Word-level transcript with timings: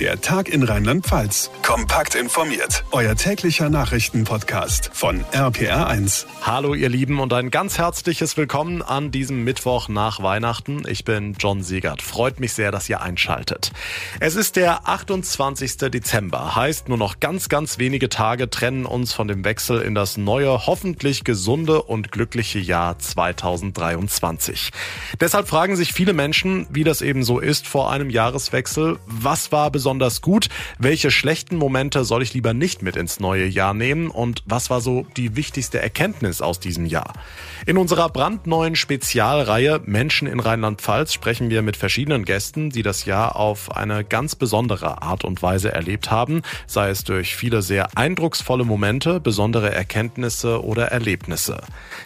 Der 0.00 0.20
Tag 0.20 0.48
in 0.48 0.62
Rheinland-Pfalz. 0.62 1.50
Kompakt 1.62 2.14
informiert. 2.14 2.82
Euer 2.92 3.14
täglicher 3.14 3.68
Nachrichtenpodcast 3.68 4.90
von 4.94 5.22
RPR1. 5.32 6.24
Hallo 6.40 6.74
ihr 6.74 6.88
Lieben 6.88 7.20
und 7.20 7.32
ein 7.34 7.50
ganz 7.50 7.76
herzliches 7.76 8.38
Willkommen 8.38 8.80
an 8.80 9.10
diesem 9.10 9.44
Mittwoch 9.44 9.88
nach 9.88 10.22
Weihnachten. 10.22 10.84
Ich 10.88 11.04
bin 11.04 11.36
John 11.38 11.62
Siegert. 11.62 12.00
Freut 12.00 12.40
mich 12.40 12.54
sehr, 12.54 12.72
dass 12.72 12.88
ihr 12.88 13.02
einschaltet. 13.02 13.70
Es 14.18 14.34
ist 14.34 14.56
der 14.56 14.88
28. 14.88 15.76
Dezember. 15.76 16.56
Heißt 16.56 16.88
nur 16.88 16.98
noch 16.98 17.20
ganz, 17.20 17.50
ganz 17.50 17.78
wenige 17.78 18.08
Tage 18.08 18.48
trennen 18.48 18.86
uns 18.86 19.12
von 19.12 19.28
dem 19.28 19.44
Wechsel 19.44 19.82
in 19.82 19.94
das 19.94 20.16
neue, 20.16 20.66
hoffentlich 20.66 21.22
gesunde 21.22 21.82
und 21.82 22.10
glückliche 22.10 22.58
Jahr 22.58 22.98
2023. 22.98 24.70
Deshalb 25.20 25.48
fragen 25.48 25.76
sich 25.76 25.92
viele 25.92 26.14
Menschen, 26.14 26.66
wie 26.70 26.82
das 26.82 27.02
eben 27.02 27.22
so 27.22 27.38
ist 27.38 27.68
vor 27.68 27.92
einem 27.92 28.08
Jahreswechsel. 28.08 28.98
Was 29.06 29.52
war 29.52 29.70
besonders 29.70 29.81
besonders 29.82 30.20
gut? 30.20 30.48
Welche 30.78 31.10
schlechten 31.10 31.56
Momente 31.56 32.04
soll 32.04 32.22
ich 32.22 32.34
lieber 32.34 32.54
nicht 32.54 32.82
mit 32.82 32.94
ins 32.94 33.18
neue 33.18 33.46
Jahr 33.46 33.74
nehmen? 33.74 34.10
Und 34.10 34.44
was 34.46 34.70
war 34.70 34.80
so 34.80 35.04
die 35.16 35.34
wichtigste 35.34 35.82
Erkenntnis 35.82 36.40
aus 36.40 36.60
diesem 36.60 36.86
Jahr? 36.86 37.14
In 37.66 37.76
unserer 37.76 38.08
brandneuen 38.08 38.76
Spezialreihe 38.76 39.80
Menschen 39.84 40.28
in 40.28 40.38
Rheinland-Pfalz 40.38 41.12
sprechen 41.12 41.50
wir 41.50 41.62
mit 41.62 41.76
verschiedenen 41.76 42.24
Gästen, 42.24 42.70
die 42.70 42.84
das 42.84 43.06
Jahr 43.06 43.34
auf 43.34 43.74
eine 43.76 44.04
ganz 44.04 44.36
besondere 44.36 45.02
Art 45.02 45.24
und 45.24 45.42
Weise 45.42 45.72
erlebt 45.72 46.12
haben, 46.12 46.42
sei 46.68 46.90
es 46.90 47.02
durch 47.02 47.34
viele 47.34 47.60
sehr 47.60 47.98
eindrucksvolle 47.98 48.62
Momente, 48.62 49.18
besondere 49.18 49.72
Erkenntnisse 49.72 50.64
oder 50.64 50.92
Erlebnisse. 50.92 51.60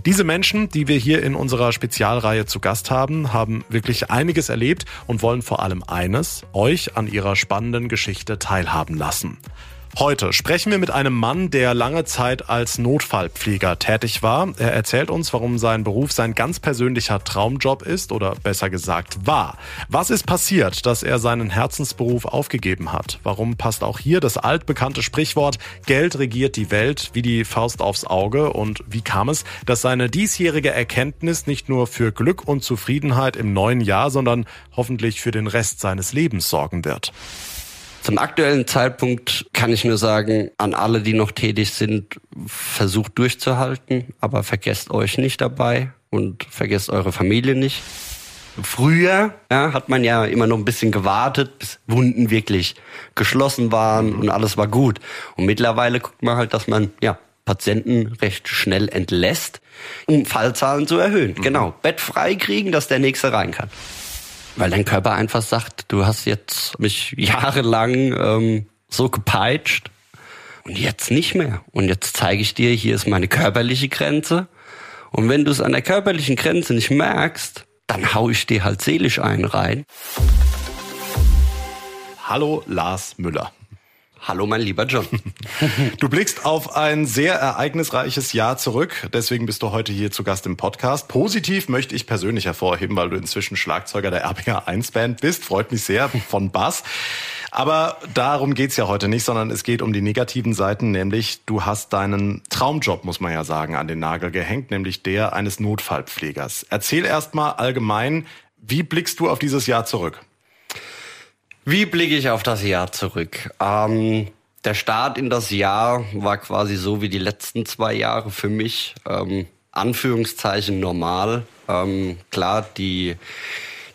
Diese 0.07 0.24
Menschen, 0.24 0.71
die 0.71 0.88
wir 0.88 0.97
hier 0.97 1.23
in 1.23 1.35
unserer 1.35 1.73
Spezialreihe 1.73 2.47
zu 2.47 2.59
Gast 2.59 2.91
haben, 2.91 3.35
haben 3.35 3.66
wirklich 3.69 4.11
einiges 4.11 4.49
erlebt 4.49 4.87
und 5.07 5.21
wollen 5.21 5.43
vor 5.43 5.61
allem 5.61 5.83
eines, 5.87 6.45
euch 6.55 6.97
an 6.97 7.07
ihrer 7.07 7.37
spannenden 7.37 7.66
spannenden 7.66 7.88
Geschichte 7.88 8.38
teilhaben 8.38 8.97
lassen. 8.97 9.38
Heute 9.98 10.34
sprechen 10.34 10.70
wir 10.70 10.79
mit 10.79 10.91
einem 10.91 11.15
Mann, 11.15 11.49
der 11.49 11.73
lange 11.73 12.04
Zeit 12.04 12.51
als 12.51 12.77
Notfallpfleger 12.77 13.79
tätig 13.79 14.23
war. 14.23 14.52
Er 14.59 14.74
erzählt 14.74 15.10
uns, 15.10 15.32
warum 15.32 15.57
sein 15.57 15.85
Beruf 15.85 16.13
sein 16.13 16.35
ganz 16.35 16.60
persönlicher 16.60 17.24
Traumjob 17.24 17.80
ist 17.80 18.13
oder 18.13 18.35
besser 18.43 18.68
gesagt 18.68 19.26
war. 19.26 19.57
Was 19.88 20.10
ist 20.10 20.26
passiert, 20.26 20.85
dass 20.85 21.02
er 21.02 21.18
seinen 21.18 21.49
Herzensberuf 21.49 22.26
aufgegeben 22.26 22.93
hat? 22.93 23.21
Warum 23.23 23.57
passt 23.57 23.82
auch 23.82 23.98
hier 23.98 24.21
das 24.21 24.37
altbekannte 24.37 25.02
Sprichwort 25.02 25.57
Geld 25.87 26.19
regiert 26.19 26.57
die 26.57 26.71
Welt 26.71 27.13
wie 27.15 27.23
die 27.23 27.46
Faust 27.46 27.80
aufs 27.80 28.04
Auge? 28.04 28.52
Und 28.52 28.85
wie 28.87 29.01
kam 29.01 29.30
es, 29.30 29.45
dass 29.65 29.80
seine 29.80 30.10
diesjährige 30.10 30.73
Erkenntnis 30.73 31.46
nicht 31.46 31.71
nur 31.71 31.87
für 31.87 32.13
Glück 32.13 32.46
und 32.46 32.63
Zufriedenheit 32.63 33.35
im 33.35 33.54
neuen 33.54 33.80
Jahr, 33.80 34.10
sondern 34.10 34.45
hoffentlich 34.76 35.23
für 35.23 35.30
den 35.30 35.46
Rest 35.46 35.80
seines 35.80 36.13
Lebens 36.13 36.51
sorgen 36.51 36.85
wird? 36.85 37.15
Zum 38.07 38.18
aktuellen 38.18 38.68
Zeitpunkt 38.68 39.46
kann 39.52 39.73
ich 39.73 39.85
nur 39.85 39.99
sagen, 39.99 40.52
an 40.59 40.74
alle, 40.74 41.01
die 41.01 41.12
noch 41.12 41.32
tätig 41.32 41.73
sind, 41.73 42.21
versucht 42.46 43.18
durchzuhalten, 43.18 44.15
aber 44.21 44.45
vergesst 44.45 44.93
euch 44.93 45.18
nicht 45.18 45.40
dabei 45.40 45.90
und 46.10 46.46
vergesst 46.48 46.88
eure 46.88 47.10
Familie 47.10 47.57
nicht. 47.57 47.82
Früher 48.63 49.35
ja, 49.51 49.73
hat 49.73 49.88
man 49.88 50.04
ja 50.04 50.24
immer 50.24 50.46
noch 50.46 50.57
ein 50.57 50.65
bisschen 50.65 50.93
gewartet, 50.93 51.59
bis 51.59 51.80
Wunden 51.88 52.30
wirklich 52.30 52.76
geschlossen 53.16 53.73
waren 53.73 54.15
und 54.15 54.30
alles 54.30 54.57
war 54.57 54.68
gut. 54.68 55.01
Und 55.35 55.46
mittlerweile 55.46 55.98
guckt 55.98 56.23
man 56.23 56.37
halt, 56.37 56.54
dass 56.54 56.68
man 56.68 56.93
ja 57.02 57.18
Patienten 57.45 58.13
recht 58.23 58.46
schnell 58.46 58.88
entlässt, 58.88 59.60
um 60.07 60.26
Fallzahlen 60.26 60.87
zu 60.87 60.96
erhöhen. 60.96 61.35
Mhm. 61.37 61.43
Genau, 61.43 61.74
Bett 61.82 62.01
frei 62.01 62.37
kriegen, 62.37 62.70
dass 62.70 62.87
der 62.87 63.01
nächste 63.01 63.32
rein 63.32 63.51
kann. 63.51 63.68
Weil 64.56 64.71
dein 64.71 64.87
Körper 64.87 65.12
einfach 65.12 65.43
sagt, 65.43 65.84
du 65.88 66.06
hast 66.06 66.25
jetzt 66.25 66.78
mich 66.78 67.15
jahrelang 67.19 68.15
ähm, 68.19 68.66
so 68.88 69.10
gepeitscht 69.10 69.91
und 70.65 70.78
jetzt 70.78 71.10
nicht 71.10 71.34
mehr. 71.34 71.62
Und 71.72 71.88
jetzt 71.88 72.16
zeige 72.16 72.41
ich 72.41 72.54
dir, 72.54 72.71
hier 72.71 72.94
ist 72.94 73.06
meine 73.06 73.28
körperliche 73.28 73.88
Grenze. 73.88 74.48
Und 75.10 75.28
wenn 75.28 75.44
du 75.44 75.50
es 75.50 75.60
an 75.60 75.72
der 75.72 75.82
körperlichen 75.82 76.36
Grenze 76.36 76.72
nicht 76.72 76.91
merkst, 76.91 77.66
dann 77.86 78.14
hau 78.14 78.31
ich 78.31 78.47
dir 78.47 78.64
halt 78.64 78.81
seelisch 78.81 79.19
einen 79.19 79.44
rein. 79.44 79.84
Hallo 82.25 82.62
Lars 82.66 83.19
Müller. 83.19 83.52
Hallo, 84.28 84.44
mein 84.44 84.60
lieber 84.60 84.87
John. 84.87 85.06
Du 86.00 86.09
blickst 86.09 86.44
auf 86.44 86.75
ein 86.75 87.06
sehr 87.06 87.34
ereignisreiches 87.34 88.32
Jahr 88.32 88.59
zurück. 88.59 89.09
Deswegen 89.12 89.47
bist 89.47 89.62
du 89.62 89.70
heute 89.70 89.92
hier 89.92 90.10
zu 90.10 90.25
Gast 90.25 90.47
im 90.47 90.56
Podcast. 90.56 91.06
Positiv 91.06 91.69
möchte 91.69 91.94
ich 91.94 92.09
persönlich 92.09 92.47
hervorheben, 92.47 92.97
weil 92.97 93.09
du 93.09 93.16
inzwischen 93.16 93.56
Schlagzeuger 93.56 94.10
der 94.10 94.25
RPA 94.25 94.64
1 94.66 94.91
Band 94.91 95.20
bist. 95.20 95.44
Freut 95.44 95.70
mich 95.70 95.84
sehr 95.84 96.09
von 96.28 96.50
Bass. 96.50 96.82
Aber 97.53 97.98
darum 98.14 98.54
geht's 98.54 98.76
ja 98.76 98.88
heute 98.88 99.06
nicht, 99.06 99.22
sondern 99.22 99.53
es 99.53 99.62
geht 99.62 99.81
um 99.81 99.92
die 99.92 100.03
negativen 100.03 100.54
Seiten, 100.54 100.91
nämlich 100.91 101.44
du 101.47 101.64
hast 101.64 101.93
deinen 101.93 102.43
Traumjob, 102.50 103.04
muss 103.04 103.20
man 103.20 103.32
ja 103.32 103.44
sagen, 103.44 103.76
an 103.76 103.87
den 103.87 104.00
Nagel 104.00 104.32
gehängt, 104.32 104.72
nämlich 104.72 105.04
der 105.04 105.34
eines 105.34 105.60
Notfallpflegers. 105.60 106.66
Erzähl 106.69 107.04
erst 107.04 107.37
mal 107.37 107.53
allgemein, 107.53 108.26
wie 108.60 108.82
blickst 108.82 109.20
du 109.20 109.31
auf 109.31 109.38
dieses 109.38 109.69
Jahr 109.69 109.87
zurück? 109.87 110.25
Wie 111.69 111.84
blicke 111.84 112.16
ich 112.16 112.31
auf 112.31 112.44
das 112.44 112.62
Jahr 112.62 112.93
zurück? 112.93 113.50
Ähm, 113.59 114.28
der 114.65 114.75
Start 114.75 115.19
in 115.19 115.31
das 115.31 115.50
Jahr 115.50 116.04
war 116.12 116.38
quasi 116.38 116.77
so 116.77 117.03
wie 117.03 117.09
die 117.09 117.19
letzten 117.19 117.66
zwei 117.66 117.93
Jahre 117.93 118.31
für 118.31 118.49
mich. 118.49 118.94
Ähm, 119.04 119.49
Anführungszeichen 119.72 120.78
normal. 120.78 121.43
Ähm, 121.69 122.19
klar, 122.31 122.65
die, 122.76 123.16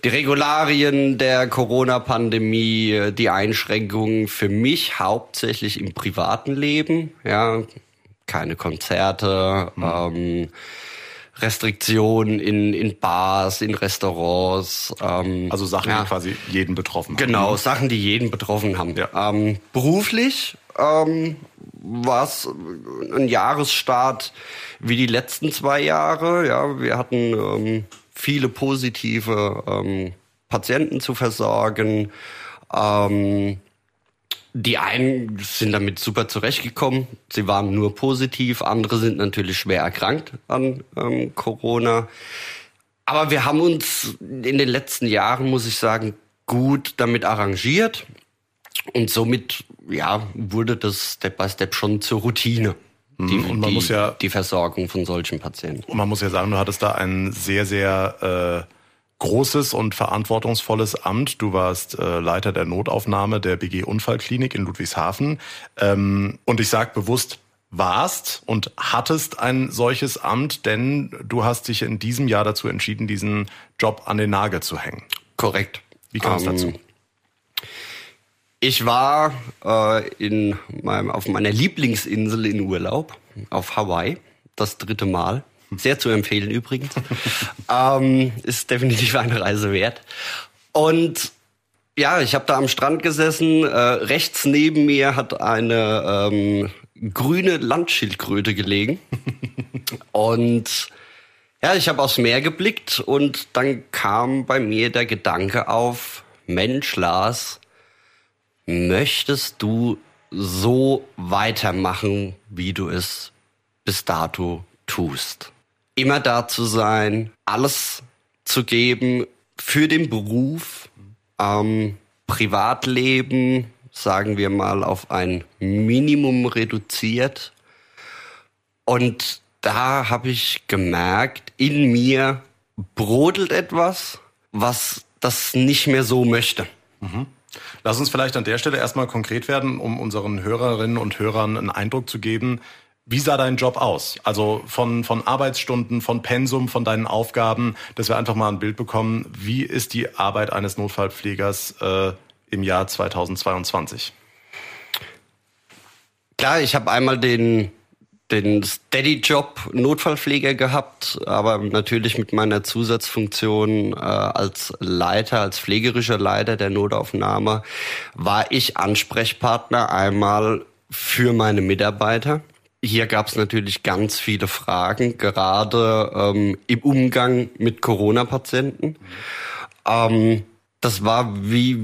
die 0.04 0.10
Regularien 0.10 1.18
der 1.18 1.48
Corona-Pandemie, 1.48 3.14
die 3.18 3.30
Einschränkungen 3.30 4.28
für 4.28 4.50
mich 4.50 5.00
hauptsächlich 5.00 5.80
im 5.80 5.94
privaten 5.94 6.54
Leben. 6.54 7.14
Ja, 7.24 7.64
keine 8.28 8.58
Konzerte. 8.58 9.72
Mhm. 9.78 9.84
Ähm, 9.96 10.50
Restriktionen 11.42 12.40
in, 12.40 12.74
in 12.74 13.00
Bars, 13.00 13.62
in 13.62 13.76
Restaurants. 13.76 14.94
Ähm, 15.02 15.48
also 15.52 15.66
Sachen, 15.66 15.90
ja, 15.90 16.02
die 16.02 16.08
quasi 16.08 16.36
jeden 16.50 16.76
betroffen 16.76 17.16
haben. 17.16 17.26
Genau, 17.26 17.56
Sachen, 17.58 17.90
die 17.90 18.00
jeden 18.00 18.32
betroffen 18.32 18.78
haben. 18.78 18.96
Ja. 18.96 19.30
Ähm, 19.30 19.60
beruflich 19.74 20.58
ähm, 20.78 21.38
war 21.74 22.24
es 22.24 22.48
ein 23.14 23.28
Jahresstart 23.28 24.34
wie 24.80 24.96
die 24.96 25.08
letzten 25.08 25.52
zwei 25.52 25.82
Jahre. 25.82 26.48
Ja, 26.48 26.80
wir 26.80 26.98
hatten 26.98 27.34
ähm, 27.34 27.86
viele 28.14 28.50
positive 28.50 29.64
ähm, 29.68 30.14
Patienten 30.50 31.00
zu 31.02 31.16
versorgen. 31.16 32.12
Ähm, 32.74 33.60
die 34.54 34.78
einen 34.78 35.40
sind 35.40 35.72
damit 35.72 36.00
super 36.00 36.28
zurechtgekommen. 36.28 37.08
Sie 37.32 37.48
waren 37.48 37.74
nur 37.74 37.96
positiv. 37.96 38.62
Andere 38.62 38.98
sind 38.98 39.18
natürlich 39.18 39.58
schwer 39.58 39.82
erkrankt 39.82 40.34
an 40.48 40.84
ähm, 40.98 41.34
Corona. 41.36 42.08
Aber 43.06 43.32
wir 43.32 43.46
haben 43.46 43.62
uns 43.62 44.18
in 44.20 44.58
den 44.58 44.70
letzten 44.70 45.08
Jahren, 45.08 45.50
muss 45.50 45.66
ich 45.66 45.78
sagen, 45.78 46.14
gut 46.46 46.96
damit 46.98 47.24
arrangiert. 47.26 48.06
Und 48.94 49.10
somit, 49.10 49.64
ja, 49.90 50.28
wurde 50.34 50.76
das 50.76 51.14
Step 51.14 51.38
by 51.38 51.50
Step 51.50 51.74
schon 51.76 52.02
zur 52.02 52.22
Routine. 52.22 52.76
Mhm. 53.18 53.28
Die, 53.28 53.36
und 53.36 53.60
man 53.60 53.70
die, 53.70 53.76
muss 53.76 53.88
ja, 53.88 54.12
die 54.12 54.30
Versorgung 54.30 54.90
von 54.90 55.06
solchen 55.06 55.40
Patienten. 55.40 55.84
Und 55.90 55.98
man 55.98 56.10
muss 56.10 56.22
ja 56.22 56.30
sagen, 56.30 56.52
du 56.52 56.58
hattest 56.58 56.82
da 56.82 56.92
einen 56.92 57.32
sehr, 57.32 57.66
sehr 57.66 58.68
äh 58.68 58.81
großes 59.22 59.76
und 59.76 59.94
verantwortungsvolles 59.94 61.06
Amt. 61.06 61.42
Du 61.42 61.54
warst 61.54 61.98
äh, 61.98 62.20
Leiter 62.20 62.52
der 62.52 62.66
Notaufnahme 62.66 63.40
der 63.40 63.56
BG 63.56 63.84
Unfallklinik 63.84 64.56
in 64.56 64.66
Ludwigshafen. 64.66 65.40
Ähm, 65.78 66.40
und 66.46 66.60
ich 66.60 66.70
sage 66.70 66.92
bewusst 66.96 67.40
warst 67.70 68.42
und 68.48 68.72
hattest 68.78 69.40
ein 69.40 69.70
solches 69.72 70.18
Amt, 70.18 70.66
denn 70.66 71.16
du 71.24 71.44
hast 71.44 71.68
dich 71.68 71.84
in 71.84 72.00
diesem 72.00 72.28
Jahr 72.28 72.44
dazu 72.44 72.68
entschieden, 72.68 73.08
diesen 73.08 73.50
Job 73.80 74.02
an 74.06 74.18
den 74.18 74.32
Nagel 74.32 74.62
zu 74.62 74.80
hängen. 74.80 75.04
Korrekt. 75.38 75.82
Wie 76.12 76.20
kam 76.20 76.38
es 76.38 76.44
ähm, 76.44 76.50
dazu? 76.50 76.74
Ich 78.60 78.86
war 78.88 79.34
äh, 79.64 80.08
in 80.16 80.58
meinem, 80.82 81.12
auf 81.12 81.28
meiner 81.28 81.52
Lieblingsinsel 81.52 82.48
in 82.48 82.62
Urlaub 82.62 83.16
auf 83.52 83.76
Hawaii, 83.76 84.18
das 84.56 84.80
dritte 84.80 85.06
Mal. 85.06 85.44
Sehr 85.78 86.00
zu 86.00 86.10
empfehlen 86.10 86.52
übrigens. 86.52 86.94
ähm, 87.70 88.32
ist 88.44 88.70
definitiv 88.70 89.16
eine 89.16 89.40
Reise 89.40 89.72
wert. 89.72 90.02
Und 90.74 91.32
ja, 91.98 92.22
ich 92.22 92.36
habe 92.36 92.46
da 92.46 92.58
am 92.58 92.68
Strand 92.68 93.04
gesessen. 93.04 93.64
Äh, 93.64 93.68
rechts 93.68 94.46
neben 94.46 94.86
mir 94.86 95.16
hat 95.16 95.42
eine 95.42 96.30
ähm, 96.32 96.72
grüne 97.14 97.58
Landschildkröte 97.58 98.54
gelegen. 98.54 99.00
und 100.12 100.90
ja, 101.64 101.76
ich 101.76 101.88
habe 101.90 102.02
aufs 102.02 102.18
Meer 102.18 102.42
geblickt 102.42 103.00
und 103.00 103.48
dann 103.54 103.84
kam 103.92 104.46
bei 104.46 104.60
mir 104.60 104.92
der 104.92 105.06
Gedanke 105.06 105.68
auf, 105.68 106.24
Mensch, 106.48 106.96
Lars, 106.96 107.62
möchtest 108.66 109.62
du 109.62 110.00
so 110.32 111.08
weitermachen, 111.18 112.36
wie 112.50 112.74
du 112.74 112.90
es 112.90 113.32
bis 113.86 114.06
dato 114.06 114.64
tust? 114.88 115.52
Immer 115.96 116.20
da 116.20 116.48
zu 116.48 116.66
sein, 116.66 117.32
alles 117.46 118.04
zu 118.46 118.64
geben 118.64 119.26
für 119.58 119.88
den 119.88 120.10
Beruf, 120.10 120.90
ähm, 121.40 121.98
Privatleben, 122.28 123.72
sagen 123.92 124.38
wir 124.38 124.50
mal, 124.50 124.84
auf 124.84 125.12
ein 125.12 125.44
Minimum 125.60 126.46
reduziert. 126.46 127.52
Und 128.86 129.42
da 129.62 130.10
habe 130.10 130.30
ich 130.30 130.64
gemerkt, 130.68 131.54
in 131.58 131.92
mir 131.92 132.42
brodelt 132.96 133.52
etwas, 133.52 134.20
was 134.52 135.06
das 135.20 135.54
nicht 135.54 135.88
mehr 135.88 136.04
so 136.04 136.26
möchte. 136.26 136.68
Mhm. 137.00 137.28
Lass 137.84 138.00
uns 138.00 138.10
vielleicht 138.10 138.38
an 138.38 138.44
der 138.44 138.58
Stelle 138.58 138.78
erstmal 138.78 139.08
konkret 139.08 139.48
werden, 139.48 139.80
um 139.80 140.00
unseren 140.00 140.42
Hörerinnen 140.42 140.98
und 140.98 141.20
Hörern 141.20 141.58
einen 141.58 141.70
Eindruck 141.70 142.10
zu 142.10 142.20
geben. 142.20 142.62
Wie 143.06 143.20
sah 143.20 143.36
dein 143.36 143.58
Job 143.58 143.78
aus? 143.78 144.16
Also 144.24 144.62
von, 144.68 145.04
von 145.04 145.26
Arbeitsstunden, 145.26 146.02
von 146.02 146.22
Pensum, 146.22 146.68
von 146.68 146.86
deinen 146.86 147.08
Aufgaben, 147.08 147.76
dass 147.96 148.10
wir 148.10 148.18
einfach 148.18 148.36
mal 148.36 148.50
ein 148.50 148.60
Bild 148.60 148.78
bekommen. 148.78 149.26
Wie 149.38 149.64
ist 149.64 149.94
die 149.94 150.16
Arbeit 150.16 150.54
eines 150.54 150.78
Notfallpflegers 150.78 151.76
äh, 151.82 152.14
im 152.52 152.64
Jahr 152.64 152.88
2022? 152.88 154.14
Klar, 156.38 156.62
ich 156.62 156.76
habe 156.76 156.92
einmal 156.92 157.18
den 157.18 157.72
den 158.32 158.64
Steady-Job 158.64 159.70
Notfallpfleger 159.74 160.54
gehabt, 160.56 161.20
aber 161.26 161.58
natürlich 161.58 162.18
mit 162.18 162.34
meiner 162.34 162.64
Zusatzfunktion 162.64 163.94
äh, 163.94 163.96
als 163.98 164.74
Leiter, 164.80 165.42
als 165.42 165.60
pflegerischer 165.60 166.18
Leiter 166.18 166.56
der 166.56 166.70
Notaufnahme, 166.70 167.64
war 168.14 168.52
ich 168.52 168.78
Ansprechpartner 168.78 169.92
einmal 169.92 170.66
für 170.90 171.34
meine 171.34 171.62
Mitarbeiter. 171.62 172.42
Hier 172.84 173.06
gab 173.06 173.28
es 173.28 173.36
natürlich 173.36 173.84
ganz 173.84 174.20
viele 174.20 174.48
Fragen, 174.48 175.18
gerade 175.18 176.12
ähm, 176.16 176.58
im 176.66 176.80
Umgang 176.80 177.50
mit 177.60 177.82
Corona-Patienten. 177.82 178.96
Ähm, 179.88 180.44
das 180.82 181.06
war 181.06 181.32
wie, 181.44 181.78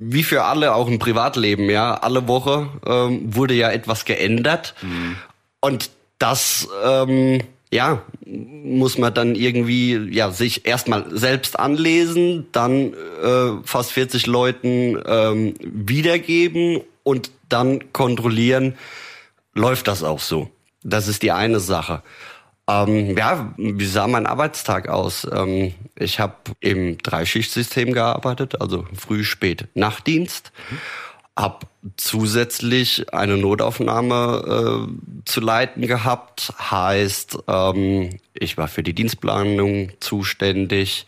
wie 0.00 0.24
für 0.24 0.42
alle 0.42 0.74
auch 0.74 0.88
im 0.88 0.98
Privatleben, 0.98 1.70
ja. 1.70 1.94
Alle 1.94 2.26
Woche 2.26 2.68
ähm, 2.84 3.36
wurde 3.36 3.54
ja 3.54 3.70
etwas 3.70 4.04
geändert. 4.04 4.74
Mhm. 4.82 5.16
Und 5.60 5.90
das, 6.18 6.68
ähm, 6.84 7.42
ja, 7.72 8.02
muss 8.26 8.98
man 8.98 9.14
dann 9.14 9.36
irgendwie 9.36 9.94
ja 10.12 10.32
sich 10.32 10.66
erstmal 10.66 11.06
selbst 11.16 11.58
anlesen, 11.58 12.48
dann 12.50 12.92
äh, 12.92 13.62
fast 13.64 13.92
40 13.92 14.26
Leuten 14.26 15.00
ähm, 15.06 15.54
wiedergeben 15.60 16.80
und 17.04 17.30
dann 17.48 17.92
kontrollieren, 17.92 18.74
läuft 19.54 19.88
das 19.88 20.02
auch 20.02 20.20
so. 20.20 20.50
Das 20.82 21.08
ist 21.08 21.22
die 21.22 21.32
eine 21.32 21.60
Sache. 21.60 22.02
Ähm, 22.68 23.16
ja, 23.16 23.54
wie 23.56 23.86
sah 23.86 24.06
mein 24.06 24.26
Arbeitstag 24.26 24.88
aus? 24.88 25.26
Ähm, 25.30 25.74
ich 25.96 26.20
habe 26.20 26.36
im 26.60 26.98
Dreischichtsystem 26.98 27.92
gearbeitet, 27.92 28.60
also 28.60 28.86
Früh, 28.94 29.24
Spät, 29.24 29.68
Nachtdienst. 29.74 30.52
Hab 31.34 31.66
zusätzlich 31.96 33.12
eine 33.14 33.38
Notaufnahme 33.38 34.86
äh, 34.86 35.22
zu 35.24 35.40
leiten 35.40 35.86
gehabt. 35.86 36.52
Heißt, 36.58 37.38
ähm, 37.48 38.18
ich 38.34 38.58
war 38.58 38.68
für 38.68 38.82
die 38.82 38.94
Dienstplanung 38.94 39.90
zuständig. 39.98 41.06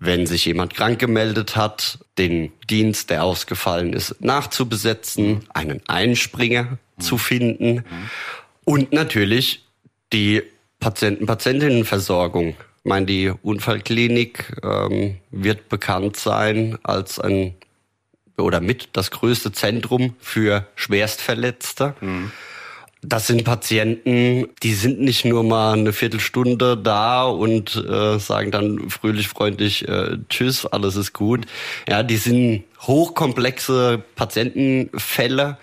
Wenn 0.00 0.26
sich 0.26 0.44
jemand 0.44 0.74
krank 0.74 0.98
gemeldet 0.98 1.56
hat, 1.56 1.98
den 2.18 2.52
Dienst, 2.70 3.10
der 3.10 3.24
ausgefallen 3.24 3.92
ist, 3.92 4.20
nachzubesetzen, 4.20 5.44
einen 5.52 5.80
Einspringer 5.88 6.78
mhm. 6.96 7.02
zu 7.02 7.18
finden 7.18 7.74
mhm. 7.74 8.10
und 8.64 8.92
natürlich 8.92 9.64
die 10.12 10.42
Patienten-Patientinnenversorgung. 10.80 12.50
Ich 12.50 12.84
meine, 12.84 13.06
die 13.06 13.32
Unfallklinik 13.42 14.56
ähm, 14.62 15.16
wird 15.30 15.68
bekannt 15.68 16.16
sein 16.16 16.78
als 16.84 17.18
ein 17.18 17.54
oder 18.36 18.60
mit 18.60 18.90
das 18.92 19.10
größte 19.10 19.52
Zentrum 19.52 20.14
für 20.20 20.66
Schwerstverletzte. 20.76 21.94
Mhm. 22.00 22.32
Das 23.02 23.28
sind 23.28 23.44
Patienten, 23.44 24.48
die 24.64 24.74
sind 24.74 25.00
nicht 25.00 25.24
nur 25.24 25.44
mal 25.44 25.74
eine 25.74 25.92
Viertelstunde 25.92 26.76
da 26.76 27.26
und 27.26 27.76
äh, 27.76 28.18
sagen 28.18 28.50
dann 28.50 28.90
fröhlich, 28.90 29.28
freundlich 29.28 29.86
äh, 29.86 30.16
Tschüss, 30.28 30.66
alles 30.66 30.96
ist 30.96 31.12
gut. 31.12 31.46
Ja, 31.88 32.02
die 32.02 32.16
sind 32.16 32.64
hochkomplexe 32.80 34.02
Patientenfälle, 34.16 35.58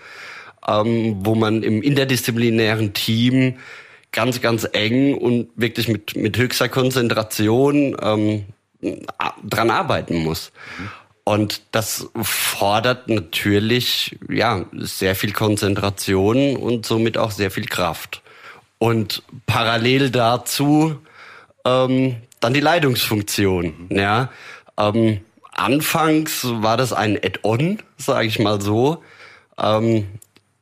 ähm, 0.66 1.16
wo 1.26 1.34
man 1.34 1.62
im 1.62 1.82
interdisziplinären 1.82 2.94
Team 2.94 3.56
ganz, 4.12 4.40
ganz 4.40 4.66
eng 4.72 5.14
und 5.14 5.48
wirklich 5.56 5.88
mit, 5.88 6.16
mit 6.16 6.38
höchster 6.38 6.70
Konzentration 6.70 7.94
ähm, 8.00 8.46
dran 9.44 9.70
arbeiten 9.70 10.16
muss. 10.16 10.52
Mhm. 10.78 10.88
Und 11.28 11.62
das 11.72 12.08
fordert 12.22 13.08
natürlich 13.08 14.16
ja 14.28 14.64
sehr 14.72 15.16
viel 15.16 15.32
Konzentration 15.32 16.56
und 16.56 16.86
somit 16.86 17.18
auch 17.18 17.32
sehr 17.32 17.50
viel 17.50 17.66
Kraft. 17.66 18.22
Und 18.78 19.24
parallel 19.44 20.10
dazu 20.10 21.00
ähm, 21.64 22.14
dann 22.38 22.54
die 22.54 22.60
Leitungsfunktion. 22.60 23.88
Ja, 23.90 24.30
ähm, 24.78 25.20
anfangs 25.50 26.42
war 26.44 26.76
das 26.76 26.92
ein 26.92 27.16
Add-on, 27.16 27.82
sage 27.96 28.28
ich 28.28 28.38
mal 28.38 28.60
so. 28.60 29.02
Ähm, 29.58 30.06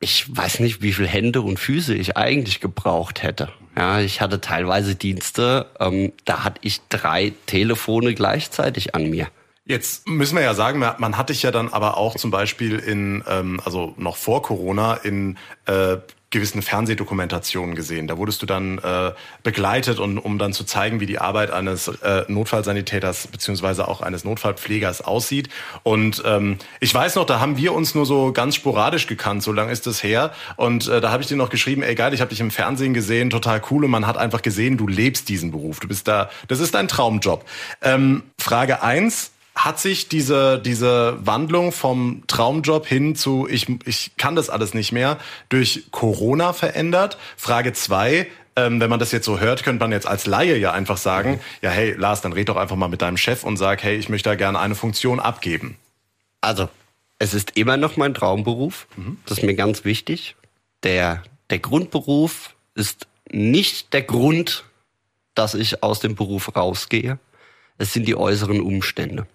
ich 0.00 0.34
weiß 0.34 0.60
nicht, 0.60 0.80
wie 0.80 0.94
viele 0.94 1.08
Hände 1.08 1.42
und 1.42 1.58
Füße 1.58 1.94
ich 1.94 2.16
eigentlich 2.16 2.60
gebraucht 2.60 3.22
hätte. 3.22 3.50
Ja, 3.76 4.00
ich 4.00 4.22
hatte 4.22 4.40
teilweise 4.40 4.94
Dienste, 4.94 5.66
ähm, 5.78 6.14
da 6.24 6.42
hatte 6.42 6.60
ich 6.62 6.80
drei 6.88 7.34
Telefone 7.44 8.14
gleichzeitig 8.14 8.94
an 8.94 9.10
mir. 9.10 9.28
Jetzt 9.66 10.06
müssen 10.06 10.36
wir 10.36 10.42
ja 10.42 10.52
sagen, 10.52 10.78
man 10.78 11.16
hat 11.16 11.30
dich 11.30 11.42
ja 11.42 11.50
dann 11.50 11.68
aber 11.72 11.96
auch 11.96 12.16
zum 12.16 12.30
Beispiel 12.30 12.78
in, 12.78 13.24
ähm, 13.26 13.60
also 13.64 13.94
noch 13.96 14.16
vor 14.16 14.42
Corona, 14.42 14.94
in 14.94 15.38
äh, 15.64 15.96
gewissen 16.34 16.60
Fernsehdokumentationen 16.60 17.74
gesehen. 17.74 18.06
Da 18.06 18.18
wurdest 18.18 18.42
du 18.42 18.46
dann 18.46 18.78
äh, 18.78 19.12
begleitet, 19.42 20.00
und, 20.00 20.18
um 20.18 20.36
dann 20.36 20.52
zu 20.52 20.64
zeigen, 20.64 21.00
wie 21.00 21.06
die 21.06 21.18
Arbeit 21.18 21.50
eines 21.50 21.88
äh, 21.88 22.24
Notfallsanitäters 22.28 23.28
beziehungsweise 23.28 23.88
auch 23.88 24.02
eines 24.02 24.24
Notfallpflegers 24.24 25.00
aussieht. 25.00 25.48
Und 25.82 26.22
ähm, 26.26 26.58
ich 26.80 26.92
weiß 26.92 27.14
noch, 27.14 27.24
da 27.24 27.40
haben 27.40 27.56
wir 27.56 27.72
uns 27.72 27.94
nur 27.94 28.04
so 28.04 28.32
ganz 28.32 28.56
sporadisch 28.56 29.06
gekannt, 29.06 29.42
so 29.42 29.52
lange 29.52 29.72
ist 29.72 29.86
es 29.86 30.02
her. 30.02 30.32
Und 30.56 30.88
äh, 30.88 31.00
da 31.00 31.10
habe 31.10 31.22
ich 31.22 31.28
dir 31.28 31.36
noch 31.36 31.50
geschrieben, 31.50 31.82
ey 31.82 31.94
geil, 31.94 32.12
ich 32.12 32.20
habe 32.20 32.30
dich 32.30 32.40
im 32.40 32.50
Fernsehen 32.50 32.92
gesehen, 32.92 33.30
total 33.30 33.62
cool. 33.70 33.84
Und 33.84 33.92
man 33.92 34.06
hat 34.06 34.18
einfach 34.18 34.42
gesehen, 34.42 34.76
du 34.76 34.88
lebst 34.88 35.28
diesen 35.28 35.52
Beruf. 35.52 35.80
Du 35.80 35.88
bist 35.88 36.06
da, 36.08 36.28
das 36.48 36.60
ist 36.60 36.74
dein 36.74 36.88
Traumjob. 36.88 37.44
Ähm, 37.80 38.24
Frage 38.38 38.82
eins 38.82 39.30
hat 39.54 39.78
sich 39.78 40.08
diese, 40.08 40.58
diese 40.58 41.16
Wandlung 41.24 41.72
vom 41.72 42.22
Traumjob 42.26 42.86
hin 42.86 43.14
zu 43.14 43.46
ich, 43.48 43.66
ich 43.86 44.16
kann 44.16 44.34
das 44.34 44.50
alles 44.50 44.74
nicht 44.74 44.92
mehr 44.92 45.18
durch 45.48 45.84
Corona 45.90 46.52
verändert? 46.52 47.18
Frage 47.36 47.72
zwei, 47.72 48.26
ähm, 48.56 48.80
wenn 48.80 48.90
man 48.90 48.98
das 48.98 49.12
jetzt 49.12 49.26
so 49.26 49.38
hört, 49.38 49.62
könnte 49.62 49.84
man 49.84 49.92
jetzt 49.92 50.06
als 50.06 50.26
Laie 50.26 50.56
ja 50.56 50.72
einfach 50.72 50.96
sagen, 50.96 51.32
mhm. 51.32 51.40
ja 51.62 51.70
hey 51.70 51.92
Lars, 51.92 52.20
dann 52.20 52.32
red 52.32 52.48
doch 52.48 52.56
einfach 52.56 52.76
mal 52.76 52.88
mit 52.88 53.00
deinem 53.00 53.16
Chef 53.16 53.44
und 53.44 53.56
sag, 53.56 53.82
hey, 53.82 53.96
ich 53.96 54.08
möchte 54.08 54.28
da 54.28 54.34
gerne 54.34 54.58
eine 54.58 54.74
Funktion 54.74 55.20
abgeben. 55.20 55.76
Also, 56.40 56.68
es 57.18 57.32
ist 57.32 57.56
immer 57.56 57.76
noch 57.76 57.96
mein 57.96 58.12
Traumberuf. 58.12 58.86
Mhm. 58.96 59.18
Das 59.24 59.38
ist 59.38 59.44
mir 59.44 59.54
ganz 59.54 59.84
wichtig. 59.84 60.36
Der, 60.82 61.22
der 61.50 61.60
Grundberuf 61.60 62.54
ist 62.74 63.06
nicht 63.30 63.92
der 63.92 64.02
Grund, 64.02 64.64
dass 65.34 65.54
ich 65.54 65.82
aus 65.82 66.00
dem 66.00 66.16
Beruf 66.16 66.54
rausgehe. 66.54 67.18
Es 67.78 67.92
sind 67.92 68.06
die 68.06 68.16
äußeren 68.16 68.60
Umstände 68.60 69.26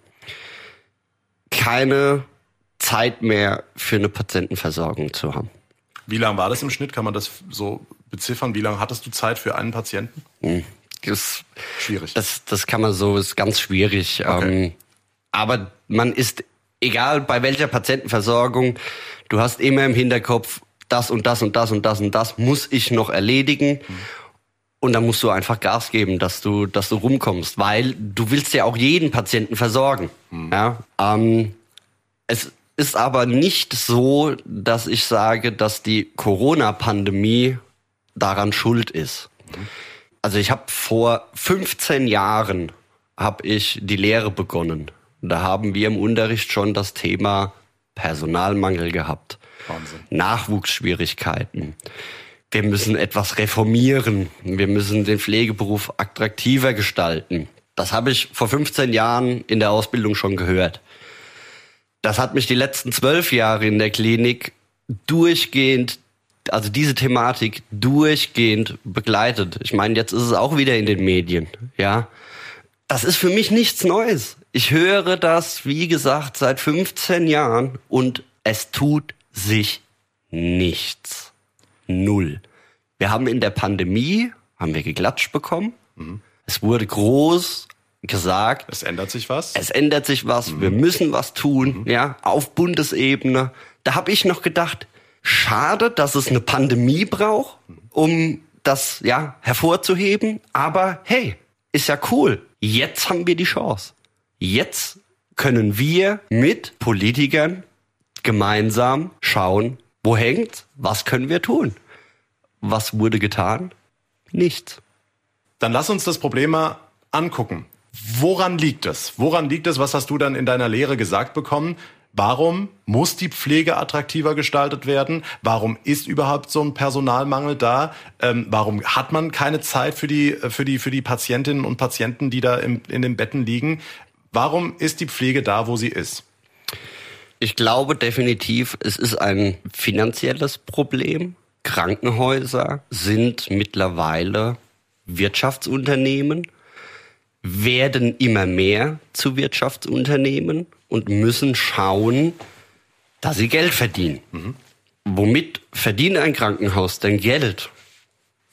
keine 1.50 2.24
Zeit 2.78 3.22
mehr 3.22 3.64
für 3.76 3.96
eine 3.96 4.08
Patientenversorgung 4.08 5.12
zu 5.12 5.34
haben. 5.34 5.50
Wie 6.06 6.18
lange 6.18 6.38
war 6.38 6.48
das 6.48 6.62
im 6.62 6.70
Schnitt? 6.70 6.92
Kann 6.92 7.04
man 7.04 7.14
das 7.14 7.30
so 7.50 7.86
beziffern? 8.10 8.54
Wie 8.54 8.60
lange 8.60 8.80
hattest 8.80 9.06
du 9.06 9.10
Zeit 9.10 9.38
für 9.38 9.54
einen 9.54 9.70
Patienten? 9.70 10.22
Hm. 10.42 10.64
Das, 11.02 11.44
schwierig. 11.78 12.14
Das, 12.14 12.44
das 12.44 12.66
kann 12.66 12.80
man 12.80 12.92
so, 12.92 13.16
ist 13.16 13.36
ganz 13.36 13.60
schwierig. 13.60 14.24
Okay. 14.26 14.64
Ähm, 14.64 14.72
aber 15.32 15.70
man 15.88 16.12
ist, 16.12 16.44
egal 16.80 17.20
bei 17.20 17.42
welcher 17.42 17.68
Patientenversorgung, 17.68 18.78
du 19.28 19.40
hast 19.40 19.60
immer 19.60 19.84
im 19.84 19.94
Hinterkopf, 19.94 20.60
das 20.88 21.10
und 21.10 21.26
das 21.26 21.42
und 21.42 21.56
das 21.56 21.70
und 21.70 21.86
das 21.86 22.00
und 22.00 22.14
das 22.14 22.36
muss 22.36 22.68
ich 22.70 22.90
noch 22.90 23.10
erledigen. 23.10 23.80
Mhm. 23.86 23.98
Und 24.80 24.94
dann 24.94 25.04
musst 25.04 25.22
du 25.22 25.28
einfach 25.28 25.60
Gas 25.60 25.90
geben, 25.90 26.18
dass 26.18 26.40
du, 26.40 26.64
dass 26.64 26.88
du 26.88 26.96
rumkommst, 26.96 27.58
weil 27.58 27.94
du 27.94 28.30
willst 28.30 28.54
ja 28.54 28.64
auch 28.64 28.78
jeden 28.78 29.10
Patienten 29.10 29.54
versorgen. 29.54 30.10
Mhm. 30.30 30.50
Ja, 30.50 30.78
ähm, 30.98 31.54
es 32.26 32.50
ist 32.76 32.96
aber 32.96 33.26
nicht 33.26 33.74
so, 33.74 34.34
dass 34.46 34.86
ich 34.86 35.04
sage, 35.04 35.52
dass 35.52 35.82
die 35.82 36.10
Corona-Pandemie 36.16 37.58
daran 38.14 38.54
schuld 38.54 38.90
ist. 38.90 39.28
Mhm. 39.54 39.68
Also 40.22 40.38
ich 40.38 40.50
habe 40.50 40.62
vor 40.66 41.28
15 41.34 42.06
Jahren 42.06 42.72
habe 43.18 43.46
ich 43.46 43.80
die 43.82 43.96
Lehre 43.96 44.30
begonnen. 44.30 44.90
Da 45.20 45.42
haben 45.42 45.74
wir 45.74 45.88
im 45.88 45.98
Unterricht 45.98 46.50
schon 46.50 46.72
das 46.72 46.94
Thema 46.94 47.52
Personalmangel 47.94 48.92
gehabt. 48.92 49.38
Wahnsinn. 49.68 50.00
Nachwuchsschwierigkeiten 50.08 51.74
wir 52.50 52.62
müssen 52.62 52.96
etwas 52.96 53.38
reformieren, 53.38 54.28
wir 54.42 54.66
müssen 54.66 55.04
den 55.04 55.18
Pflegeberuf 55.18 55.92
attraktiver 55.98 56.74
gestalten. 56.74 57.48
Das 57.76 57.92
habe 57.92 58.10
ich 58.10 58.28
vor 58.32 58.48
15 58.48 58.92
Jahren 58.92 59.44
in 59.46 59.60
der 59.60 59.70
Ausbildung 59.70 60.14
schon 60.14 60.36
gehört. 60.36 60.80
Das 62.02 62.18
hat 62.18 62.34
mich 62.34 62.46
die 62.46 62.54
letzten 62.54 62.92
zwölf 62.92 63.32
Jahre 63.32 63.66
in 63.66 63.78
der 63.78 63.90
Klinik 63.90 64.52
durchgehend, 65.06 65.98
also 66.50 66.68
diese 66.68 66.94
Thematik 66.94 67.62
durchgehend 67.70 68.78
begleitet. 68.84 69.58
Ich 69.62 69.72
meine, 69.72 69.94
jetzt 69.94 70.12
ist 70.12 70.22
es 70.22 70.32
auch 70.32 70.56
wieder 70.56 70.76
in 70.76 70.86
den 70.86 71.04
Medien, 71.04 71.46
ja. 71.76 72.08
Das 72.88 73.04
ist 73.04 73.16
für 73.16 73.30
mich 73.30 73.52
nichts 73.52 73.84
Neues. 73.84 74.36
Ich 74.50 74.72
höre 74.72 75.16
das, 75.16 75.64
wie 75.64 75.86
gesagt, 75.86 76.36
seit 76.36 76.58
15 76.58 77.28
Jahren 77.28 77.78
und 77.88 78.24
es 78.42 78.72
tut 78.72 79.14
sich 79.30 79.80
nichts. 80.30 81.29
Null. 81.90 82.40
Wir 82.98 83.10
haben 83.10 83.26
in 83.26 83.40
der 83.40 83.50
Pandemie, 83.50 84.32
haben 84.56 84.74
wir 84.74 84.82
geklatscht 84.82 85.32
bekommen. 85.32 85.74
Mhm. 85.96 86.20
Es 86.46 86.62
wurde 86.62 86.86
groß 86.86 87.68
gesagt. 88.02 88.66
Es 88.70 88.82
ändert 88.82 89.10
sich 89.10 89.28
was. 89.28 89.54
Es 89.54 89.70
ändert 89.70 90.06
sich 90.06 90.26
was. 90.26 90.52
Mhm. 90.52 90.60
Wir 90.60 90.70
müssen 90.70 91.12
was 91.12 91.34
tun, 91.34 91.80
mhm. 91.80 91.90
ja, 91.90 92.16
auf 92.22 92.54
Bundesebene. 92.54 93.52
Da 93.84 93.94
habe 93.94 94.12
ich 94.12 94.24
noch 94.24 94.42
gedacht, 94.42 94.86
schade, 95.22 95.90
dass 95.90 96.14
es 96.14 96.28
eine 96.28 96.40
Pandemie 96.40 97.04
braucht, 97.04 97.58
um 97.90 98.40
das 98.62 99.00
ja 99.04 99.36
hervorzuheben. 99.40 100.40
Aber 100.52 101.00
hey, 101.04 101.36
ist 101.72 101.88
ja 101.88 101.98
cool. 102.10 102.46
Jetzt 102.60 103.08
haben 103.08 103.26
wir 103.26 103.36
die 103.36 103.44
Chance. 103.44 103.94
Jetzt 104.38 104.98
können 105.36 105.78
wir 105.78 106.20
mit 106.28 106.78
Politikern 106.78 107.62
gemeinsam 108.22 109.10
schauen, 109.20 109.78
wo 110.02 110.16
hängt, 110.16 110.66
was 110.74 111.04
können 111.04 111.28
wir 111.28 111.42
tun. 111.42 111.74
Was 112.60 112.98
wurde 112.98 113.18
getan? 113.18 113.72
Nichts. 114.32 114.80
Dann 115.58 115.72
lass 115.72 115.90
uns 115.90 116.04
das 116.04 116.18
Problem 116.18 116.50
mal 116.50 116.78
angucken. 117.10 117.66
Woran 118.18 118.58
liegt 118.58 118.86
es? 118.86 119.14
Woran 119.18 119.50
liegt 119.50 119.66
es? 119.66 119.78
Was 119.78 119.94
hast 119.94 120.10
du 120.10 120.18
dann 120.18 120.34
in 120.34 120.46
deiner 120.46 120.68
Lehre 120.68 120.96
gesagt 120.96 121.34
bekommen? 121.34 121.76
Warum 122.12 122.68
muss 122.86 123.16
die 123.16 123.28
Pflege 123.28 123.76
attraktiver 123.76 124.34
gestaltet 124.34 124.86
werden? 124.86 125.22
Warum 125.42 125.78
ist 125.84 126.08
überhaupt 126.08 126.50
so 126.50 126.62
ein 126.62 126.74
Personalmangel 126.74 127.54
da? 127.54 127.94
Ähm, 128.20 128.46
warum 128.50 128.82
hat 128.82 129.12
man 129.12 129.30
keine 129.30 129.60
Zeit 129.60 129.94
für 129.94 130.08
die, 130.08 130.32
für 130.32 130.64
die, 130.64 130.78
für 130.78 130.90
die 130.90 131.02
Patientinnen 131.02 131.64
und 131.64 131.76
Patienten, 131.76 132.30
die 132.30 132.40
da 132.40 132.56
im, 132.56 132.82
in 132.88 133.02
den 133.02 133.16
Betten 133.16 133.46
liegen? 133.46 133.80
Warum 134.32 134.76
ist 134.78 135.00
die 135.00 135.06
Pflege 135.06 135.42
da, 135.42 135.66
wo 135.66 135.76
sie 135.76 135.88
ist? 135.88 136.24
Ich 137.40 137.56
glaube 137.56 137.96
definitiv, 137.96 138.76
es 138.80 138.96
ist 138.96 139.16
ein 139.16 139.56
finanzielles 139.72 140.58
Problem. 140.58 141.34
Krankenhäuser 141.64 142.84
sind 142.90 143.50
mittlerweile 143.50 144.56
Wirtschaftsunternehmen 145.06 146.46
werden 147.42 148.16
immer 148.18 148.46
mehr 148.46 148.98
zu 149.12 149.36
Wirtschaftsunternehmen 149.36 150.66
und 150.88 151.08
müssen 151.08 151.54
schauen, 151.54 152.34
dass 153.20 153.36
sie 153.36 153.48
Geld 153.48 153.72
verdienen. 153.72 154.20
Mhm. 154.32 154.54
Womit 155.04 155.60
verdient 155.72 156.18
ein 156.18 156.32
Krankenhaus 156.32 156.98
denn 156.98 157.18
Geld? 157.18 157.70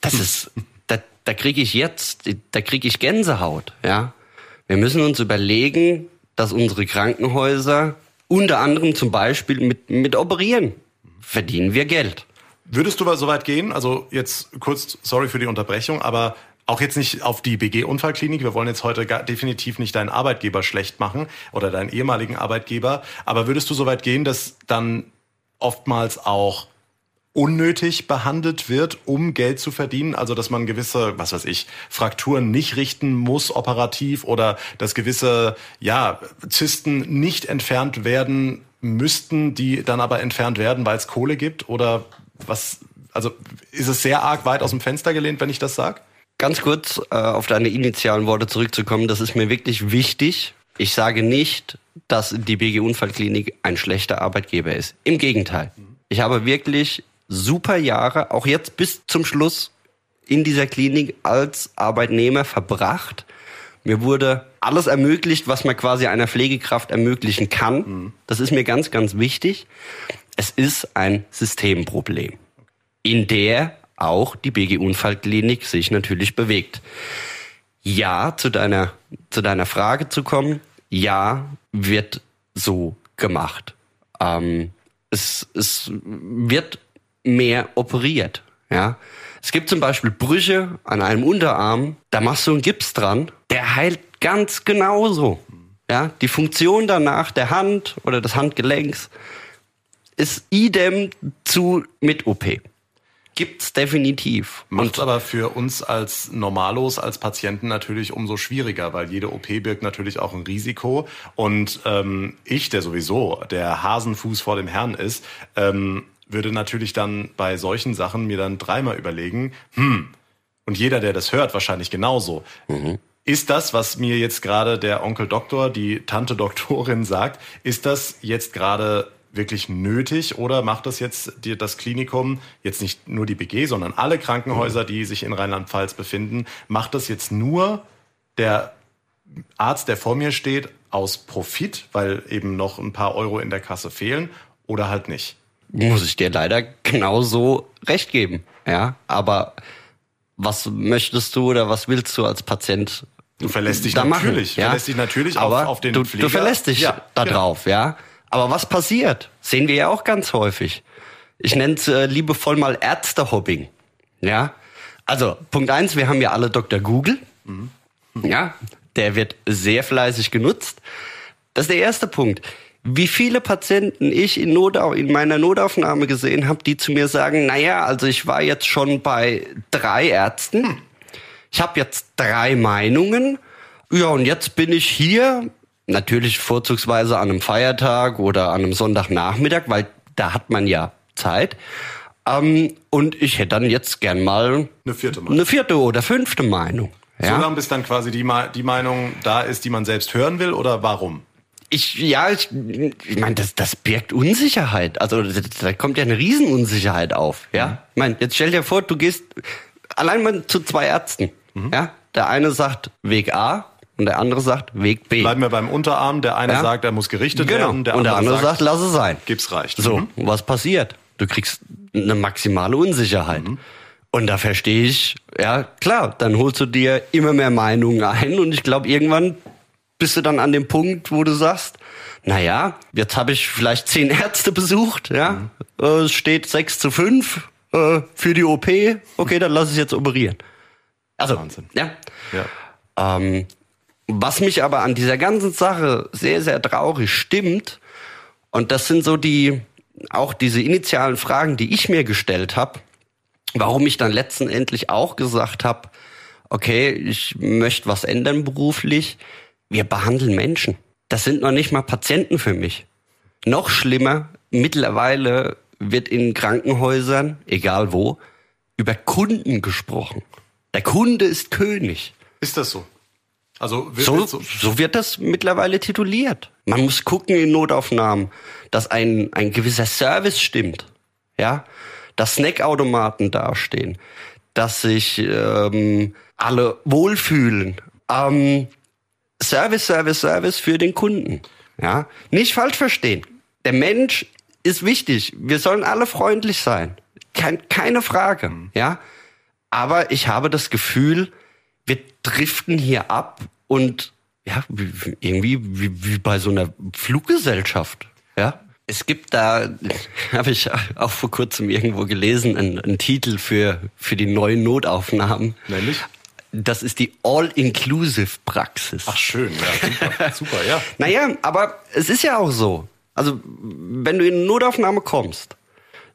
Das 0.00 0.14
ist, 0.14 0.50
da, 0.86 0.98
da 1.24 1.34
kriege 1.34 1.60
ich 1.60 1.74
jetzt, 1.74 2.28
da 2.52 2.60
kriege 2.60 2.88
ich 2.88 2.98
Gänsehaut. 2.98 3.72
Ja, 3.84 4.14
wir 4.66 4.76
müssen 4.76 5.02
uns 5.02 5.20
überlegen, 5.20 6.06
dass 6.36 6.52
unsere 6.52 6.86
Krankenhäuser 6.86 7.96
unter 8.28 8.58
anderem 8.60 8.94
zum 8.94 9.10
Beispiel 9.10 9.60
mit 9.60 9.90
mit 9.90 10.14
operieren 10.14 10.74
verdienen 11.20 11.74
wir 11.74 11.84
Geld. 11.84 12.26
Würdest 12.64 13.00
du 13.00 13.04
mal 13.04 13.16
so 13.16 13.26
weit 13.26 13.44
gehen? 13.44 13.72
Also 13.72 14.06
jetzt 14.10 14.60
kurz, 14.60 14.98
sorry 15.02 15.28
für 15.28 15.38
die 15.38 15.46
Unterbrechung, 15.46 16.00
aber 16.00 16.36
auch 16.66 16.82
jetzt 16.82 16.98
nicht 16.98 17.22
auf 17.22 17.40
die 17.40 17.56
BG-Unfallklinik. 17.56 18.42
Wir 18.42 18.52
wollen 18.52 18.68
jetzt 18.68 18.84
heute 18.84 19.06
definitiv 19.24 19.78
nicht 19.78 19.94
deinen 19.94 20.10
Arbeitgeber 20.10 20.62
schlecht 20.62 21.00
machen 21.00 21.26
oder 21.52 21.70
deinen 21.70 21.88
ehemaligen 21.88 22.36
Arbeitgeber. 22.36 23.02
Aber 23.24 23.46
würdest 23.46 23.70
du 23.70 23.74
so 23.74 23.86
weit 23.86 24.02
gehen, 24.02 24.24
dass 24.24 24.56
dann 24.66 25.04
oftmals 25.58 26.18
auch 26.18 26.66
unnötig 27.38 28.08
behandelt 28.08 28.68
wird, 28.68 28.98
um 29.04 29.32
Geld 29.32 29.60
zu 29.60 29.70
verdienen? 29.70 30.16
Also, 30.16 30.34
dass 30.34 30.50
man 30.50 30.66
gewisse, 30.66 31.16
was 31.18 31.32
weiß 31.32 31.44
ich, 31.44 31.68
Frakturen 31.88 32.50
nicht 32.50 32.74
richten 32.74 33.14
muss 33.14 33.54
operativ 33.54 34.24
oder 34.24 34.58
dass 34.78 34.96
gewisse, 34.96 35.54
ja, 35.78 36.18
Zysten 36.48 37.20
nicht 37.20 37.44
entfernt 37.44 38.04
werden 38.04 38.64
müssten, 38.80 39.54
die 39.54 39.84
dann 39.84 40.00
aber 40.00 40.20
entfernt 40.20 40.58
werden, 40.58 40.84
weil 40.84 40.96
es 40.96 41.06
Kohle 41.06 41.36
gibt? 41.36 41.68
Oder 41.68 42.04
was, 42.44 42.80
also 43.12 43.30
ist 43.70 43.86
es 43.86 44.02
sehr 44.02 44.24
arg 44.24 44.44
weit 44.44 44.60
aus 44.60 44.70
dem 44.70 44.80
Fenster 44.80 45.14
gelehnt, 45.14 45.40
wenn 45.40 45.48
ich 45.48 45.60
das 45.60 45.76
sage? 45.76 46.00
Ganz 46.38 46.60
kurz 46.60 47.00
äh, 47.10 47.14
auf 47.14 47.46
deine 47.46 47.68
initialen 47.68 48.26
Worte 48.26 48.48
zurückzukommen, 48.48 49.06
das 49.06 49.20
ist 49.20 49.36
mir 49.36 49.48
wirklich 49.48 49.92
wichtig. 49.92 50.54
Ich 50.76 50.92
sage 50.92 51.22
nicht, 51.22 51.78
dass 52.08 52.34
die 52.36 52.56
BG 52.56 52.80
Unfallklinik 52.80 53.54
ein 53.62 53.76
schlechter 53.76 54.22
Arbeitgeber 54.22 54.74
ist. 54.74 54.96
Im 55.04 55.18
Gegenteil. 55.18 55.70
Ich 56.08 56.20
habe 56.20 56.44
wirklich 56.44 57.04
super 57.28 57.76
Jahre, 57.76 58.30
auch 58.30 58.46
jetzt 58.46 58.76
bis 58.76 59.06
zum 59.06 59.24
Schluss 59.24 59.70
in 60.26 60.44
dieser 60.44 60.66
Klinik 60.66 61.16
als 61.22 61.70
Arbeitnehmer 61.76 62.44
verbracht. 62.44 63.24
Mir 63.84 64.02
wurde 64.02 64.46
alles 64.60 64.86
ermöglicht, 64.86 65.46
was 65.46 65.64
man 65.64 65.76
quasi 65.76 66.06
einer 66.06 66.26
Pflegekraft 66.26 66.90
ermöglichen 66.90 67.48
kann. 67.48 68.12
Das 68.26 68.40
ist 68.40 68.50
mir 68.50 68.64
ganz, 68.64 68.90
ganz 68.90 69.16
wichtig. 69.16 69.66
Es 70.36 70.50
ist 70.50 70.96
ein 70.96 71.24
Systemproblem, 71.30 72.34
in 73.02 73.26
der 73.26 73.76
auch 73.96 74.36
die 74.36 74.50
BG 74.50 74.78
Unfallklinik 74.78 75.64
sich 75.64 75.90
natürlich 75.90 76.36
bewegt. 76.36 76.82
Ja, 77.82 78.36
zu 78.36 78.50
deiner, 78.50 78.92
zu 79.30 79.42
deiner 79.42 79.66
Frage 79.66 80.08
zu 80.08 80.22
kommen, 80.22 80.60
ja, 80.90 81.48
wird 81.72 82.20
so 82.54 82.96
gemacht. 83.16 83.74
Ähm, 84.20 84.70
es, 85.10 85.48
es 85.54 85.90
wird 86.04 86.78
mehr 87.24 87.68
operiert. 87.74 88.42
Ja, 88.70 88.98
es 89.42 89.52
gibt 89.52 89.68
zum 89.68 89.80
Beispiel 89.80 90.10
Brüche 90.10 90.78
an 90.84 91.02
einem 91.02 91.24
Unterarm, 91.24 91.96
da 92.10 92.20
machst 92.20 92.46
du 92.46 92.52
einen 92.52 92.62
Gips 92.62 92.92
dran, 92.92 93.30
der 93.50 93.76
heilt 93.76 94.20
ganz 94.20 94.64
genauso. 94.64 95.38
Ja, 95.90 96.10
die 96.20 96.28
Funktion 96.28 96.86
danach 96.86 97.30
der 97.30 97.50
Hand 97.50 97.96
oder 98.04 98.20
des 98.20 98.36
Handgelenks 98.36 99.08
ist 100.16 100.44
idem 100.50 101.10
zu 101.44 101.84
mit 102.00 102.26
OP. 102.26 102.44
Gibt's 103.34 103.72
definitiv. 103.72 104.64
Macht 104.68 104.98
aber 104.98 105.20
für 105.20 105.50
uns 105.50 105.82
als 105.84 106.32
Normalos, 106.32 106.98
als 106.98 107.18
Patienten 107.18 107.68
natürlich 107.68 108.12
umso 108.12 108.36
schwieriger, 108.36 108.92
weil 108.92 109.12
jede 109.12 109.32
OP 109.32 109.46
birgt 109.46 109.82
natürlich 109.84 110.18
auch 110.18 110.34
ein 110.34 110.42
Risiko. 110.42 111.06
Und 111.36 111.78
ähm, 111.84 112.36
ich, 112.44 112.68
der 112.68 112.82
sowieso 112.82 113.40
der 113.48 113.84
Hasenfuß 113.84 114.40
vor 114.40 114.56
dem 114.56 114.66
Herrn 114.66 114.94
ist, 114.94 115.24
ähm, 115.54 116.02
würde 116.28 116.52
natürlich 116.52 116.92
dann 116.92 117.30
bei 117.36 117.56
solchen 117.56 117.94
Sachen 117.94 118.26
mir 118.26 118.36
dann 118.36 118.58
dreimal 118.58 118.96
überlegen, 118.96 119.52
hm, 119.74 120.08
und 120.66 120.76
jeder, 120.76 121.00
der 121.00 121.14
das 121.14 121.32
hört, 121.32 121.54
wahrscheinlich 121.54 121.90
genauso. 121.90 122.44
Mhm. 122.68 122.98
Ist 123.24 123.48
das, 123.50 123.72
was 123.72 123.96
mir 123.96 124.18
jetzt 124.18 124.42
gerade 124.42 124.78
der 124.78 125.02
Onkel 125.02 125.26
Doktor, 125.26 125.70
die 125.70 126.00
Tante 126.04 126.36
Doktorin 126.36 127.04
sagt, 127.04 127.40
ist 127.62 127.86
das 127.86 128.18
jetzt 128.20 128.52
gerade 128.52 129.10
wirklich 129.32 129.70
nötig 129.70 130.36
oder 130.36 130.60
macht 130.60 130.84
das 130.84 131.00
jetzt 131.00 131.32
die, 131.44 131.56
das 131.56 131.78
Klinikum, 131.78 132.40
jetzt 132.62 132.82
nicht 132.82 133.08
nur 133.08 133.24
die 133.24 133.34
BG, 133.34 133.64
sondern 133.64 133.94
alle 133.94 134.18
Krankenhäuser, 134.18 134.84
die 134.84 135.06
sich 135.06 135.22
in 135.22 135.32
Rheinland-Pfalz 135.32 135.94
befinden, 135.94 136.44
macht 136.68 136.94
das 136.94 137.08
jetzt 137.08 137.32
nur 137.32 137.82
der 138.36 138.74
Arzt, 139.56 139.88
der 139.88 139.96
vor 139.96 140.14
mir 140.14 140.32
steht, 140.32 140.68
aus 140.90 141.16
Profit, 141.16 141.86
weil 141.92 142.22
eben 142.28 142.56
noch 142.56 142.78
ein 142.78 142.92
paar 142.92 143.14
Euro 143.14 143.38
in 143.38 143.48
der 143.48 143.60
Kasse 143.60 143.90
fehlen 143.90 144.28
oder 144.66 144.90
halt 144.90 145.08
nicht? 145.08 145.37
Muss 145.70 146.04
ich 146.04 146.16
dir 146.16 146.30
leider 146.30 146.62
genauso 146.82 147.70
recht 147.86 148.10
geben. 148.10 148.44
Ja, 148.66 148.96
aber 149.06 149.54
was 150.36 150.66
möchtest 150.66 151.34
du 151.36 151.50
oder 151.50 151.68
was 151.68 151.88
willst 151.88 152.16
du 152.16 152.24
als 152.24 152.42
Patient 152.42 153.06
Du 153.38 153.48
verlässt 153.48 153.84
dich 153.84 153.94
natürlich, 153.94 154.56
machen, 154.56 154.62
ja? 154.62 154.66
verlässt 154.66 154.88
dich 154.88 154.96
natürlich 154.96 155.38
aber 155.38 155.62
auf, 155.62 155.68
auf 155.68 155.80
den 155.80 155.92
du, 155.92 156.04
Pfleger. 156.04 156.24
Du 156.24 156.28
verlässt 156.28 156.66
dich 156.66 156.80
ja, 156.80 157.02
da 157.14 157.24
genau. 157.24 157.36
drauf, 157.36 157.66
ja. 157.66 157.96
Aber 158.30 158.50
was 158.50 158.66
passiert? 158.66 159.30
Sehen 159.40 159.68
wir 159.68 159.76
ja 159.76 159.88
auch 159.88 160.04
ganz 160.04 160.32
häufig. 160.32 160.82
Ich 161.38 161.54
nenne 161.54 161.74
es 161.74 161.86
äh, 161.86 162.06
liebevoll 162.06 162.56
mal 162.56 162.76
Ärztehobbing. 162.80 163.68
Ja. 164.20 164.54
Also, 165.06 165.36
Punkt 165.50 165.70
eins, 165.70 165.96
wir 165.96 166.08
haben 166.08 166.20
ja 166.20 166.32
alle 166.32 166.50
Dr. 166.50 166.80
Google. 166.80 167.18
Mhm. 167.44 167.70
Ja. 168.24 168.54
Der 168.96 169.14
wird 169.14 169.36
sehr 169.46 169.84
fleißig 169.84 170.32
genutzt. 170.32 170.82
Das 171.54 171.64
ist 171.64 171.70
der 171.70 171.78
erste 171.78 172.08
Punkt. 172.08 172.42
Wie 172.84 173.06
viele 173.06 173.40
Patienten 173.40 174.12
ich 174.12 174.40
in, 174.40 174.52
Notau 174.52 174.92
in 174.92 175.12
meiner 175.12 175.38
Notaufnahme 175.38 176.06
gesehen 176.06 176.48
habe, 176.48 176.62
die 176.64 176.76
zu 176.76 176.92
mir 176.92 177.08
sagen, 177.08 177.46
naja, 177.46 177.84
also 177.84 178.06
ich 178.06 178.26
war 178.26 178.40
jetzt 178.40 178.66
schon 178.66 179.02
bei 179.02 179.46
drei 179.70 180.08
Ärzten. 180.08 180.80
Ich 181.50 181.60
habe 181.60 181.78
jetzt 181.78 182.12
drei 182.16 182.56
Meinungen. 182.56 183.38
Ja, 183.90 184.08
und 184.08 184.24
jetzt 184.24 184.54
bin 184.56 184.72
ich 184.72 184.86
hier 184.88 185.50
Natürlich 185.90 186.38
vorzugsweise 186.38 187.18
an 187.18 187.30
einem 187.30 187.40
Feiertag 187.40 188.18
oder 188.18 188.50
an 188.50 188.62
einem 188.62 188.74
Sonntagnachmittag, 188.74 189.62
weil 189.68 189.86
da 190.16 190.34
hat 190.34 190.50
man 190.50 190.66
ja 190.66 190.92
Zeit. 191.14 191.56
Ähm, 192.26 192.74
und 192.90 193.20
ich 193.22 193.38
hätte 193.38 193.48
dann 193.48 193.70
jetzt 193.70 194.02
gern 194.02 194.22
mal 194.22 194.68
eine 194.84 194.94
vierte 194.94 195.22
Meinung. 195.22 195.38
Eine 195.38 195.46
vierte 195.46 195.78
oder 195.78 196.02
fünfte 196.02 196.42
Meinung. 196.42 196.92
Ja? 197.18 197.36
So 197.36 197.40
lange 197.40 197.56
bis 197.56 197.68
dann 197.68 197.84
quasi 197.84 198.10
die, 198.10 198.22
die 198.54 198.62
Meinung 198.62 199.14
da 199.22 199.40
ist, 199.40 199.64
die 199.64 199.70
man 199.70 199.86
selbst 199.86 200.12
hören 200.12 200.38
will 200.38 200.52
oder 200.52 200.82
warum? 200.82 201.22
Ich, 201.70 201.96
ja, 201.96 202.30
ich, 202.30 202.48
ich 203.06 203.18
meine, 203.18 203.34
das, 203.34 203.54
das 203.54 203.76
birgt 203.76 204.12
Unsicherheit. 204.12 205.00
Also 205.00 205.22
da 205.22 205.72
kommt 205.74 205.98
ja 205.98 206.04
eine 206.04 206.16
Riesenunsicherheit 206.16 207.12
auf. 207.12 207.48
Ja, 207.52 207.66
mhm. 207.66 207.72
ich 207.94 207.96
meine, 207.96 208.16
jetzt 208.20 208.34
stell 208.34 208.50
dir 208.50 208.62
vor, 208.62 208.82
du 208.82 208.96
gehst 208.96 209.24
allein 209.94 210.22
mal 210.22 210.46
zu 210.46 210.60
zwei 210.60 210.86
Ärzten. 210.86 211.30
Mhm. 211.54 211.70
Ja, 211.72 211.92
der 212.14 212.28
eine 212.28 212.52
sagt 212.52 212.90
Weg 213.02 213.34
A 213.34 213.66
und 213.98 214.06
der 214.06 214.18
andere 214.18 214.40
sagt 214.40 214.70
Weg 214.80 215.08
B. 215.08 215.20
Bleiben 215.20 215.42
wir 215.42 215.50
beim 215.50 215.68
Unterarm. 215.68 216.22
Der 216.22 216.36
eine 216.36 216.54
ja? 216.54 216.62
sagt, 216.62 216.84
er 216.84 216.92
muss 216.92 217.08
gerichtet 217.08 217.48
genau. 217.48 217.66
werden. 217.66 217.84
Der 217.84 217.96
und 217.96 218.04
der 218.04 218.16
andere 218.16 218.36
sagt, 218.36 218.44
sagt, 218.44 218.60
lass 218.60 218.80
es 218.80 218.92
sein. 218.92 219.16
Gib's 219.26 219.52
reicht. 219.52 219.76
So, 219.76 219.98
mhm. 219.98 220.08
was 220.16 220.44
passiert? 220.44 220.94
Du 221.18 221.26
kriegst 221.26 221.60
eine 221.94 222.14
maximale 222.14 222.76
Unsicherheit. 222.76 223.46
Mhm. 223.46 223.58
Und 224.10 224.26
da 224.26 224.38
verstehe 224.38 224.84
ich, 224.84 225.16
ja 225.38 225.64
klar, 225.80 226.14
dann 226.16 226.38
holst 226.38 226.60
du 226.60 226.66
dir 226.66 227.02
immer 227.12 227.34
mehr 227.34 227.50
Meinungen 227.50 228.02
ein 228.02 228.38
und 228.38 228.52
ich 228.52 228.62
glaube, 228.62 228.88
irgendwann 228.88 229.36
bist 229.98 230.16
du 230.16 230.22
dann 230.22 230.38
an 230.38 230.52
dem 230.52 230.68
Punkt, 230.68 231.10
wo 231.10 231.24
du 231.24 231.32
sagst, 231.32 231.78
naja, 232.24 232.78
jetzt 232.92 233.16
habe 233.16 233.32
ich 233.32 233.48
vielleicht 233.48 233.88
zehn 233.88 234.10
Ärzte 234.10 234.52
besucht, 234.52 235.10
ja, 235.10 235.32
mhm. 235.32 235.50
Äh, 235.80 236.04
es 236.04 236.12
steht 236.12 236.46
sechs 236.46 236.78
zu 236.78 236.90
fünf 236.90 237.48
äh, 237.72 238.00
für 238.14 238.34
die 238.34 238.44
OP, 238.44 238.66
okay, 239.16 239.38
dann 239.38 239.52
lass 239.52 239.70
ich 239.70 239.76
jetzt 239.76 239.94
operieren. 239.94 240.36
Also, 241.16 241.36
Wahnsinn. 241.36 241.66
ja. 241.74 241.90
ja. 242.32 243.16
Ähm, 243.16 243.46
was 244.08 244.40
mich 244.40 244.64
aber 244.64 244.80
an 244.80 244.94
dieser 244.94 245.18
ganzen 245.18 245.52
Sache 245.52 246.08
sehr, 246.12 246.42
sehr 246.42 246.60
traurig 246.62 247.12
stimmt, 247.12 247.78
und 248.50 248.72
das 248.72 248.86
sind 248.86 249.04
so 249.04 249.16
die, 249.16 249.60
auch 250.10 250.32
diese 250.32 250.62
initialen 250.62 251.16
Fragen, 251.16 251.56
die 251.56 251.74
ich 251.74 251.88
mir 251.88 252.04
gestellt 252.04 252.56
habe, 252.56 252.80
warum 253.54 253.86
ich 253.86 253.96
dann 253.96 254.12
letztendlich 254.12 254.90
auch 254.90 255.16
gesagt 255.16 255.64
habe, 255.64 255.90
okay, 256.48 256.90
ich 256.90 257.36
möchte 257.38 257.88
was 257.88 258.04
ändern 258.04 258.44
beruflich. 258.44 259.18
Wir 259.68 259.84
behandeln 259.84 260.34
Menschen. 260.34 260.76
Das 261.08 261.24
sind 261.24 261.42
noch 261.42 261.52
nicht 261.52 261.72
mal 261.72 261.82
Patienten 261.82 262.38
für 262.38 262.54
mich. 262.54 262.86
Noch 263.44 263.70
schlimmer, 263.70 264.28
mittlerweile 264.50 265.56
wird 265.78 266.08
in 266.08 266.34
Krankenhäusern, 266.34 267.38
egal 267.46 267.92
wo, 267.92 268.18
über 268.76 268.94
Kunden 268.94 269.62
gesprochen. 269.62 270.22
Der 270.74 270.82
Kunde 270.82 271.24
ist 271.24 271.50
König. 271.50 272.14
Ist 272.40 272.56
das 272.56 272.70
so? 272.70 272.84
Also 273.58 273.96
wird 273.96 274.06
so, 274.06 274.26
so, 274.26 274.40
so 274.40 274.78
wird 274.78 274.94
das 274.94 275.18
mittlerweile 275.18 275.80
tituliert. 275.80 276.50
Man 276.64 276.82
muss 276.82 277.04
gucken 277.04 277.36
in 277.36 277.50
Notaufnahmen, 277.50 278.30
dass 278.70 278.88
ein, 278.88 279.32
ein 279.32 279.50
gewisser 279.50 279.86
Service 279.86 280.40
stimmt. 280.40 280.86
Ja, 281.38 281.64
dass 282.16 282.34
Snackautomaten 282.34 283.30
dastehen, 283.30 283.98
dass 284.54 284.82
sich 284.82 285.18
ähm, 285.18 286.14
alle 286.36 286.78
wohlfühlen. 286.84 287.76
Ähm, 288.10 288.68
Service, 289.42 289.86
Service, 289.86 290.20
Service 290.20 290.58
für 290.58 290.78
den 290.78 290.94
Kunden. 290.94 291.40
Ja, 291.80 292.08
nicht 292.30 292.54
falsch 292.54 292.76
verstehen. 292.76 293.24
Der 293.64 293.72
Mensch 293.72 294.26
ist 294.62 294.84
wichtig. 294.84 295.32
Wir 295.38 295.58
sollen 295.58 295.84
alle 295.84 296.06
freundlich 296.06 296.60
sein. 296.60 296.96
Kein, 297.34 297.68
keine 297.68 298.02
Frage. 298.02 298.52
Ja, 298.74 298.98
aber 299.70 300.10
ich 300.10 300.28
habe 300.28 300.50
das 300.50 300.70
Gefühl, 300.70 301.32
wir 301.86 301.98
driften 302.22 302.78
hier 302.78 303.10
ab 303.10 303.40
und 303.66 304.12
ja, 304.44 304.64
irgendwie 305.20 305.58
wie, 305.62 306.04
wie 306.04 306.18
bei 306.18 306.38
so 306.38 306.50
einer 306.50 306.72
Fluggesellschaft. 306.94 308.08
Ja, 308.36 308.60
es 308.88 309.06
gibt 309.06 309.34
da, 309.34 309.68
habe 310.32 310.50
ich 310.50 310.70
auch 310.96 311.10
vor 311.10 311.30
kurzem 311.30 311.70
irgendwo 311.70 312.06
gelesen, 312.06 312.56
einen, 312.56 312.80
einen 312.80 312.98
Titel 312.98 313.38
für, 313.38 313.80
für 313.94 314.16
die 314.16 314.26
neuen 314.26 314.64
Notaufnahmen. 314.64 315.54
Nämlich? 315.68 315.98
Das 316.52 316.82
ist 316.82 316.98
die 316.98 317.12
All-Inclusive-Praxis. 317.22 319.04
Ach 319.06 319.16
schön, 319.16 319.52
ja, 319.52 319.88
super, 319.88 320.32
super, 320.34 320.64
ja. 320.66 320.82
naja, 320.96 321.36
aber 321.42 321.82
es 321.92 322.08
ist 322.08 322.22
ja 322.22 322.38
auch 322.38 322.50
so. 322.50 322.88
Also, 323.14 323.40
wenn 323.44 324.18
du 324.18 324.26
in 324.26 324.34
eine 324.34 324.44
Notaufnahme 324.44 325.00
kommst, 325.00 325.56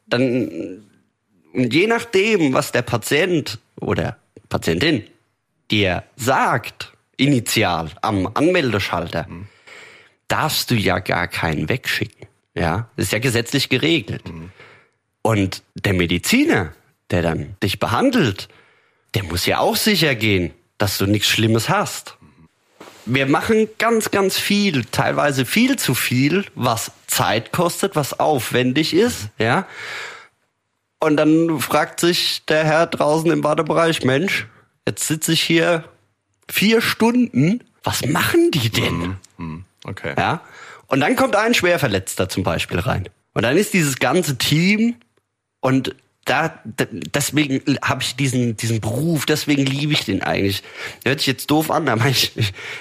dann, 0.08 0.84
je 1.54 1.88
nachdem, 1.88 2.54
was 2.54 2.72
der 2.72 2.82
Patient 2.82 3.60
oder 3.80 4.18
Patientin 4.50 5.04
dir 5.70 6.04
sagt, 6.16 6.94
initial 7.18 7.92
am 8.02 8.30
Anmeldeschalter, 8.34 9.28
mhm. 9.28 9.48
darfst 10.28 10.72
du 10.72 10.76
ja 10.76 11.00
gar 11.00 11.28
keinen 11.28 11.70
wegschicken. 11.70 12.28
Ja, 12.56 12.90
das 12.96 13.08
ist 13.08 13.12
ja 13.12 13.20
gesetzlich 13.20 13.70
geregelt. 13.70 14.28
Mhm. 14.32 14.52
Und 15.22 15.64
der 15.76 15.94
Mediziner, 15.94 16.74
der 17.12 17.22
dann 17.22 17.56
dich 17.62 17.80
behandelt, 17.80 18.50
der 19.16 19.24
muss 19.24 19.46
ja 19.46 19.60
auch 19.60 19.76
sicher 19.76 20.16
gehen, 20.16 20.54
dass 20.78 20.98
du 20.98 21.06
nichts 21.06 21.28
Schlimmes 21.28 21.70
hast. 21.70 22.18
Wir 23.06 23.26
machen 23.26 23.68
ganz, 23.78 24.12
ganz 24.12 24.38
viel, 24.38 24.86
teilweise 24.86 25.46
viel 25.46 25.78
zu 25.78 25.94
viel, 25.94 26.46
was 26.56 26.92
Zeit 27.08 27.52
kostet, 27.52 27.96
was 27.96 28.20
aufwendig 28.20 28.94
ist, 28.94 29.30
ja. 29.38 29.68
Und 31.00 31.18
dann 31.18 31.60
fragt 31.60 32.00
sich 32.00 32.46
der 32.46 32.64
Herr 32.64 32.88
draußen 32.88 33.30
im 33.30 33.42
Badebereich, 33.42 34.06
Mensch, 34.06 34.48
jetzt 34.88 35.06
sitze 35.06 35.34
ich 35.34 35.42
hier 35.42 35.84
vier 36.50 36.82
Stunden, 36.82 37.62
was 37.84 38.06
machen 38.06 38.52
die 38.52 38.70
denn? 38.70 38.98
Mhm. 38.98 39.18
mhm. 39.38 39.66
Okay. 39.86 40.14
Ja. 40.18 40.42
Und 40.88 41.02
dann 41.02 41.18
kommt 41.18 41.36
ein 41.36 41.54
Schwerverletzter 41.54 42.30
zum 42.30 42.44
Beispiel 42.44 42.80
rein. 42.80 43.10
Und 43.34 43.44
dann 43.44 43.58
ist 43.58 43.74
dieses 43.74 44.00
ganze 44.00 44.38
Team 44.38 44.96
und 45.60 45.96
da, 46.26 46.60
deswegen 46.66 47.78
habe 47.82 48.02
ich 48.02 48.16
diesen, 48.16 48.56
diesen 48.56 48.80
Beruf, 48.80 49.26
deswegen 49.26 49.66
liebe 49.66 49.94
ich 49.94 50.06
den 50.06 50.24
eigentlich. 50.24 50.64
Hört 51.04 51.20
sich 51.20 51.28
jetzt 51.28 51.52
doof 51.52 51.70
an, 51.70 51.90
aber 51.90 52.06
ich, 52.10 52.32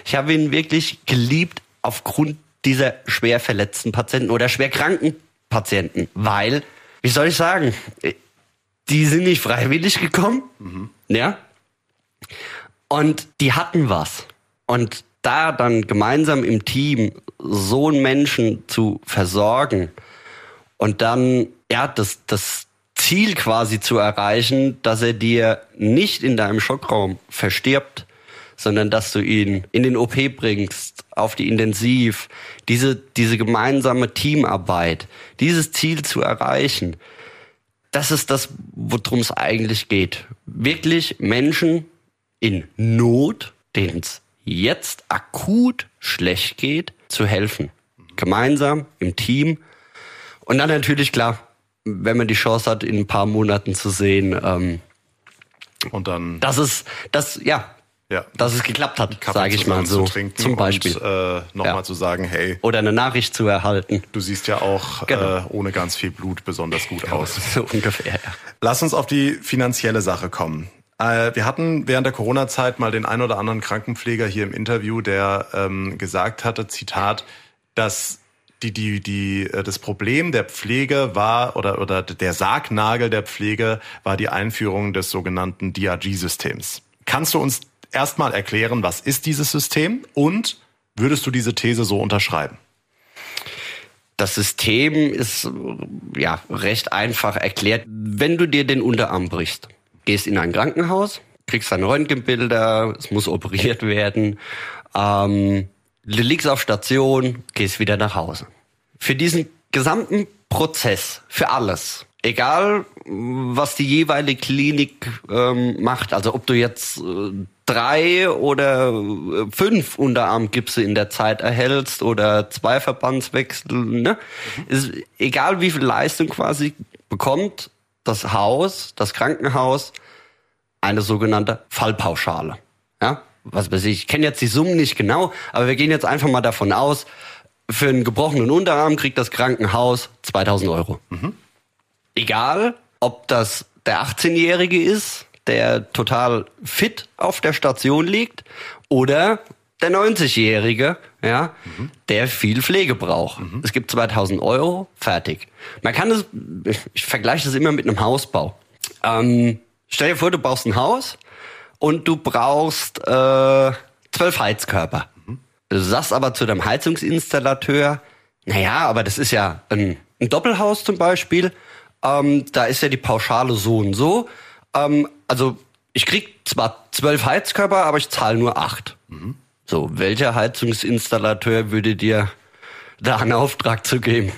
ich 0.05 0.15
habe 0.15 0.33
ihn 0.33 0.53
wirklich 0.53 1.05
geliebt 1.07 1.63
aufgrund 1.83 2.37
dieser 2.65 2.95
schwer 3.07 3.41
verletzten 3.41 3.91
Patienten 3.93 4.31
oder 4.31 4.49
schwer 4.49 4.71
kranken 4.71 5.17
Patienten. 5.49 6.09
Weil, 6.15 6.63
wie 7.03 7.09
soll 7.09 7.29
ich 7.29 7.37
sagen, 7.37 7.75
die 8.89 9.07
sind 9.07 9.25
nicht 9.25 9.41
freiwillig 9.41 10.01
gekommen, 10.01 10.43
mhm. 10.59 10.91
ja. 11.09 11.39
Und 12.89 13.27
die 13.41 13.53
hatten 13.53 13.89
was. 13.89 14.27
Und 14.67 15.05
da 15.23 15.53
dann 15.53 15.87
gemeinsam 15.87 16.45
im 16.45 16.65
Team 16.65 17.13
so 17.39 17.89
einen 17.89 18.03
Menschen 18.03 18.65
zu 18.69 19.01
versorgen 19.07 19.91
und 20.77 21.01
dann 21.01 21.47
ja 21.71 21.89
das 21.89 22.21
das 22.27 22.67
Ziel 23.13 23.35
quasi 23.35 23.79
zu 23.79 23.99
erreichen, 23.99 24.81
dass 24.81 25.03
er 25.03 25.13
dir 25.13 25.61
nicht 25.77 26.23
in 26.23 26.39
deinem 26.39 26.61
Schockraum 26.61 27.19
verstirbt, 27.29 28.07
sondern 28.57 28.89
dass 28.89 29.13
du 29.13 29.19
ihn 29.19 29.67
in 29.71 29.83
den 29.83 29.99
OP 29.99 30.15
bringst, 30.35 31.05
auf 31.11 31.35
die 31.35 31.49
Intensiv, 31.49 32.31
diese 32.71 32.97
diese 32.97 33.37
gemeinsame 33.37 34.15
Teamarbeit, 34.15 35.09
dieses 35.41 35.73
Ziel 35.73 36.01
zu 36.01 36.23
erreichen. 36.23 36.97
Das 37.91 38.13
ist 38.13 38.31
das, 38.31 38.49
worum 38.75 39.19
es 39.19 39.31
eigentlich 39.31 39.89
geht. 39.89 40.25
Wirklich 40.47 41.17
Menschen 41.19 41.85
in 42.41 42.67
Not, 42.79 43.53
denen 43.77 43.99
es 43.99 44.23
jetzt 44.47 45.05
akut 45.11 45.87
schlecht 45.99 46.57
geht, 46.57 46.95
zu 47.09 47.27
helfen. 47.27 47.71
Gemeinsam, 48.17 48.87
im 49.01 49.17
Team. 49.17 49.59
Und 50.47 50.57
dann 50.57 50.71
natürlich 50.71 51.13
klar, 51.13 51.47
wenn 51.85 52.17
man 52.17 52.29
die 52.29 52.35
Chance 52.35 52.71
hat, 52.71 52.85
in 52.85 52.99
ein 52.99 53.07
paar 53.07 53.27
Monaten 53.27 53.75
zu 53.75 53.91
sehen, 53.91 54.39
ähm, 54.43 54.81
und 55.91 56.07
dann, 56.07 56.39
dass 56.41 56.59
es, 56.59 56.85
das, 57.11 57.41
ja, 57.43 57.75
ja. 58.09 58.25
dass 58.37 58.55
es 58.55 58.63
geklappt 58.63 59.01
hat, 59.01 59.19
sage 59.33 59.55
ich 59.55 59.67
mal 59.67 59.85
so. 59.87 60.05
Zum 60.05 60.57
Beispiel. 60.57 60.97
Und, 60.97 61.03
äh, 61.03 61.43
nochmal 61.55 61.77
ja. 61.77 61.83
zu 61.83 61.95
sagen, 61.95 62.25
hey. 62.25 62.59
Oder 62.63 62.79
eine 62.79 62.93
Nachricht 62.93 63.35
zu 63.35 63.47
erhalten. 63.47 64.03
Du 64.13 64.21
siehst 64.21 64.47
ja 64.47 64.63
auch 64.63 65.07
genau. 65.07 65.39
äh, 65.39 65.43
ohne 65.49 65.73
ganz 65.73 65.97
viel 65.97 66.11
Blut 66.11 66.45
besonders 66.45 66.87
gut 66.89 67.11
aus. 67.11 67.41
So 67.55 67.67
ungefähr, 67.73 68.15
ja. 68.15 68.33
Lass 68.61 68.83
uns 68.83 68.95
auf 68.95 69.07
die 69.07 69.33
finanzielle 69.33 70.03
Sache 70.03 70.29
kommen. 70.31 70.71
Äh, 70.99 71.35
wir 71.35 71.45
hatten 71.45 71.89
während 71.89 72.07
der 72.07 72.13
Corona-Zeit 72.13 72.79
mal 72.79 72.91
den 72.91 73.07
ein 73.07 73.23
oder 73.23 73.39
anderen 73.39 73.61
Krankenpfleger 73.61 74.27
hier 74.27 74.45
im 74.45 74.53
Interview, 74.53 75.01
der 75.01 75.47
ähm, 75.53 75.99
gesagt 75.99 76.45
hatte, 76.45 76.69
Zitat, 76.69 77.25
dass 77.75 78.21
die, 78.63 78.73
die, 78.73 79.01
die, 79.01 79.43
äh, 79.43 79.63
das 79.63 79.79
Problem 79.79 80.33
der 80.33 80.45
Pflege 80.45 81.11
war 81.15 81.57
oder, 81.57 81.81
oder 81.81 82.03
der 82.03 82.33
Sargnagel 82.33 83.11
der 83.11 83.23
Pflege 83.23 83.81
war 84.03 84.17
die 84.17 84.29
Einführung 84.29 84.93
des 84.93 85.11
sogenannten 85.11 85.73
DRG-Systems. 85.73 86.83
Kannst 87.05 87.35
du 87.35 87.39
uns 87.39 87.61
erstmal 87.91 88.33
erklären, 88.33 88.83
was 88.83 89.01
ist 89.01 89.27
dieses 89.27 89.51
System 89.51 90.03
und 90.15 90.61
würdest 90.97 91.27
du 91.27 91.31
diese 91.31 91.55
These 91.55 91.85
so 91.85 92.01
unterschreiben? 92.01 92.59
Das 94.17 94.35
System 94.35 94.95
ist 94.95 95.51
ja 96.17 96.41
recht 96.49 96.93
einfach 96.93 97.37
erklärt. 97.37 97.85
Wenn 97.87 98.37
du 98.37 98.47
dir 98.47 98.65
den 98.65 98.81
Unterarm 98.81 99.29
brichst, 99.29 99.69
gehst 100.05 100.27
in 100.27 100.39
ein 100.39 100.53
Krankenhaus, 100.53 101.21
kriegst 101.47 101.73
dann 101.73 101.83
Röntgenbilder, 101.83 102.95
es 102.99 103.11
muss 103.11 103.27
operiert 103.27 103.83
werden, 103.83 104.39
ähm, 104.95 105.69
du 106.05 106.23
liegst 106.23 106.49
auf 106.49 106.61
Station, 106.61 107.45
gehst 107.55 107.81
wieder 107.81 107.97
nach 107.97 108.15
Hause. 108.15 108.47
Für 108.99 109.15
diesen 109.15 109.49
gesamten 109.71 110.27
Prozess, 110.49 111.23
für 111.29 111.51
alles, 111.51 112.07
egal 112.23 112.85
was 113.05 113.75
die 113.75 113.87
jeweilige 113.87 114.41
Klinik 114.41 115.09
ähm, 115.31 115.83
macht, 115.83 116.13
also 116.13 116.35
ob 116.35 116.47
du 116.47 116.55
jetzt 116.55 116.99
äh, 116.99 117.33
drei 117.67 118.31
oder 118.31 118.93
äh, 118.93 119.47
fünf 119.51 119.99
Unterarmgipse 119.99 120.83
in 120.83 120.95
der 120.95 121.11
Zeit 121.11 121.41
erhältst 121.41 122.03
oder 122.03 122.51
zwei 122.51 122.81
Verbandswechsel, 122.81 123.73
ne? 123.73 124.19
Ist 124.69 124.93
egal 125.19 125.61
wie 125.61 125.71
viel 125.71 125.83
Leistung 125.83 126.29
quasi 126.29 126.75
bekommt 127.09 127.71
das 128.05 128.33
Haus, 128.33 128.95
das 128.95 129.15
Krankenhaus 129.15 129.93
eine 130.81 131.03
sogenannte 131.03 131.63
Fallpauschale. 131.69 132.59
Ja? 133.01 133.23
Was 133.45 133.71
weiß 133.73 133.85
ich, 133.85 133.99
ich 133.99 134.07
kenne 134.07 134.25
jetzt 134.25 134.41
die 134.41 134.47
Summen 134.47 134.77
nicht 134.77 134.97
genau, 134.97 135.33
aber 135.53 135.67
wir 135.67 135.77
gehen 135.77 135.91
jetzt 135.91 136.05
einfach 136.05 136.29
mal 136.29 136.41
davon 136.41 136.73
aus, 136.73 137.07
für 137.71 137.89
einen 137.89 138.05
gebrochenen 138.05 138.51
Unterarm 138.51 138.97
kriegt 138.97 139.19
das 139.19 139.31
Krankenhaus 139.31 140.11
2000 140.23 140.71
Euro. 140.71 141.01
Mhm. 141.11 141.35
Egal, 142.15 142.75
ob 143.01 143.29
das 143.29 143.67
der 143.87 144.03
18-Jährige 144.03 144.81
ist, 144.83 145.27
der 145.47 145.93
total 145.93 146.47
fit 146.63 147.09
auf 147.17 147.41
der 147.41 147.53
Station 147.53 148.07
liegt, 148.07 148.45
oder 148.89 149.41
der 149.81 149.91
90-Jährige, 149.91 150.97
ja, 151.23 151.55
mhm. 151.65 151.91
der 152.09 152.29
viel 152.29 152.63
Pflege 152.63 152.95
braucht. 152.95 153.41
Mhm. 153.41 153.61
Es 153.65 153.73
gibt 153.73 153.91
2000 153.91 154.41
Euro, 154.41 154.87
fertig. 154.95 155.49
Man 155.83 155.93
kann 155.93 156.11
es, 156.11 156.27
ich 156.93 157.05
vergleiche 157.05 157.47
das 157.47 157.55
immer 157.55 157.73
mit 157.73 157.89
einem 157.89 158.01
Hausbau. 158.01 158.57
Ähm, 159.03 159.59
stell 159.89 160.11
dir 160.11 160.17
vor, 160.17 160.31
du 160.31 160.39
baust 160.39 160.67
ein 160.67 160.77
Haus 160.77 161.19
und 161.83 162.07
du 162.07 162.17
brauchst 162.17 163.01
äh, 163.09 163.73
zwölf 164.13 164.39
Heizkörper. 164.39 165.09
Mhm. 165.27 165.41
Du 165.69 165.81
sagst 165.81 166.13
aber 166.13 166.33
zu 166.33 166.47
deinem 166.47 166.65
Heizungsinstallateur, 166.65 168.01
naja, 168.45 168.87
aber 168.87 169.03
das 169.03 169.19
ist 169.19 169.33
ja 169.33 169.63
ein, 169.69 169.97
ein 170.21 170.29
Doppelhaus 170.29 170.85
zum 170.85 170.97
Beispiel, 170.97 171.51
ähm, 172.05 172.45
da 172.53 172.67
ist 172.67 172.83
ja 172.83 172.89
die 172.89 172.97
Pauschale 172.97 173.55
so 173.55 173.79
und 173.79 173.95
so. 173.95 174.29
Ähm, 174.75 175.09
also 175.27 175.57
ich 175.93 176.07
krieg 176.07 176.39
zwar 176.45 176.85
zwölf 176.93 177.25
Heizkörper, 177.25 177.85
aber 177.85 177.99
ich 177.99 178.09
zahle 178.11 178.39
nur 178.39 178.57
acht. 178.57 178.97
Mhm. 179.09 179.35
So, 179.67 179.91
welcher 179.93 180.37
Heizungsinstallateur 180.37 181.73
würde 181.73 181.97
dir 181.97 182.31
da 183.01 183.17
einen 183.17 183.33
Auftrag 183.33 183.85
zu 183.85 184.01
geben? 184.01 184.31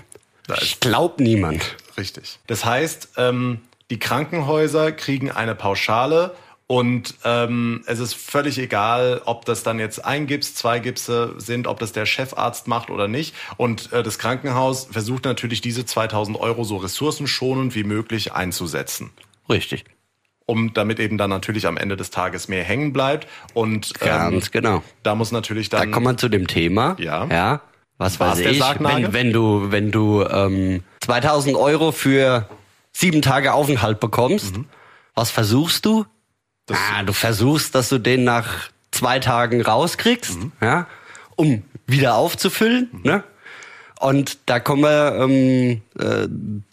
Ich 0.63 0.81
glaube 0.81 1.23
niemand. 1.23 1.77
Richtig. 1.99 2.39
Das 2.47 2.65
heißt, 2.65 3.11
ähm, 3.19 3.61
die 3.91 3.99
Krankenhäuser 3.99 4.93
kriegen 4.93 5.31
eine 5.31 5.55
Pauschale 5.55 6.35
und 6.67 7.15
ähm, 7.25 7.83
es 7.87 7.99
ist 7.99 8.15
völlig 8.15 8.59
egal, 8.59 9.21
ob 9.27 9.45
das 9.45 9.63
dann 9.63 9.79
jetzt 9.79 10.05
ein 10.05 10.27
Gips, 10.27 10.55
zwei 10.55 10.79
Gipse 10.79 11.35
sind, 11.37 11.67
ob 11.67 11.79
das 11.79 11.93
der 11.93 12.07
Chefarzt 12.07 12.69
macht 12.69 12.91
oder 12.91 13.07
nicht. 13.07 13.35
Und 13.59 13.93
äh, 13.93 14.03
das 14.03 14.19
Krankenhaus 14.19 14.89
versucht 14.91 15.25
natürlich 15.27 15.61
diese 15.61 15.85
2000 15.85 16.41
Euro 16.41 16.65
so 16.65 16.77
ressourcenschonend 16.77 17.75
wie 17.75 17.85
möglich 17.85 18.33
einzusetzen. 18.33 19.11
Richtig 19.49 19.85
um 20.47 20.75
damit 20.75 21.01
eben 21.01 21.17
dann 21.17 21.31
natürlich 21.31 21.67
am 21.67 21.79
Ende 21.79 21.97
des 21.97 22.11
Tages 22.11 22.49
mehr 22.49 22.65
hängen 22.65 22.93
bleibt. 22.93 23.27
Und 23.55 23.95
ähm, 24.01 24.09
ganz 24.09 24.51
genau. 24.51 24.83
Da 25.03 25.15
muss 25.15 25.33
natürlich 25.33 25.71
dann. 25.71 25.89
Da 25.89 25.93
kommt 25.95 26.05
man 26.05 26.19
zu 26.19 26.29
dem 26.29 26.47
Thema. 26.47 26.97
Ja. 26.99 27.27
Ja. 27.27 27.61
Was 27.97 28.21
weiß 28.21 28.41
ich? 28.41 28.61
Wenn, 28.61 29.13
wenn 29.13 29.33
du 29.33 29.71
wenn 29.71 29.91
du 29.91 30.23
ähm, 30.23 30.83
2000 31.01 31.57
Euro 31.57 31.93
für 31.93 32.49
sieben 32.93 33.23
Tage 33.23 33.55
Aufenthalt 33.55 34.01
bekommst, 34.01 34.59
mhm. 34.59 34.67
was 35.15 35.31
versuchst 35.31 35.87
du? 35.87 36.05
Ah, 36.71 37.03
du 37.03 37.13
versuchst, 37.13 37.75
dass 37.75 37.89
du 37.89 37.99
den 37.99 38.25
nach 38.25 38.71
zwei 38.91 39.19
Tagen 39.19 39.61
rauskriegst, 39.61 40.37
mhm. 40.37 40.53
ja, 40.61 40.87
um 41.37 41.63
wieder 41.87 42.15
aufzufüllen. 42.15 42.89
Mhm. 42.93 43.01
Ne? 43.03 43.25
Und 44.01 44.39
da 44.47 44.61
kommen 44.61 44.83
wir 44.83 45.17
ähm, 45.21 45.83
äh, 45.99 46.29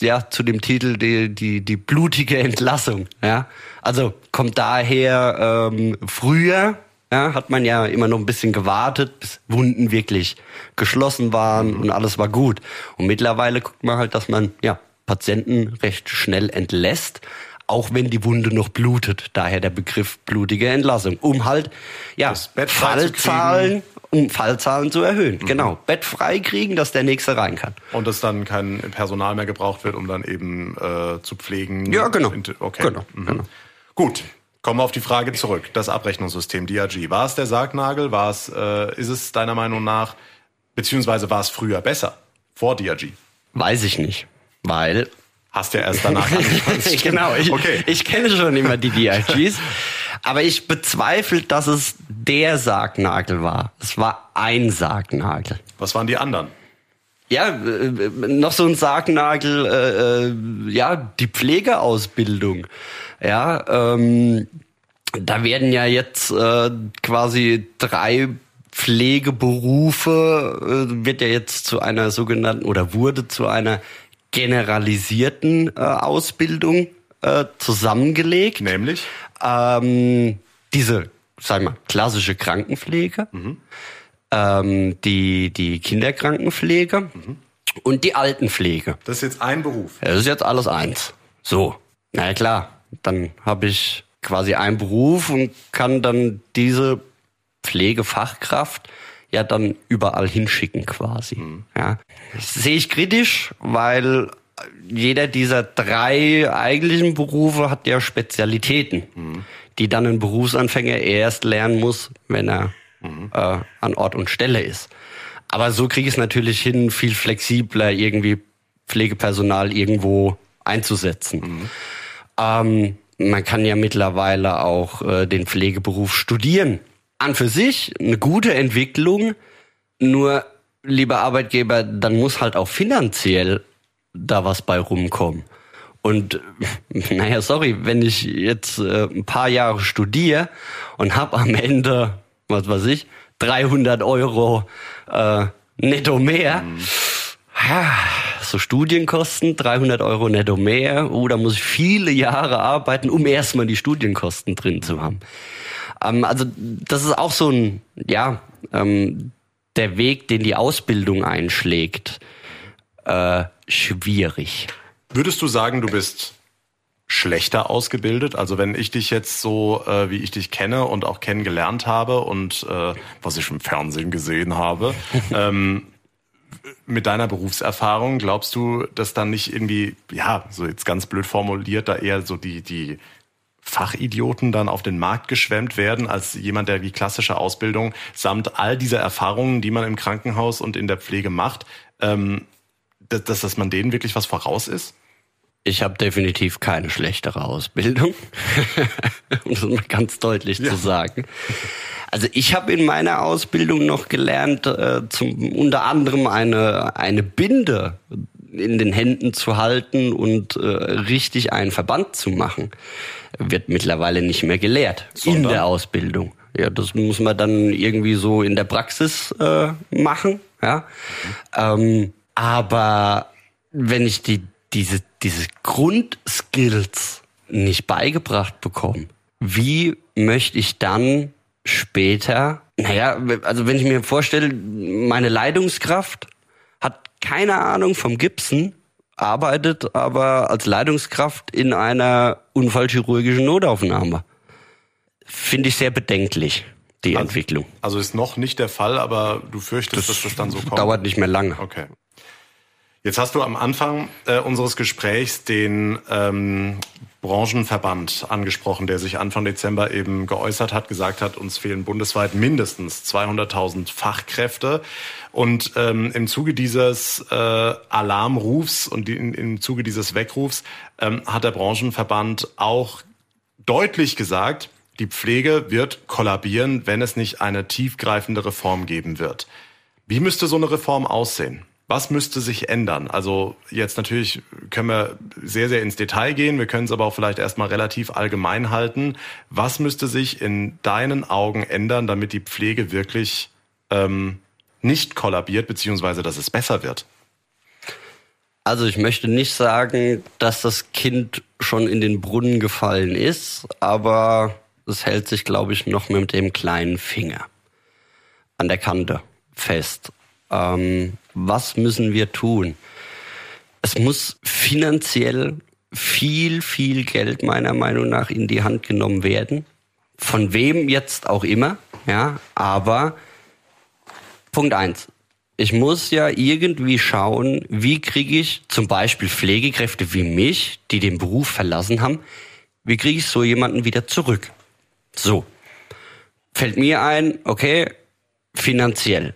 ja 0.06 0.30
zu 0.30 0.44
dem 0.44 0.62
Titel 0.62 0.98
die, 0.98 1.34
die, 1.34 1.62
die 1.62 1.78
blutige 1.78 2.38
Entlassung. 2.38 3.08
Ja? 3.22 3.48
Also 3.82 4.14
kommt 4.32 4.58
daher 4.58 5.70
ähm, 5.72 5.98
früher 6.08 6.78
ja, 7.12 7.34
hat 7.34 7.50
man 7.50 7.66
ja 7.66 7.86
immer 7.86 8.08
noch 8.08 8.18
ein 8.18 8.26
bisschen 8.26 8.54
gewartet, 8.54 9.20
bis 9.20 9.42
Wunden 9.48 9.92
wirklich 9.92 10.38
geschlossen 10.78 11.34
waren 11.34 11.76
und 11.76 11.92
alles 11.92 12.18
war 12.18 12.30
gut. 12.30 12.62
Und 12.98 13.08
mittlerweile 13.08 13.62
guckt 13.62 13.84
man 13.84 13.98
halt, 13.98 14.16
dass 14.16 14.30
man 14.30 14.54
ja 14.64 14.80
Patienten 15.06 15.74
recht 15.84 16.10
schnell 16.10 16.50
entlässt, 16.50 17.20
auch 17.72 17.90
wenn 17.94 18.10
die 18.10 18.24
Wunde 18.24 18.54
noch 18.54 18.70
blutet. 18.70 19.32
Daher 19.34 19.60
der 19.60 19.70
Begriff 19.70 20.20
blutige 20.20 20.68
Entlassung, 20.68 21.18
um 21.22 21.46
halt 21.46 21.72
ja 22.18 22.34
Fallzahlen 22.36 23.84
um 24.12 24.30
Fallzahlen 24.30 24.92
zu 24.92 25.02
erhöhen. 25.02 25.40
Mhm. 25.42 25.46
Genau. 25.46 25.80
Bett 25.86 26.04
frei 26.06 26.40
kriegen, 26.40 26.76
dass 26.76 26.92
der 26.92 27.04
nächste 27.04 27.38
rein 27.38 27.56
kann. 27.56 27.74
Und 27.94 28.06
dass 28.06 28.20
dann 28.20 28.46
kein 28.46 28.80
Personal 28.92 29.36
mehr 29.36 29.46
gebraucht 29.46 29.84
wird, 29.84 29.96
um 29.96 30.08
dann 30.08 30.24
eben 30.24 30.76
äh, 30.78 31.22
zu 31.22 31.36
pflegen. 31.36 31.92
Ja, 31.92 32.10
genau. 32.10 32.34
Okay. 32.60 32.84
Genau. 32.84 33.06
Mhm. 33.14 33.26
genau. 33.26 33.44
Gut. 33.96 34.24
Kommen 34.62 34.80
wir 34.80 34.84
auf 34.84 34.92
die 34.92 35.02
Frage 35.02 35.32
zurück. 35.32 35.72
Das 35.74 35.90
Abrechnungssystem 35.90 36.68
DRG. 36.68 37.10
War 37.10 37.26
es 37.26 37.34
der 37.34 37.48
Sargnagel? 37.48 38.12
War 38.12 38.30
es, 38.30 38.48
äh, 38.50 38.94
ist 38.96 39.08
es 39.08 39.32
deiner 39.32 39.56
Meinung 39.56 39.84
nach, 39.84 40.16
beziehungsweise 40.76 41.32
war 41.32 41.40
es 41.40 41.50
früher 41.50 41.82
besser? 41.82 42.18
Vor 42.54 42.76
DRG? 42.76 43.08
Weiß 43.54 43.84
ich 43.84 43.98
nicht. 43.98 44.28
Weil 44.62 45.10
Hast 45.52 45.74
ja 45.74 45.82
erst 45.82 46.06
danach 46.06 46.30
Genau, 47.04 47.36
ich, 47.36 47.52
okay. 47.52 47.84
ich 47.86 48.06
kenne 48.06 48.30
schon 48.30 48.56
immer 48.56 48.78
die 48.78 48.90
DRGs. 48.90 49.58
aber 50.24 50.44
ich 50.44 50.68
bezweifle, 50.68 51.42
dass 51.42 51.68
es 51.68 51.96
der 52.08 52.58
Sargnagel 52.58 53.44
war. 53.44 53.74
Es 53.80 53.98
war 53.98 54.30
ein 54.34 54.70
Sargnagel. 54.70 55.60
Was 55.78 55.94
waren 55.94 56.08
die 56.08 56.18
anderen? 56.18 56.48
Ja, 57.30 57.50
äh, 57.50 58.10
noch 58.28 58.52
so 58.52 58.66
ein 58.66 58.76
Sargnagel, 58.76 59.66
äh, 59.66 60.28
äh, 60.28 60.72
ja, 60.72 60.96
die 61.20 61.28
Pflegeausbildung. 61.28 62.68
Ja, 63.22 63.94
ähm, 63.94 64.48
da 65.14 65.44
werden 65.44 65.74
ja 65.74 65.86
jetzt 65.86 66.32
äh, 66.32 66.72
quasi 67.04 67.68
drei 67.78 68.30
Pflegeberufe, 68.72 70.88
äh, 70.90 71.06
wird 71.06 71.22
ja 71.22 71.28
jetzt 71.28 71.66
zu 71.66 71.82
einer 71.82 72.12
sogenannten 72.12 72.66
oder 72.66 72.94
wurde 72.94 73.28
zu 73.28 73.48
einer 73.48 73.82
generalisierten 74.32 75.72
äh, 75.76 75.80
Ausbildung 75.80 76.88
äh, 77.22 77.46
zusammengelegt. 77.58 78.62
Nämlich? 78.62 79.06
Ähm, 79.42 80.40
diese, 80.74 81.12
sag 81.40 81.64
mal, 81.64 81.76
klassische 81.88 82.36
Krankenpflege, 82.36 83.28
mhm. 83.32 83.58
ähm, 84.32 85.02
die, 85.02 85.52
die 85.52 85.80
Kinderkrankenpflege 85.80 87.02
mhm. 87.02 87.38
und 87.84 88.04
die 88.04 88.16
Altenpflege. 88.16 88.98
Das 89.04 89.18
ist 89.18 89.22
jetzt 89.22 89.42
ein 89.42 89.64
Beruf. 89.64 90.00
das 90.02 90.20
ist 90.20 90.28
jetzt 90.28 90.44
alles 90.44 90.68
eins. 90.68 91.14
So, 91.44 91.76
na 92.14 92.28
ja, 92.28 92.34
klar, 92.34 92.82
dann 93.04 93.32
habe 93.46 93.68
ich 93.68 94.04
quasi 94.22 94.54
einen 94.54 94.78
Beruf 94.78 95.30
und 95.30 95.52
kann 95.72 96.02
dann 96.02 96.42
diese 96.56 97.02
Pflegefachkraft 97.64 98.90
ja 99.32 99.44
dann 99.44 99.76
überall 99.88 100.28
hinschicken 100.28 100.86
quasi. 100.86 101.36
Mhm. 101.36 101.64
Ja. 101.76 102.00
Sehe 102.40 102.76
ich 102.76 102.90
kritisch, 102.90 103.54
weil 103.60 104.30
jeder 104.88 105.28
dieser 105.28 105.64
drei 105.64 106.52
eigentlichen 106.54 107.14
Berufe 107.14 107.70
hat 107.70 107.88
ja 107.88 108.02
Spezialitäten, 108.02 109.04
mhm. 109.16 109.46
die 109.80 109.88
dann 109.88 110.06
ein 110.06 110.20
Berufsanfänger 110.20 110.98
erst 110.98 111.44
lernen 111.44 111.80
muss, 111.80 112.12
wenn 112.28 112.50
er 112.50 112.74
mhm. 113.02 113.32
äh, 113.34 113.60
an 113.80 113.94
Ort 113.96 114.16
und 114.16 114.30
Stelle 114.30 114.62
ist. 114.62 114.90
Aber 115.48 115.72
so 115.72 115.88
kriege 115.88 116.08
ich 116.08 116.16
es 116.16 116.18
natürlich 116.18 116.62
hin, 116.62 116.92
viel 116.92 117.14
flexibler 117.14 117.92
irgendwie 117.92 118.38
Pflegepersonal 118.88 119.76
irgendwo 119.76 120.38
einzusetzen. 120.64 121.40
Mhm. 121.40 121.70
Ähm, 122.38 122.98
man 123.18 123.44
kann 123.44 123.66
ja 123.66 123.76
mittlerweile 123.76 124.64
auch 124.64 125.02
äh, 125.02 125.26
den 125.26 125.46
Pflegeberuf 125.46 126.14
studieren. 126.14 126.80
An 127.22 127.36
für 127.36 127.50
sich 127.50 127.94
eine 128.00 128.18
gute 128.18 128.54
Entwicklung, 128.54 129.36
nur 130.00 130.46
lieber 130.84 131.20
Arbeitgeber, 131.20 131.84
dann 131.84 132.16
muss 132.18 132.42
halt 132.42 132.56
auch 132.56 132.68
finanziell 132.68 133.64
da 134.14 134.44
was 134.44 134.62
bei 134.62 134.80
rumkommen. 134.80 135.44
Und 136.02 136.40
naja, 136.90 137.42
sorry, 137.42 137.76
wenn 137.84 138.02
ich 138.02 138.24
jetzt 138.24 138.80
äh, 138.80 139.04
ein 139.04 139.26
paar 139.26 139.48
Jahre 139.48 139.82
studiere 139.82 140.50
und 140.98 141.16
hab 141.16 141.34
am 141.34 141.54
Ende, 141.54 142.16
was 142.48 142.68
weiß 142.68 142.86
ich, 142.86 143.06
300 143.40 144.02
Euro 144.02 144.68
äh, 145.10 145.46
netto 145.78 146.20
mehr, 146.20 146.62
mhm. 146.62 146.80
ja, 147.70 147.92
so 148.42 148.58
Studienkosten, 148.58 149.56
300 149.56 150.02
Euro 150.02 150.28
netto 150.28 150.58
mehr, 150.58 151.12
oh, 151.12 151.28
da 151.28 151.38
muss 151.38 151.54
ich 151.54 151.64
viele 151.64 152.12
Jahre 152.12 152.60
arbeiten, 152.60 153.10
um 153.10 153.26
erstmal 153.26 153.68
die 153.68 153.78
Studienkosten 153.78 154.56
drin 154.56 154.82
zu 154.82 155.02
haben. 155.02 155.20
Ähm, 156.04 156.24
also 156.24 156.46
das 156.58 157.04
ist 157.04 157.18
auch 157.18 157.32
so 157.32 157.50
ein, 157.50 157.82
ja, 157.96 158.42
ähm, 158.72 159.32
der 159.76 159.98
Weg, 159.98 160.28
den 160.28 160.44
die 160.44 160.56
Ausbildung 160.56 161.24
einschlägt. 161.24 162.20
Äh, 163.06 163.46
schwierig. 163.68 164.68
Würdest 165.10 165.42
du 165.42 165.48
sagen, 165.48 165.82
du 165.82 165.88
bist 165.88 166.36
schlechter 167.08 167.70
ausgebildet? 167.70 168.36
Also 168.36 168.58
wenn 168.58 168.76
ich 168.76 168.92
dich 168.92 169.10
jetzt 169.10 169.42
so, 169.42 169.84
äh, 169.86 170.10
wie 170.10 170.18
ich 170.18 170.32
dich 170.32 170.52
kenne 170.52 170.86
und 170.86 171.06
auch 171.06 171.20
kennengelernt 171.20 171.88
habe 171.88 172.22
und 172.22 172.66
äh, 172.70 172.94
was 173.22 173.38
ich 173.38 173.50
im 173.50 173.60
Fernsehen 173.60 174.12
gesehen 174.12 174.56
habe, 174.56 174.94
ähm, 175.34 175.88
mit 176.86 177.06
deiner 177.06 177.28
Berufserfahrung, 177.28 178.20
glaubst 178.20 178.54
du, 178.56 178.86
dass 178.96 179.14
dann 179.14 179.30
nicht 179.30 179.54
irgendwie, 179.54 179.96
ja, 180.12 180.46
so 180.50 180.66
jetzt 180.66 180.86
ganz 180.86 181.06
blöd 181.06 181.26
formuliert, 181.26 181.88
da 181.88 181.96
eher 181.96 182.22
so 182.22 182.38
die, 182.38 182.62
die 182.62 183.00
Fachidioten 183.62 184.52
dann 184.52 184.70
auf 184.70 184.84
den 184.84 184.98
Markt 185.00 185.28
geschwemmt 185.28 185.78
werden, 185.78 186.08
als 186.08 186.34
jemand, 186.34 186.68
der 186.68 186.80
die 186.80 186.92
klassische 186.92 187.38
Ausbildung 187.38 187.94
samt 188.14 188.60
all 188.60 188.78
dieser 188.78 189.00
Erfahrungen, 189.00 189.62
die 189.62 189.72
man 189.72 189.86
im 189.86 189.96
Krankenhaus 189.96 190.62
und 190.62 190.76
in 190.76 190.88
der 190.88 190.98
Pflege 190.98 191.30
macht, 191.30 191.66
ähm, 192.02 192.46
dass, 193.00 193.42
dass 193.42 193.58
man 193.58 193.70
denen 193.70 193.92
wirklich 193.92 194.16
was 194.16 194.26
voraus 194.26 194.68
ist? 194.68 194.96
Ich 195.64 195.84
habe 195.84 195.96
definitiv 195.96 196.60
keine 196.60 196.90
schlechtere 196.90 197.46
Ausbildung, 197.46 198.16
um 199.46 199.54
das 199.54 199.62
mal 199.62 199.84
ganz 199.88 200.18
deutlich 200.18 200.58
ja. 200.58 200.72
zu 200.72 200.76
sagen. 200.76 201.26
Also 202.10 202.28
ich 202.34 202.56
habe 202.56 202.74
in 202.74 202.84
meiner 202.84 203.22
Ausbildung 203.22 203.86
noch 203.86 204.10
gelernt, 204.10 204.66
äh, 204.66 205.08
zum, 205.08 205.54
unter 205.54 205.84
anderem 205.84 206.26
eine, 206.28 206.96
eine 206.98 207.22
Binde 207.22 208.00
in 208.52 208.78
den 208.78 208.94
Händen 208.94 209.34
zu 209.34 209.58
halten 209.58 210.14
und 210.14 210.56
äh, 210.56 210.60
richtig 210.60 211.54
einen 211.54 211.72
Verband 211.72 212.16
zu 212.16 212.30
machen. 212.30 212.72
Wird 213.38 213.70
mittlerweile 213.70 214.22
nicht 214.22 214.44
mehr 214.44 214.58
gelehrt 214.58 215.06
Sondern? 215.14 215.44
in 215.44 215.50
der 215.50 215.66
Ausbildung. 215.66 216.34
Ja, 216.58 216.70
das 216.70 216.94
muss 216.94 217.20
man 217.20 217.38
dann 217.38 217.72
irgendwie 217.72 218.16
so 218.16 218.44
in 218.44 218.56
der 218.56 218.66
Praxis 218.66 219.34
äh, 219.40 219.70
machen. 219.90 220.42
Ja, 220.62 220.86
ähm, 221.56 222.14
aber 222.36 223.28
wenn 223.72 224.06
ich 224.06 224.22
die 224.22 224.42
diese 224.74 225.02
diese 225.24 225.48
Grundskills 225.64 227.22
nicht 227.50 227.88
beigebracht 227.88 228.62
bekomme, 228.62 229.08
wie 229.40 229.98
möchte 230.16 230.60
ich 230.60 230.78
dann 230.78 231.34
später, 231.66 232.62
naja, 232.78 233.18
also 233.44 233.68
wenn 233.68 233.78
ich 233.78 233.84
mir 233.84 234.04
vorstelle, 234.04 234.54
meine 234.54 235.30
Leitungskraft 235.30 236.28
keine 237.22 237.60
Ahnung 237.60 237.96
vom 237.96 238.18
Gipsen, 238.18 238.76
arbeitet 239.16 239.96
aber 239.96 240.50
als 240.50 240.66
Leitungskraft 240.66 241.56
in 241.56 241.74
einer 241.74 242.42
unfallchirurgischen 242.54 243.46
Notaufnahme. 243.46 244.24
Finde 245.26 245.70
ich 245.70 245.78
sehr 245.78 245.92
bedenklich, 245.92 246.66
die 247.04 247.16
also, 247.16 247.28
Entwicklung. 247.28 247.66
Also 247.82 248.00
ist 248.00 248.16
noch 248.16 248.36
nicht 248.36 248.60
der 248.60 248.70
Fall, 248.70 248.98
aber 248.98 249.42
du 249.52 249.60
fürchtest, 249.60 250.10
das 250.10 250.16
dass 250.18 250.24
das 250.24 250.36
dann 250.36 250.52
so 250.52 250.60
kommt? 250.60 250.78
Dauert 250.78 251.04
nicht 251.04 251.18
mehr 251.18 251.28
lange. 251.28 251.58
Okay. 251.60 251.86
Jetzt 253.04 253.18
hast 253.18 253.34
du 253.34 253.42
am 253.42 253.56
Anfang 253.56 254.10
äh, 254.26 254.40
unseres 254.40 254.76
Gesprächs 254.76 255.44
den 255.44 256.00
ähm, 256.10 256.80
Branchenverband 257.22 258.26
angesprochen, 258.30 258.88
der 258.88 258.98
sich 258.98 259.20
Anfang 259.20 259.46
Dezember 259.46 259.92
eben 259.92 260.26
geäußert 260.26 260.74
hat, 260.74 260.88
gesagt 260.88 261.22
hat, 261.22 261.38
uns 261.38 261.60
fehlen 261.60 261.84
bundesweit 261.84 262.34
mindestens 262.34 263.04
200.000 263.04 263.94
Fachkräfte. 263.94 264.82
Und 265.32 265.74
ähm, 265.76 266.12
im 266.14 266.28
Zuge 266.28 266.56
dieses 266.56 267.24
äh, 267.30 267.36
Alarmrufs 267.36 268.88
und 268.88 269.08
in, 269.08 269.36
im 269.36 269.62
Zuge 269.62 269.84
dieses 269.84 270.16
Weckrufs 270.16 270.64
ähm, 271.00 271.22
hat 271.28 271.44
der 271.44 271.52
Branchenverband 271.52 272.48
auch 272.56 273.04
deutlich 273.66 274.16
gesagt, 274.16 274.70
die 275.00 275.08
Pflege 275.08 275.70
wird 275.70 276.08
kollabieren, 276.08 276.88
wenn 276.88 277.04
es 277.04 277.16
nicht 277.16 277.40
eine 277.40 277.68
tiefgreifende 277.68 278.46
Reform 278.46 278.88
geben 278.88 279.20
wird. 279.20 279.48
Wie 280.08 280.20
müsste 280.20 280.48
so 280.48 280.56
eine 280.56 280.72
Reform 280.72 281.06
aussehen? 281.06 281.66
Was 281.92 282.10
müsste 282.10 282.40
sich 282.40 282.70
ändern? 282.70 283.10
Also 283.10 283.58
jetzt 283.70 283.98
natürlich 283.98 284.42
können 284.70 284.88
wir 284.88 285.18
sehr, 285.44 285.68
sehr 285.68 285.82
ins 285.82 285.98
Detail 285.98 286.32
gehen. 286.32 286.58
Wir 286.58 286.66
können 286.66 286.86
es 286.86 286.92
aber 286.94 287.04
auch 287.04 287.14
vielleicht 287.14 287.38
erstmal 287.38 287.68
relativ 287.68 288.12
allgemein 288.12 288.70
halten. 288.70 289.18
Was 289.50 289.78
müsste 289.80 290.08
sich 290.08 290.42
in 290.42 290.80
deinen 290.84 291.30
Augen 291.30 291.64
ändern, 291.64 292.08
damit 292.08 292.32
die 292.32 292.40
Pflege 292.40 292.94
wirklich 292.94 293.50
ähm, 293.90 294.40
nicht 294.82 295.16
kollabiert, 295.16 295.68
beziehungsweise 295.68 296.24
dass 296.24 296.38
es 296.38 296.50
besser 296.50 296.82
wird? 296.82 297.06
Also 298.64 298.86
ich 298.86 298.96
möchte 298.98 299.28
nicht 299.28 299.54
sagen, 299.54 300.24
dass 300.40 300.62
das 300.62 300.94
Kind 300.94 301.44
schon 301.60 301.90
in 301.90 302.00
den 302.00 302.22
Brunnen 302.22 302.62
gefallen 302.62 303.16
ist, 303.16 303.68
aber 303.82 304.56
es 304.88 305.06
hält 305.06 305.28
sich, 305.28 305.44
glaube 305.44 305.74
ich, 305.74 305.88
noch 305.88 306.08
mit 306.08 306.32
dem 306.32 306.54
kleinen 306.54 306.98
Finger 306.98 307.48
an 308.58 308.70
der 308.70 308.78
Kante 308.78 309.22
fest. 309.54 310.14
Ähm, 310.52 311.14
was 311.34 311.78
müssen 311.78 312.14
wir 312.14 312.32
tun? 312.32 312.76
Es 313.82 313.98
muss 313.98 314.40
finanziell 314.44 315.58
viel, 315.94 316.62
viel 316.62 317.04
Geld 317.04 317.44
meiner 317.44 317.74
Meinung 317.74 318.10
nach 318.10 318.30
in 318.30 318.48
die 318.48 318.64
Hand 318.64 318.88
genommen 318.88 319.24
werden. 319.24 319.66
Von 320.18 320.54
wem 320.54 320.88
jetzt 320.88 321.28
auch 321.28 321.44
immer, 321.44 321.78
ja, 322.06 322.40
aber 322.54 323.18
Punkt 324.52 324.74
eins. 324.74 325.08
Ich 325.58 325.74
muss 325.74 326.12
ja 326.12 326.30
irgendwie 326.30 327.00
schauen, 327.00 327.66
wie 327.70 328.02
kriege 328.02 328.40
ich 328.40 328.64
zum 328.68 328.88
Beispiel 328.88 329.30
Pflegekräfte 329.30 330.14
wie 330.14 330.24
mich, 330.24 330.80
die 330.92 331.00
den 331.00 331.18
Beruf 331.18 331.50
verlassen 331.50 332.02
haben, 332.02 332.20
wie 332.84 332.98
kriege 332.98 333.20
ich 333.20 333.28
so 333.28 333.44
jemanden 333.44 333.86
wieder 333.86 334.08
zurück? 334.08 334.52
So. 335.16 335.46
Fällt 336.54 336.78
mir 336.78 337.02
ein, 337.02 337.40
okay, 337.44 337.92
finanziell 338.54 339.34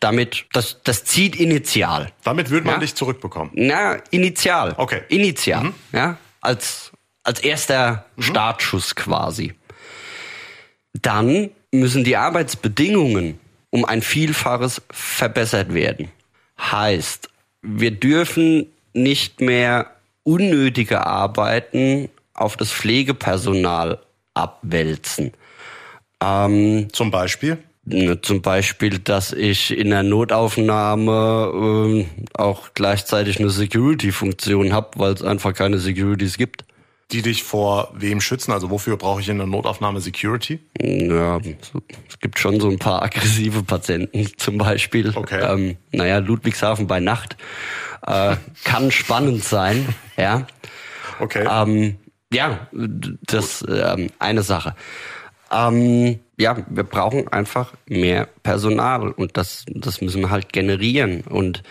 damit, 0.00 0.46
das, 0.52 0.78
das 0.82 1.04
zieht 1.04 1.36
initial. 1.36 2.10
Damit 2.24 2.50
würde 2.50 2.66
man 2.66 2.76
ja? 2.76 2.80
dich 2.80 2.94
zurückbekommen. 2.94 3.52
Na, 3.54 3.96
initial. 4.10 4.74
Okay. 4.76 5.02
Initial. 5.08 5.64
Mhm. 5.64 5.74
Ja, 5.92 6.16
als, 6.40 6.90
als 7.22 7.40
erster 7.40 8.06
mhm. 8.16 8.22
Startschuss 8.22 8.96
quasi. 8.96 9.54
Dann 10.94 11.50
müssen 11.72 12.02
die 12.02 12.16
Arbeitsbedingungen 12.16 13.38
um 13.70 13.84
ein 13.84 14.02
Vielfaches 14.02 14.82
verbessert 14.90 15.72
werden. 15.72 16.10
Heißt, 16.58 17.28
wir 17.62 17.92
dürfen 17.92 18.66
nicht 18.92 19.40
mehr 19.40 19.94
unnötige 20.24 21.06
Arbeiten 21.06 22.08
auf 22.34 22.56
das 22.56 22.72
Pflegepersonal 22.72 24.00
abwälzen. 24.34 25.32
Ähm, 26.22 26.88
Zum 26.92 27.10
Beispiel? 27.10 27.58
Ne, 27.92 28.20
zum 28.20 28.40
Beispiel, 28.40 29.00
dass 29.00 29.32
ich 29.32 29.76
in 29.76 29.90
der 29.90 30.04
Notaufnahme 30.04 31.92
äh, 31.92 32.06
auch 32.34 32.68
gleichzeitig 32.74 33.40
eine 33.40 33.50
Security-Funktion 33.50 34.72
habe, 34.72 34.90
weil 34.96 35.12
es 35.12 35.24
einfach 35.24 35.54
keine 35.54 35.78
Securities 35.78 36.38
gibt. 36.38 36.64
Die 37.10 37.22
dich 37.22 37.42
vor 37.42 37.92
wem 37.96 38.20
schützen? 38.20 38.52
Also 38.52 38.70
wofür 38.70 38.96
brauche 38.96 39.20
ich 39.20 39.28
in 39.28 39.38
der 39.38 39.48
Notaufnahme 39.48 40.00
Security? 40.00 40.60
Ja, 40.80 41.40
es 42.08 42.20
gibt 42.20 42.38
schon 42.38 42.60
so 42.60 42.68
ein 42.68 42.78
paar 42.78 43.02
aggressive 43.02 43.64
Patienten 43.64 44.28
zum 44.36 44.58
Beispiel. 44.58 45.12
Okay. 45.16 45.42
Ähm, 45.42 45.76
naja, 45.90 46.18
Ludwigshafen 46.18 46.86
bei 46.86 47.00
Nacht 47.00 47.36
äh, 48.06 48.36
kann 48.62 48.90
spannend 48.92 49.42
sein, 49.42 49.88
ja. 50.16 50.46
Okay. 51.18 51.44
Ähm, 51.50 51.96
ja, 52.32 52.68
das 53.26 53.64
ähm, 53.68 54.10
eine 54.20 54.44
Sache. 54.44 54.76
Ähm, 55.50 56.20
ja, 56.40 56.56
wir 56.68 56.84
brauchen 56.84 57.28
einfach 57.28 57.74
mehr 57.86 58.28
Personal 58.42 59.10
und 59.10 59.36
das, 59.36 59.64
das 59.68 60.00
müssen 60.00 60.22
wir 60.22 60.30
halt 60.30 60.52
generieren. 60.52 61.20
Und 61.22 61.62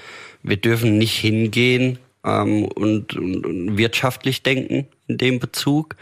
wir 0.43 0.57
dürfen 0.57 0.97
nicht 0.97 1.17
hingehen 1.17 1.97
ähm, 2.23 2.65
und, 2.65 3.15
und, 3.15 3.45
und 3.45 3.77
wirtschaftlich 3.77 4.43
denken 4.43 4.87
in 5.07 5.17
dem 5.17 5.39
Bezug, 5.39 5.95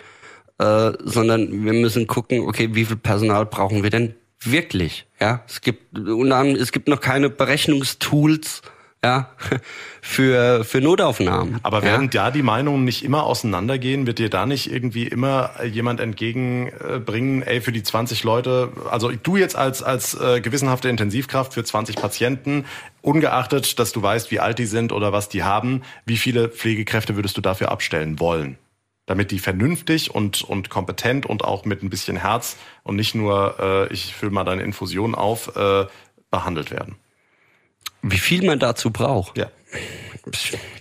äh, 0.60 0.92
sondern 1.00 1.66
wir 1.66 1.74
müssen 1.74 2.08
gucken, 2.08 2.42
okay, 2.42 2.70
wie 2.74 2.86
viel 2.86 2.98
Personal 2.98 3.46
brauchen 3.46 3.84
wir 3.84 3.90
denn 3.90 4.16
wirklich? 4.42 5.06
Ja, 5.20 5.44
es 5.48 5.62
gibt, 5.62 5.98
es 5.98 6.72
gibt 6.72 6.90
noch 6.90 7.00
keine 7.00 7.30
Berechnungstools, 7.30 8.62
ja, 9.08 9.30
für, 10.02 10.64
für 10.64 10.82
Notaufnahmen. 10.82 11.60
Aber 11.64 11.82
werden 11.82 12.10
ja? 12.14 12.26
da 12.26 12.32
die 12.32 12.44
Meinungen 12.44 12.84
nicht 12.84 13.04
immer 13.04 13.24
auseinandergehen? 13.24 14.06
Wird 14.06 14.20
dir 14.20 14.30
da 14.30 14.46
nicht 14.46 14.72
irgendwie 14.72 15.08
immer 15.08 15.52
jemand 15.64 16.00
entgegenbringen, 16.00 17.42
ey, 17.42 17.62
für 17.62 17.72
die 17.72 17.84
20 17.84 18.24
Leute, 18.24 18.72
also 18.92 19.12
du 19.12 19.38
jetzt 19.38 19.56
als, 19.56 19.82
als 19.82 20.14
äh, 20.20 20.42
gewissenhafte 20.42 20.90
Intensivkraft 20.90 21.54
für 21.54 21.64
20 21.64 21.96
Patienten, 21.96 22.66
ungeachtet, 23.02 23.80
dass 23.80 23.94
du 23.94 24.02
weißt, 24.02 24.32
wie 24.32 24.40
alt 24.40 24.60
die 24.60 24.66
sind 24.66 24.92
oder 24.92 25.14
was 25.14 25.30
die 25.30 25.44
haben, 25.44 25.84
wie 26.06 26.18
viele 26.18 26.50
Pflegekräfte 26.50 27.16
würdest 27.16 27.38
du 27.38 27.42
dafür 27.42 27.72
abstellen 27.72 28.20
wollen? 28.20 28.58
Damit 29.06 29.32
die 29.32 29.40
vernünftig 29.40 30.14
und, 30.14 30.42
und 30.42 30.70
kompetent 30.70 31.26
und 31.26 31.46
auch 31.46 31.64
mit 31.64 31.82
ein 31.82 31.90
bisschen 31.90 32.18
Herz 32.18 32.58
und 32.84 32.98
nicht 32.98 33.16
nur, 33.16 33.56
äh, 33.60 33.94
ich 33.94 34.14
fülle 34.14 34.34
mal 34.34 34.44
deine 34.44 34.64
Infusion 34.64 35.16
auf, 35.16 35.56
äh, 35.56 35.86
behandelt 36.30 36.72
werden. 36.72 36.98
Wie 38.02 38.18
viel 38.18 38.46
man 38.46 38.60
dazu 38.60 38.92
braucht? 38.92 39.38
Ja. 39.38 39.48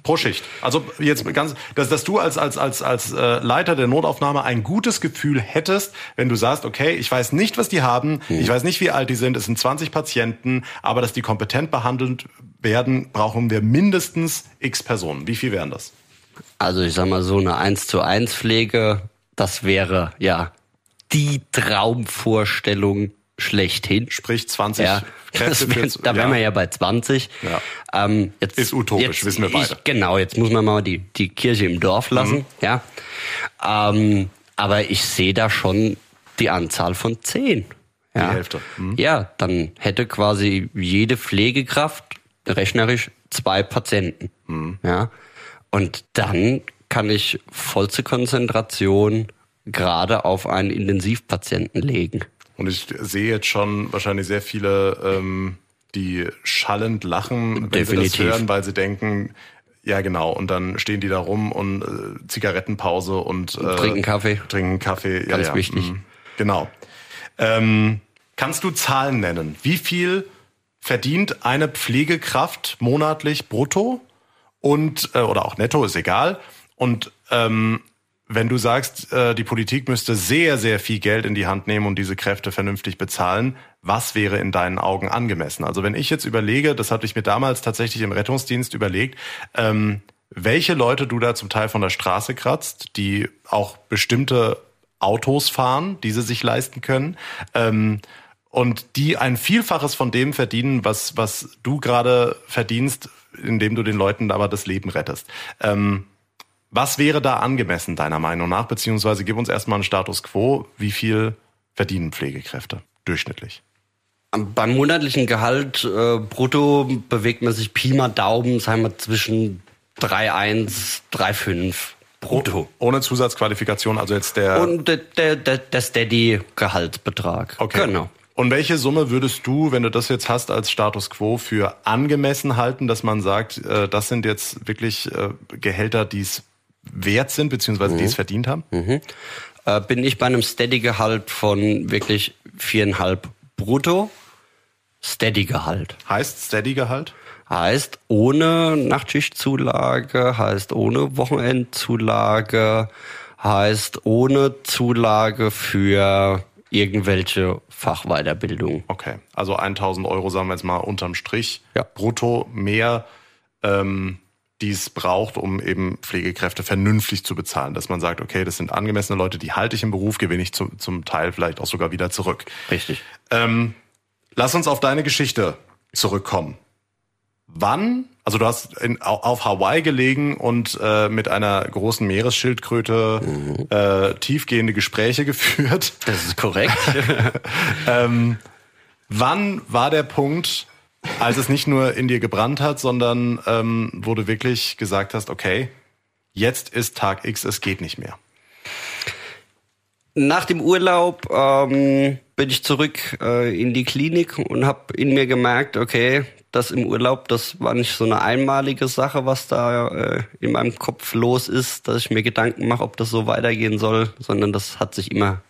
Pro 0.03 0.17
Schicht. 0.17 0.45
Also 0.61 0.85
jetzt 0.99 1.25
ganz, 1.33 1.55
dass, 1.75 1.89
dass 1.89 2.05
du 2.05 2.19
als 2.19 2.37
als 2.37 2.59
als 2.59 2.83
als 2.83 3.13
äh, 3.13 3.39
Leiter 3.39 3.77
der 3.77 3.87
Notaufnahme 3.87 4.43
ein 4.43 4.63
gutes 4.65 5.01
Gefühl 5.01 5.41
hättest, 5.41 5.93
wenn 6.17 6.29
du 6.29 6.35
sagst, 6.35 6.65
okay, 6.65 6.95
ich 6.95 7.11
weiß 7.11 7.33
nicht, 7.33 7.59
was 7.59 7.69
die 7.69 7.83
haben, 7.83 8.21
hm. 8.27 8.41
ich 8.41 8.49
weiß 8.49 8.65
nicht, 8.65 8.81
wie 8.81 8.91
alt 8.91 9.09
die 9.09 9.15
sind, 9.15 9.37
es 9.37 9.45
sind 9.45 9.59
20 9.59 9.91
Patienten, 9.91 10.65
aber 10.83 11.01
dass 11.01 11.13
die 11.13 11.23
kompetent 11.23 11.71
behandelt 11.71 12.27
werden, 12.61 13.11
brauchen 13.13 13.51
wir 13.51 13.63
mindestens 13.63 14.45
X 14.59 14.83
Personen. 14.83 15.27
Wie 15.29 15.37
viel 15.37 15.53
wären 15.53 15.71
das? 15.71 15.93
Also 16.59 16.83
ich 16.83 16.95
sag 16.95 17.07
mal 17.07 17.23
so 17.23 17.39
eine 17.39 17.57
1 17.57 17.87
zu 17.87 18.01
1 18.01 18.35
Pflege, 18.35 19.03
das 19.37 19.63
wäre 19.65 20.13
ja 20.19 20.53
die 21.13 21.43
Traumvorstellung 21.53 23.13
schlechthin. 23.39 24.11
Sprich 24.11 24.49
20 24.49 24.85
ja, 24.85 25.03
Kräfte. 25.33 25.75
Wär, 25.75 25.89
da 26.03 26.15
wären 26.15 26.33
wir 26.33 26.39
ja 26.39 26.51
bei 26.51 26.67
20. 26.67 27.29
Ja. 27.43 27.61
Ähm, 28.05 28.33
jetzt, 28.41 28.59
ist 28.59 28.73
utopisch, 28.73 29.07
jetzt, 29.07 29.25
wissen 29.25 29.43
wir 29.43 29.51
beide. 29.51 29.75
Ich, 29.75 29.85
genau, 29.85 30.19
jetzt 30.19 30.37
muss 30.37 30.51
man 30.51 30.65
mal 30.65 30.83
die, 30.83 30.99
die 30.99 31.29
Kirche 31.29 31.67
im 31.67 31.81
Dorf 31.81 32.11
lassen. 32.11 32.39
Mhm. 32.39 32.45
Ja. 32.61 32.83
Ähm, 33.65 34.31
Aber 34.57 34.89
ich 34.91 35.05
sehe 35.05 35.35
da 35.35 35.51
schon 35.51 35.97
die 36.39 36.51
Anzahl 36.51 36.95
von 36.95 37.23
zehn. 37.23 37.65
Ja. 38.15 38.29
Die 38.29 38.35
Hälfte. 38.35 38.61
Mhm. 38.77 38.95
Ja, 38.97 39.31
dann 39.39 39.73
hätte 39.79 40.07
quasi 40.07 40.71
jede 40.75 41.17
Pflegekraft 41.17 42.05
rechnerisch 42.47 43.11
zwei 43.31 43.63
Patienten. 43.63 44.31
Mhm. 44.47 44.79
Ja. 44.83 45.11
Und 45.71 46.05
dann 46.15 46.63
kann 46.89 47.11
ich 47.11 47.41
vollste 47.51 48.03
Konzentration 48.03 49.27
gerade 49.67 50.25
auf 50.25 50.47
einen 50.47 50.71
Intensivpatienten 50.71 51.83
legen. 51.83 52.21
Und 52.57 52.69
ich 52.69 52.87
sehe 52.99 53.31
jetzt 53.31 53.47
schon 53.47 53.93
wahrscheinlich 53.93 54.27
sehr 54.27 54.43
viele, 54.43 54.99
ähm, 55.05 55.59
die 55.95 56.27
schallend 56.43 57.05
lachen, 57.05 57.63
wenn 57.63 57.71
Definitiv. 57.71 58.13
sie 58.13 58.25
das 58.25 58.35
hören, 58.35 58.49
weil 58.49 58.65
sie 58.65 58.73
denken, 58.73 59.35
ja 59.83 60.01
genau, 60.01 60.33
und 60.33 60.51
dann 60.51 60.79
stehen 60.79 61.01
die 61.01 61.09
da 61.09 61.19
rum 61.19 61.53
und 61.53 61.83
äh, 61.83 62.27
Zigarettenpause 62.29 63.17
und 63.19 63.55
äh, 63.57 63.77
trinken 63.77 64.03
Kaffee. 64.03 64.41
Trinken 64.49 64.79
Kaffee, 64.79 65.21
ja, 65.21 65.27
ganz 65.27 65.49
ja, 65.49 65.55
wichtig. 65.55 65.93
Mh, 65.93 65.99
genau. 66.37 66.69
Ähm, 67.39 68.01
kannst 68.35 68.65
du 68.65 68.71
Zahlen 68.71 69.21
nennen? 69.21 69.57
Wie 69.63 69.77
viel 69.77 70.27
verdient 70.81 71.45
eine 71.45 71.69
Pflegekraft 71.69 72.77
monatlich 72.81 73.49
brutto 73.49 74.01
und 74.61 75.11
äh, 75.15 75.21
oder 75.21 75.45
auch 75.45 75.57
netto 75.57 75.85
ist 75.85 75.97
egal 75.97 76.41
und 76.75 77.13
ähm, 77.31 77.81
wenn 78.29 78.49
du 78.49 78.59
sagst, 78.59 79.13
äh, 79.13 79.35
die 79.35 79.45
Politik 79.45 79.89
müsste 79.89 80.17
sehr, 80.17 80.59
sehr 80.59 80.81
viel 80.81 80.99
Geld 80.99 81.27
in 81.27 81.35
die 81.35 81.47
Hand 81.47 81.67
nehmen 81.67 81.87
und 81.87 81.97
diese 81.97 82.17
Kräfte 82.17 82.51
vernünftig 82.51 82.99
bezahlen, 82.99 83.57
was 83.83 84.15
wäre 84.15 84.39
in 84.39 84.51
deinen 84.51 84.79
Augen 84.79 85.09
angemessen? 85.09 85.65
Also 85.65 85.83
wenn 85.83 85.95
ich 85.95 86.11
jetzt 86.11 86.25
überlege, 86.25 86.75
das 86.75 86.91
hatte 86.91 87.07
ich 87.07 87.15
mir 87.15 87.23
damals 87.23 87.63
tatsächlich 87.63 88.03
im 88.03 88.13
Rettungsdienst 88.13 88.75
überlegt, 88.75 89.17
ähm, 89.55 90.03
welche 90.31 90.75
Leute 90.75 91.07
du 91.07 91.21
da 91.21 91.37
zum 91.37 91.49
Teil 91.49 91.69
von 91.69 91.81
der 91.81 91.91
Straße 91.91 92.35
kratzt, 92.35 92.97
die 92.97 93.29
auch 93.49 93.77
bestimmte 93.77 94.59
Autos 94.99 95.49
fahren, 95.49 95.99
die 96.03 96.11
sie 96.11 96.23
sich 96.23 96.43
leisten 96.43 96.81
können, 96.81 97.17
ähm, 97.55 98.01
und 98.51 98.97
die 98.97 99.19
ein 99.19 99.37
Vielfaches 99.37 99.95
von 99.95 100.11
dem 100.11 100.33
verdienen, 100.33 100.85
was, 100.85 101.17
was 101.17 101.59
du 101.63 101.79
gerade 101.79 102.37
verdienst, 102.47 103.11
indem 103.43 103.75
du 103.75 103.83
den 103.83 103.97
Leuten 103.97 104.31
aber 104.31 104.49
das 104.49 104.67
Leben 104.67 104.89
rettest. 104.89 105.29
Ähm, 105.61 106.07
was 106.77 106.99
wäre 106.99 107.21
da 107.21 107.39
angemessen 107.39 107.97
deiner 107.97 108.19
Meinung 108.19 108.49
nach? 108.49 108.67
Beziehungsweise 108.67 109.25
gib 109.25 109.37
uns 109.37 109.49
erstmal 109.49 109.77
einen 109.77 109.85
Status 109.85 110.23
quo. 110.23 110.67
Wie 110.77 110.93
viel 110.93 111.35
verdienen 111.75 112.13
Pflegekräfte 112.13 112.83
durchschnittlich? 113.05 113.63
Beim 114.31 114.77
monatlichen 114.77 115.27
Gehalt 115.27 115.85
äh, 115.85 116.19
brutto 116.19 116.89
bewegt 117.09 117.43
man 117.43 117.53
sich 117.53 117.73
Pi 117.73 117.95
mal 117.95 118.09
Daumen, 118.09 118.61
sagen 118.61 118.83
wir 118.83 118.97
zwischen 118.99 119.63
3,1, 120.01 121.01
3,5 121.13 121.75
brutto. 122.21 122.69
Ohne 122.79 123.01
Zusatzqualifikation, 123.01 123.99
also 123.99 124.15
jetzt 124.15 124.37
der... 124.37 124.61
Und 124.61 124.89
der, 124.89 124.99
der, 124.99 125.37
der, 125.37 125.59
der 125.59 125.81
Steady-Gehaltsbetrag. 125.81 127.57
Okay. 127.59 127.87
Genau. 127.87 128.11
Und 128.35 128.51
welche 128.51 128.77
Summe 128.77 129.11
würdest 129.11 129.47
du, 129.47 129.73
wenn 129.73 129.83
du 129.83 129.91
das 129.91 130.09
jetzt 130.09 130.29
hast 130.29 130.51
als 130.51 130.71
Status 130.71 131.09
quo, 131.09 131.39
für 131.39 131.75
angemessen 131.85 132.57
halten, 132.57 132.87
dass 132.87 133.03
man 133.03 133.23
sagt, 133.23 133.65
äh, 133.65 133.89
das 133.89 134.09
sind 134.09 134.27
jetzt 134.27 134.69
wirklich 134.69 135.11
äh, 135.13 135.31
Gehälter, 135.49 136.05
die 136.05 136.21
es 136.21 136.43
wert 136.93 137.31
sind, 137.31 137.49
beziehungsweise 137.49 137.95
mhm. 137.95 137.99
die 137.99 138.05
es 138.05 138.15
verdient 138.15 138.47
haben? 138.47 138.65
Mhm. 138.71 139.01
Äh, 139.65 139.81
bin 139.81 140.05
ich 140.05 140.19
bei 140.19 140.27
einem 140.27 140.43
Steady-Gehalt 140.43 141.31
von 141.31 141.91
wirklich 141.91 142.35
viereinhalb 142.57 143.29
brutto. 143.57 144.11
Steady-Gehalt. 145.03 145.97
Heißt 146.09 146.45
Steady-Gehalt? 146.45 147.15
Heißt 147.49 148.01
ohne 148.09 148.77
Nachtschichtzulage, 148.77 150.37
heißt 150.37 150.73
ohne 150.73 151.17
Wochenendzulage, 151.17 152.89
heißt 153.43 154.05
ohne 154.05 154.63
Zulage 154.65 155.53
für 155.53 156.45
irgendwelche 156.71 157.61
Fachweiterbildung. 157.69 158.83
Okay, 158.89 159.21
also 159.33 159.57
1000 159.57 160.07
Euro 160.07 160.29
sagen 160.31 160.49
wir 160.49 160.55
jetzt 160.55 160.65
mal 160.65 160.79
unterm 160.79 161.15
Strich, 161.15 161.63
ja. 161.75 161.85
brutto 161.95 162.49
mehr, 162.53 163.07
ähm, 163.63 164.19
die 164.63 164.71
es 164.71 164.89
braucht, 164.89 165.37
um 165.37 165.61
eben 165.61 165.99
Pflegekräfte 165.99 166.63
vernünftig 166.63 167.25
zu 167.25 167.35
bezahlen. 167.35 167.75
Dass 167.75 167.89
man 167.89 168.01
sagt, 168.01 168.21
okay, 168.21 168.45
das 168.45 168.57
sind 168.57 168.73
angemessene 168.73 169.19
Leute, 169.19 169.39
die 169.39 169.53
halte 169.53 169.77
ich 169.77 169.83
im 169.83 169.91
Beruf, 169.91 170.19
gewinne 170.19 170.43
ich 170.43 170.53
zum, 170.53 170.79
zum 170.79 171.05
Teil 171.05 171.33
vielleicht 171.33 171.61
auch 171.61 171.67
sogar 171.67 171.93
wieder 171.93 172.11
zurück. 172.11 172.45
Richtig. 172.71 173.03
Ähm, 173.31 173.75
lass 174.35 174.55
uns 174.55 174.67
auf 174.67 174.81
deine 174.81 175.03
Geschichte 175.03 175.59
zurückkommen. 175.93 176.57
Wann, 177.49 178.07
also 178.25 178.39
du 178.39 178.47
hast 178.47 178.77
in, 178.79 179.01
auf 179.03 179.45
Hawaii 179.45 179.83
gelegen 179.83 180.37
und 180.37 180.79
äh, 180.83 181.09
mit 181.09 181.29
einer 181.29 181.63
großen 181.63 182.07
Meeresschildkröte 182.07 183.21
mhm. 183.23 183.67
äh, 183.71 184.15
tiefgehende 184.15 184.73
Gespräche 184.73 185.25
geführt. 185.27 185.93
Das 186.07 186.25
ist 186.25 186.37
korrekt. 186.37 186.77
ähm, 187.87 188.39
wann 189.09 189.61
war 189.69 189.91
der 189.91 190.03
Punkt, 190.03 190.67
als 191.21 191.37
es 191.37 191.49
nicht 191.49 191.67
nur 191.67 191.95
in 191.95 192.09
dir 192.09 192.21
gebrannt 192.21 192.61
hat, 192.61 192.79
sondern 192.79 193.39
ähm, 193.47 193.91
wo 193.95 194.15
du 194.15 194.27
wirklich 194.27 194.77
gesagt 194.77 195.15
hast, 195.15 195.31
okay, 195.31 195.69
jetzt 196.33 196.69
ist 196.69 196.97
Tag 196.97 197.25
X, 197.25 197.45
es 197.45 197.61
geht 197.61 197.81
nicht 197.81 197.99
mehr? 197.99 198.19
Nach 200.15 200.45
dem 200.45 200.61
Urlaub 200.61 201.29
ähm, 201.31 202.19
bin 202.37 202.51
ich 202.51 202.65
zurück 202.65 203.19
äh, 203.21 203.61
in 203.61 203.75
die 203.75 203.85
Klinik 203.85 204.39
und 204.39 204.65
habe 204.65 204.95
in 204.95 205.13
mir 205.13 205.27
gemerkt, 205.27 205.77
okay, 205.77 206.25
das 206.53 206.71
im 206.71 206.87
Urlaub, 206.87 207.29
das 207.29 207.61
war 207.61 207.75
nicht 207.75 207.93
so 207.93 208.05
eine 208.05 208.23
einmalige 208.23 208.89
Sache, 208.89 209.27
was 209.27 209.47
da 209.47 209.89
äh, 209.89 210.23
in 210.41 210.53
meinem 210.53 210.75
Kopf 210.79 211.13
los 211.15 211.49
ist, 211.49 211.87
dass 211.87 211.99
ich 211.99 212.11
mir 212.11 212.23
Gedanken 212.23 212.67
mache, 212.67 212.83
ob 212.83 212.97
das 212.97 213.11
so 213.11 213.27
weitergehen 213.27 213.79
soll, 213.79 214.09
sondern 214.19 214.53
das 214.53 214.81
hat 214.81 214.95
sich 214.95 215.11
immer, 215.11 215.43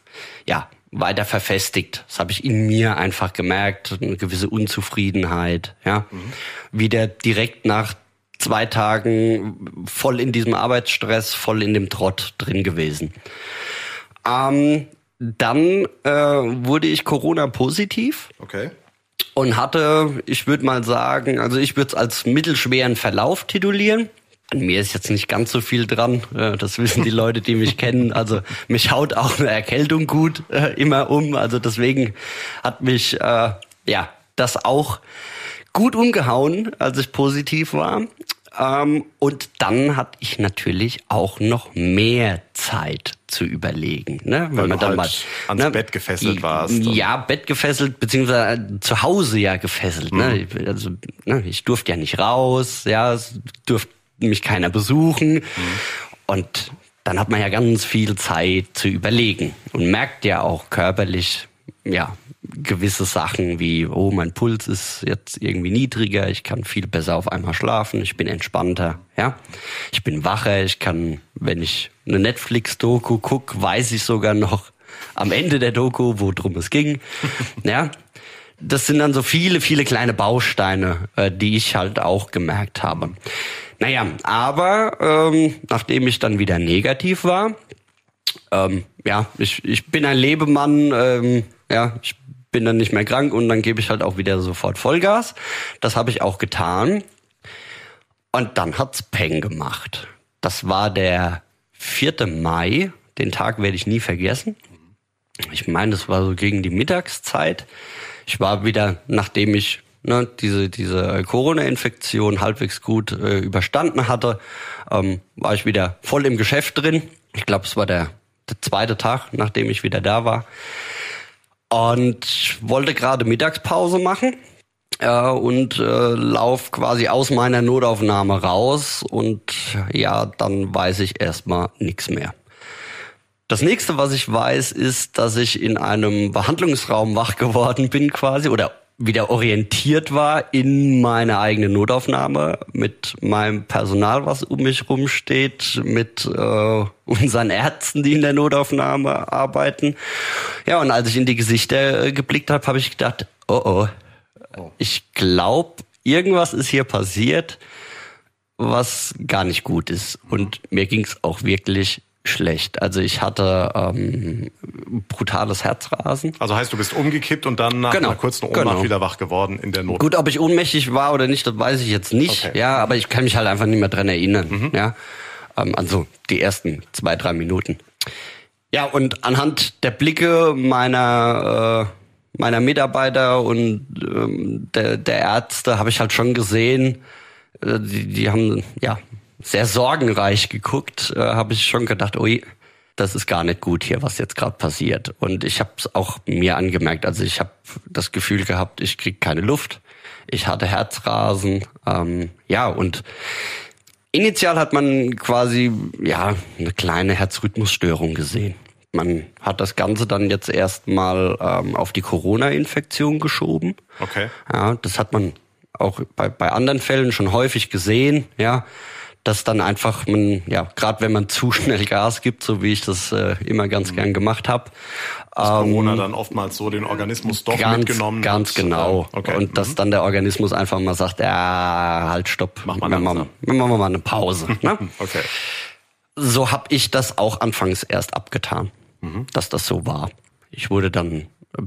ja, 0.49 0.69
weiter 0.91 1.25
verfestigt. 1.25 2.05
Das 2.09 2.19
habe 2.19 2.33
ich 2.33 2.45
in 2.45 2.67
mir 2.67 2.97
einfach 2.97 3.33
gemerkt, 3.33 3.99
eine 4.01 4.17
gewisse 4.17 4.49
Unzufriedenheit, 4.49 5.75
ja. 5.85 6.07
Mhm. 6.11 6.33
Wieder 6.73 7.07
direkt 7.07 7.67
nach 7.67 7.95
zwei 8.39 8.67
Tagen 8.67 9.85
voll 9.87 10.21
in 10.21 10.33
diesem 10.33 10.55
Arbeitsstress, 10.55 11.35
voll 11.35 11.63
in 11.63 11.75
dem 11.75 11.89
Trott 11.89 12.35
drin 12.39 12.63
gewesen. 12.63 13.13
Ähm, 14.27 14.87
dann 15.19 15.87
äh, 16.05 16.11
wurde 16.11 16.87
ich 16.89 17.05
Corona 17.05 17.47
positiv. 17.47 18.29
Okay 18.39 18.71
und 19.37 19.55
hatte, 19.55 20.23
ich 20.25 20.47
würde 20.47 20.65
mal 20.65 20.83
sagen, 20.83 21.39
also 21.39 21.59
ich 21.59 21.77
würde 21.77 21.89
es 21.89 21.95
als 21.95 22.25
mittelschweren 22.25 22.97
Verlauf 22.97 23.45
titulieren. 23.45 24.09
An 24.53 24.61
mir 24.61 24.81
ist 24.81 24.95
jetzt 24.95 25.11
nicht 25.11 25.29
ganz 25.29 25.51
so 25.51 25.61
viel 25.61 25.87
dran. 25.87 26.23
Das 26.33 26.79
wissen 26.79 27.03
die 27.03 27.11
Leute, 27.11 27.41
die 27.41 27.57
mich 27.57 27.77
kennen. 27.77 28.13
Also 28.13 28.41
mich 28.69 28.93
haut 28.93 29.15
auch 29.15 29.39
eine 29.39 29.51
Erkältung 29.51 30.07
gut 30.07 30.45
äh, 30.51 30.75
immer 30.75 31.11
um. 31.11 31.35
Also 31.35 31.59
deswegen 31.59 32.15
hat 32.63 32.81
mich 32.81 33.21
äh, 33.21 33.51
ja 33.87 34.09
das 34.37 34.65
auch 34.65 35.01
gut 35.73 35.97
umgehauen, 35.97 36.71
als 36.79 36.99
ich 36.99 37.11
positiv 37.11 37.73
war. 37.73 38.03
Ähm, 38.59 39.05
und 39.19 39.49
dann 39.59 39.97
hatte 39.97 40.19
ich 40.21 40.39
natürlich 40.39 41.01
auch 41.09 41.41
noch 41.41 41.75
mehr 41.75 42.43
Zeit 42.55 43.13
zu 43.27 43.45
überlegen. 43.45 44.21
Ne? 44.25 44.49
Wenn 44.51 44.57
Weil 44.57 44.69
man 44.69 44.79
dann 44.79 44.89
halt 44.89 44.97
mal 44.97 45.09
ans 45.49 45.65
ne, 45.65 45.71
Bett 45.71 45.93
gefesselt 45.93 46.43
warst. 46.43 46.73
Ja, 46.85 47.17
Bett 47.17 47.47
gefesselt, 47.47 48.01
beziehungsweise 48.01 48.81
zu 48.81 49.03
Hause 49.03 49.39
ja 49.39 49.57
gefesselt. 49.57 50.15
Ne? 50.15 50.47
Mhm. 50.55 50.63
Ne? 50.63 50.69
Also, 50.69 50.91
ne, 51.25 51.43
ich 51.47 51.65
durfte 51.65 51.93
ja 51.93 51.97
nicht 51.99 52.19
raus, 52.19 52.85
ja, 52.85 53.13
es 53.13 53.41
durfte 53.67 53.96
mich 54.19 54.43
keiner 54.43 54.71
besuchen. 54.71 55.35
Mhm. 55.35 55.43
Und 56.27 56.73
dann 57.05 57.21
hat 57.21 57.29
man 57.29 57.41
ja 57.41 57.49
ganz 57.49 57.85
viel 57.85 58.17
Zeit 58.17 58.67
zu 58.75 58.89
überlegen 58.89 59.55
und 59.73 59.91
merkt 59.91 60.25
ja 60.25 60.41
auch 60.41 60.71
körperlich, 60.71 61.47
ja, 61.85 62.17
gewisse 62.43 63.05
Sachen 63.05 63.59
wie, 63.59 63.87
oh, 63.87 64.11
mein 64.11 64.33
Puls 64.33 64.69
ist 64.69 65.05
jetzt 65.07 65.41
irgendwie 65.41 65.71
niedriger, 65.71 66.29
ich 66.29 66.43
kann 66.43 66.65
viel 66.65 66.87
besser 66.87 67.17
auf 67.17 67.31
einmal 67.31 67.55
schlafen, 67.55 68.03
ich 68.03 68.17
bin 68.17 68.27
entspannter, 68.27 68.99
ja. 69.17 69.37
Ich 69.93 70.03
bin 70.03 70.25
wacher, 70.25 70.65
ich 70.65 70.79
kann, 70.79 71.21
wenn 71.35 71.63
ich 71.63 71.91
eine 72.07 72.19
Netflix-Doku 72.19 73.19
gucke, 73.19 73.61
weiß 73.61 73.93
ich 73.93 74.03
sogar 74.03 74.35
noch 74.35 74.73
am 75.15 75.33
Ende 75.33 75.59
der 75.59 75.73
Doku, 75.73 76.15
worum 76.17 76.57
es 76.57 76.71
ging, 76.71 77.01
ja. 77.63 77.91
Das 78.59 78.87
sind 78.87 79.01
dann 79.01 79.13
so 79.13 79.23
viele, 79.23 79.61
viele 79.61 79.85
kleine 79.85 80.15
Bausteine, 80.15 81.11
äh, 81.17 81.31
die 81.31 81.57
ich 81.57 81.77
halt 81.77 81.99
auch 81.99 82.31
gemerkt 82.31 82.83
habe. 82.83 83.11
Naja, 83.79 84.07
aber 84.23 84.99
ähm, 85.01 85.55
nachdem 85.69 86.07
ich 86.07 86.19
dann 86.19 86.39
wieder 86.39 86.59
negativ 86.59 87.25
war, 87.25 87.55
ähm, 88.51 88.85
ja, 89.05 89.27
ich, 89.39 89.65
ich 89.65 89.87
bin 89.87 90.05
ein 90.05 90.17
Lebemann, 90.17 90.93
ähm, 90.95 91.45
ja, 91.71 91.99
ich 92.03 92.17
bin 92.51 92.65
dann 92.65 92.77
nicht 92.79 92.93
mehr 92.93 93.05
krank 93.05 93.35
und 93.35 93.49
dann 93.49 93.63
gebe 93.63 93.81
ich 93.81 93.91
halt 93.91 94.03
auch 94.03 94.17
wieder 94.17 94.41
sofort 94.41 94.79
Vollgas. 94.79 95.35
Das 95.81 95.97
habe 95.97 96.11
ich 96.11 96.23
auch 96.23 96.39
getan. 96.39 97.03
Und 98.33 98.59
dann 98.59 98.79
hat's 98.79 99.03
Peng 99.03 99.41
gemacht. 99.41 100.09
Das 100.41 100.69
war 100.69 100.91
der 100.91 101.43
4. 101.73 102.27
Mai. 102.27 102.93
Den 103.19 103.33
Tag 103.33 103.61
werde 103.61 103.77
ich 103.77 103.87
nie 103.87 104.01
vergessen. 104.01 104.57
Ich 105.53 105.69
meine, 105.69 105.93
das 105.93 106.09
war 106.09 106.25
so 106.25 106.35
gegen 106.35 106.63
die 106.63 106.71
Mittagszeit. 106.71 107.67
Ich 108.27 108.41
war 108.41 108.65
wieder, 108.65 109.03
nachdem 109.07 109.55
ich 109.55 109.81
ne, 110.07 110.27
diese, 110.41 110.69
diese 110.69 111.23
Corona-Infektion 111.25 112.41
halbwegs 112.41 112.81
gut 112.81 113.13
äh, 113.13 113.39
überstanden 113.39 114.09
hatte, 114.09 114.41
ähm, 114.91 115.21
war 115.37 115.55
ich 115.55 115.67
wieder 115.67 115.99
voll 116.03 116.27
im 116.27 116.37
Geschäft 116.37 116.79
drin. 116.79 117.03
Ich 117.35 117.47
glaube, 117.47 117.67
es 117.67 117.77
war 117.77 117.87
der 117.87 118.11
der 118.49 118.61
zweite 118.61 118.97
Tag, 118.97 119.33
nachdem 119.33 119.71
ich 119.71 119.83
wieder 119.83 120.01
da 120.01 120.25
war. 120.25 120.45
Und 121.69 122.59
wollte 122.61 122.95
gerade 122.95 123.25
Mittagspause 123.25 123.99
machen 123.99 124.37
äh, 125.01 125.29
und 125.29 125.79
äh, 125.79 125.83
lauf 125.83 126.71
quasi 126.71 127.09
aus 127.09 127.31
meiner 127.31 127.61
Notaufnahme 127.61 128.41
raus 128.41 129.03
und 129.03 129.53
ja, 129.93 130.27
dann 130.27 130.73
weiß 130.73 131.01
ich 131.01 131.21
erstmal 131.21 131.71
nichts 131.79 132.09
mehr. 132.09 132.35
Das 133.49 133.63
nächste, 133.63 133.97
was 133.97 134.13
ich 134.13 134.33
weiß, 134.33 134.73
ist, 134.73 135.19
dass 135.19 135.37
ich 135.37 135.61
in 135.61 135.77
einem 135.77 136.33
Behandlungsraum 136.33 137.17
wach 137.17 137.37
geworden 137.37 137.91
bin 137.91 138.11
quasi 138.13 138.49
oder 138.49 138.73
wieder 138.99 139.29
orientiert 139.29 140.15
war 140.15 140.55
in 140.55 141.03
meiner 141.03 141.39
eigenen 141.39 141.73
Notaufnahme 141.73 142.59
mit 142.73 143.15
meinem 143.21 143.65
Personal, 143.65 144.25
was 144.25 144.43
um 144.43 144.63
mich 144.63 144.89
rumsteht, 144.89 145.83
mit 145.85 146.25
äh, 146.25 146.85
unseren 147.05 147.51
Ärzten, 147.51 148.03
die 148.03 148.15
in 148.15 148.23
der 148.23 148.33
Notaufnahme 148.33 149.31
arbeiten. 149.33 149.97
Ja, 150.67 150.81
und 150.81 150.91
als 150.91 151.09
ich 151.09 151.17
in 151.17 151.27
die 151.27 151.37
Gesichter 151.37 152.05
äh, 152.05 152.13
geblickt 152.13 152.51
habe, 152.51 152.67
habe 152.67 152.79
ich 152.79 152.91
gedacht, 152.91 153.27
oh 153.49 153.87
oh, 154.57 154.71
ich 154.79 155.13
glaube, 155.13 155.85
irgendwas 156.03 156.55
ist 156.55 156.69
hier 156.69 156.85
passiert, 156.85 157.59
was 158.57 159.15
gar 159.27 159.45
nicht 159.45 159.65
gut 159.65 159.91
ist. 159.91 160.19
Und 160.31 160.61
mir 160.71 160.87
ging 160.87 161.05
es 161.05 161.23
auch 161.23 161.43
wirklich 161.43 162.03
schlecht. 162.29 162.83
Also 162.83 163.01
ich 163.01 163.23
hatte 163.23 163.71
ähm, 163.75 164.51
brutales 165.09 165.65
Herzrasen. 165.65 166.35
Also 166.39 166.55
heißt, 166.57 166.73
du 166.73 166.77
bist 166.77 166.93
umgekippt 166.93 167.47
und 167.47 167.59
dann 167.61 167.81
nach 167.81 167.93
Genau, 167.93 168.09
einer 168.09 168.17
kurzen 168.17 168.47
Ohnmacht 168.47 168.65
genau. 168.65 168.83
wieder 168.83 169.01
wach 169.01 169.17
geworden 169.19 169.59
in 169.61 169.73
der 169.73 169.83
Not. 169.83 169.99
Gut, 169.99 170.15
ob 170.15 170.29
ich 170.29 170.41
ohnmächtig 170.41 170.93
war 170.93 171.13
oder 171.13 171.27
nicht, 171.27 171.47
das 171.47 171.59
weiß 171.59 171.81
ich 171.81 171.89
jetzt 171.89 172.13
nicht. 172.13 172.47
Okay. 172.47 172.59
Ja, 172.59 172.79
aber 172.79 172.97
ich 172.97 173.09
kann 173.09 173.25
mich 173.25 173.37
halt 173.37 173.47
einfach 173.47 173.67
nicht 173.67 173.81
mehr 173.81 173.89
dran 173.89 174.09
erinnern. 174.09 174.71
Ja, 174.75 174.95
ähm, 175.57 175.75
also 175.77 176.07
die 176.31 176.41
ersten 176.41 176.83
zwei, 176.93 177.17
drei 177.17 177.33
Minuten. 177.33 177.79
Ja, 178.73 178.85
und 178.85 179.25
anhand 179.25 179.83
der 179.85 179.91
Blicke 179.91 180.55
meiner 180.57 181.89
äh, 181.89 182.07
meiner 182.39 182.61
Mitarbeiter 182.61 183.41
und 183.43 183.87
ähm, 184.03 184.69
der, 184.75 184.97
der 184.97 185.21
Ärzte 185.21 185.79
habe 185.79 185.89
ich 185.89 186.01
halt 186.01 186.13
schon 186.13 186.35
gesehen, 186.35 187.03
äh, 187.63 187.79
die, 187.81 188.07
die 188.07 188.31
haben 188.31 188.63
ja 188.81 188.99
sehr 189.47 189.67
sorgenreich 189.67 190.49
geguckt, 190.49 191.13
äh, 191.15 191.21
habe 191.21 191.53
ich 191.53 191.67
schon 191.67 191.87
gedacht, 191.87 192.17
ui, 192.19 192.43
das 192.97 193.15
ist 193.15 193.27
gar 193.27 193.45
nicht 193.45 193.61
gut 193.61 193.85
hier, 193.85 194.03
was 194.03 194.19
jetzt 194.19 194.35
gerade 194.35 194.57
passiert. 194.57 195.15
Und 195.21 195.45
ich 195.45 195.61
habe 195.61 195.71
es 195.79 195.95
auch 195.95 196.19
mir 196.27 196.57
angemerkt. 196.57 197.07
Also 197.07 197.23
ich 197.23 197.39
habe 197.39 197.51
das 197.85 198.11
Gefühl 198.11 198.45
gehabt, 198.45 198.81
ich 198.81 198.99
krieg 198.99 199.21
keine 199.21 199.43
Luft. 199.43 199.81
Ich 200.29 200.49
hatte 200.49 200.67
Herzrasen. 200.67 201.65
Ähm, 201.87 202.31
ja, 202.49 202.67
und 202.67 203.05
initial 204.11 204.59
hat 204.59 204.73
man 204.73 205.15
quasi 205.15 205.71
ja 206.03 206.35
eine 206.59 206.73
kleine 206.73 207.15
Herzrhythmusstörung 207.15 208.15
gesehen. 208.15 208.57
Man 208.93 209.27
hat 209.41 209.61
das 209.61 209.77
Ganze 209.77 210.07
dann 210.07 210.29
jetzt 210.29 210.49
erstmal 210.49 211.37
ähm, 211.41 211.77
auf 211.77 211.93
die 211.93 212.01
Corona-Infektion 212.01 213.21
geschoben. 213.21 213.77
Okay. 214.01 214.29
Ja, 214.53 214.75
das 214.75 214.99
hat 214.99 215.13
man 215.13 215.35
auch 215.75 216.01
bei, 216.17 216.29
bei 216.31 216.51
anderen 216.51 216.81
Fällen 216.81 217.13
schon 217.13 217.31
häufig 217.31 217.71
gesehen, 217.71 218.25
ja, 218.39 218.65
dass 219.27 219.45
dann 219.45 219.61
einfach 219.61 220.07
man, 220.07 220.43
ja, 220.47 220.69
gerade 220.77 221.01
wenn 221.01 221.13
man 221.13 221.29
zu 221.31 221.53
schnell 221.53 221.85
Gas 221.85 222.23
gibt, 222.23 222.43
so 222.43 222.63
wie 222.63 222.73
ich 222.73 222.81
das 222.83 223.13
äh, 223.13 223.37
immer 223.45 223.69
ganz 223.69 223.93
Mhm. 223.93 223.97
gern 223.97 224.15
gemacht 224.15 224.49
habe, 224.49 224.71
Corona 225.35 225.97
dann 225.97 226.15
oftmals 226.15 226.57
so 226.57 226.71
den 226.71 226.85
Organismus 226.85 227.45
doch 227.45 227.53
Ähm, 227.55 227.61
ganz, 227.61 227.79
mitgenommen. 227.79 228.23
ganz 228.23 228.49
hat. 228.51 228.57
genau. 228.57 229.07
Okay. 229.13 229.33
Mhm. 229.33 229.37
Und 229.39 229.59
dass 229.59 229.75
dann 229.75 229.91
der 229.91 230.03
Organismus 230.03 230.53
einfach 230.55 230.79
mal 230.81 230.95
sagt, 230.95 231.21
ja, 231.21 232.07
halt, 232.09 232.29
stopp, 232.29 232.63
Mach 232.65 232.79
mal 232.79 232.89
wir 232.91 232.99
machen 232.99 233.29
wir 233.43 233.55
machen 233.55 233.79
mal 233.79 233.85
eine 233.87 233.99
Pause. 233.99 234.47
ne? 234.63 234.79
Okay. 234.99 235.21
so 236.17 236.51
habe 236.53 236.65
ich 236.71 236.91
das 236.91 237.19
auch 237.19 237.41
anfangs 237.43 237.83
erst 237.83 238.15
abgetan, 238.15 238.71
dass 239.35 239.49
das 239.51 239.67
so 239.67 239.85
war. 239.87 240.11
Ich 240.51 240.71
wurde 240.71 240.91
dann 240.91 241.27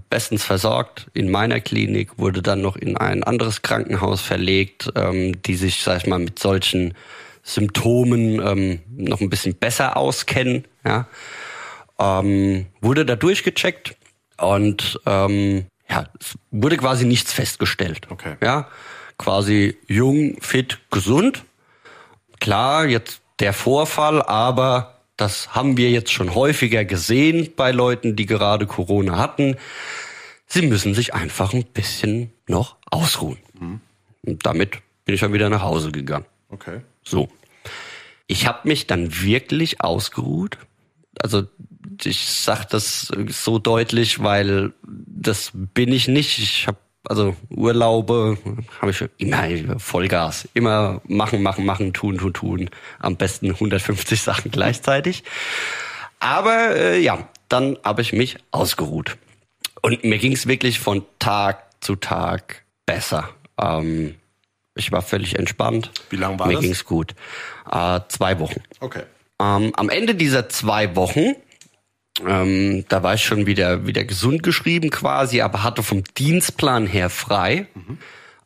bestens 0.10 0.44
versorgt 0.44 1.08
in 1.14 1.30
meiner 1.32 1.60
Klinik, 1.60 2.18
wurde 2.18 2.42
dann 2.42 2.62
noch 2.62 2.76
in 2.76 2.98
ein 2.98 3.24
anderes 3.24 3.62
Krankenhaus 3.62 4.22
verlegt, 4.22 4.92
ähm, 4.96 5.42
die 5.44 5.56
sich, 5.56 5.82
sag 5.84 5.98
ich 6.02 6.08
mal, 6.08 6.20
mit 6.20 6.40
solchen 6.40 6.96
Symptomen 7.44 8.42
ähm, 8.42 8.80
noch 8.90 9.22
ein 9.22 9.30
bisschen 9.30 9.56
besser 9.56 9.98
auskennen. 9.98 10.66
Ja. 10.86 11.08
Ähm, 12.00 12.68
wurde 12.82 13.06
da 13.06 13.16
durchgecheckt 13.16 13.96
und 14.38 15.00
ähm, 15.06 15.66
ja, 15.90 16.06
es 16.20 16.36
wurde 16.52 16.78
quasi 16.78 17.06
nichts 17.06 17.34
festgestellt. 17.34 18.08
Okay. 18.10 18.36
Ja, 18.42 18.68
quasi 19.18 19.78
jung, 19.88 20.38
fit, 20.40 20.80
gesund 20.92 21.44
klar, 22.40 22.86
jetzt 22.86 23.22
der 23.40 23.54
Vorfall, 23.54 24.22
aber 24.22 25.02
das 25.18 25.54
haben 25.54 25.78
wir 25.78 25.90
jetzt 25.90 26.12
schon 26.12 26.34
häufiger 26.34 26.86
gesehen 26.86 27.50
bei 27.56 27.72
Leuten, 27.72 28.16
die 28.16 28.26
gerade 28.26 28.66
Corona 28.68 29.18
hatten. 29.18 29.58
Sie 30.48 30.62
müssen 30.62 30.94
sich 30.94 31.14
einfach 31.14 31.54
ein 31.54 31.66
bisschen 31.66 32.32
noch 32.48 32.78
ausruhen. 32.90 33.38
Und 34.26 34.46
damit 34.46 34.78
bin 35.06 35.16
ich 35.16 35.22
dann 35.22 35.34
wieder 35.34 35.50
nach 35.50 35.62
Hause 35.62 35.92
gegangen. 35.92 36.26
Okay. 36.50 36.82
So. 37.04 37.30
Ich 38.28 38.48
habe 38.48 38.68
mich 38.68 38.88
dann 38.88 39.22
wirklich 39.22 39.82
ausgeruht. 39.82 40.58
Also 41.20 41.44
ich 42.04 42.26
sag 42.26 42.66
das 42.66 43.12
so 43.28 43.60
deutlich, 43.60 44.22
weil 44.24 44.74
das 44.84 45.52
bin 45.54 45.92
ich 45.92 46.08
nicht. 46.08 46.40
Ich 46.40 46.68
habe 46.68 46.78
also 47.08 47.36
Urlaube 47.50 48.38
habe 48.82 48.92
ich 48.92 49.04
immer 49.18 49.80
Vollgas, 49.80 50.48
immer 50.54 51.02
machen, 51.08 51.42
machen, 51.42 51.66
machen, 51.66 51.94
tun, 51.94 52.18
tun, 52.18 52.34
tun. 52.34 52.70
Am 53.00 53.16
besten 53.16 53.52
150 53.52 54.22
Sachen 54.22 54.52
gleichzeitig. 54.52 55.24
Aber 56.20 56.76
äh, 56.76 57.00
ja, 57.00 57.30
dann 57.48 57.78
habe 57.84 58.02
ich 58.02 58.14
mich 58.14 58.38
ausgeruht. 58.52 59.18
Und 59.82 60.04
mir 60.04 60.18
ging 60.18 60.34
es 60.34 60.48
wirklich 60.48 60.80
von 60.80 61.04
Tag 61.20 61.64
zu 61.82 61.96
Tag 61.96 62.64
besser. 62.86 63.30
Ähm, 63.60 64.16
ich 64.80 64.92
war 64.92 65.02
völlig 65.02 65.38
entspannt. 65.38 65.92
Wie 66.10 66.16
lang 66.16 66.40
war 66.40 66.48
mir 66.48 66.54
das? 66.54 66.64
ging's 66.64 66.86
gut. 66.86 67.14
Äh, 67.70 68.00
zwei 68.08 68.40
Wochen. 68.40 68.62
Okay. 68.80 69.04
Ähm, 69.40 69.72
am 69.76 69.90
Ende 69.90 70.16
dieser 70.16 70.50
zwei 70.50 70.96
Wochen, 70.96 71.36
ähm, 72.28 72.86
da 72.90 73.04
war 73.04 73.14
ich 73.14 73.24
schon 73.24 73.46
wieder, 73.46 73.86
wieder 73.86 74.04
gesund 74.04 74.44
geschrieben 74.44 74.90
quasi, 74.90 75.42
aber 75.42 75.64
hatte 75.64 75.84
vom 75.84 76.04
Dienstplan 76.18 76.88
her 76.88 77.10
frei, 77.10 77.68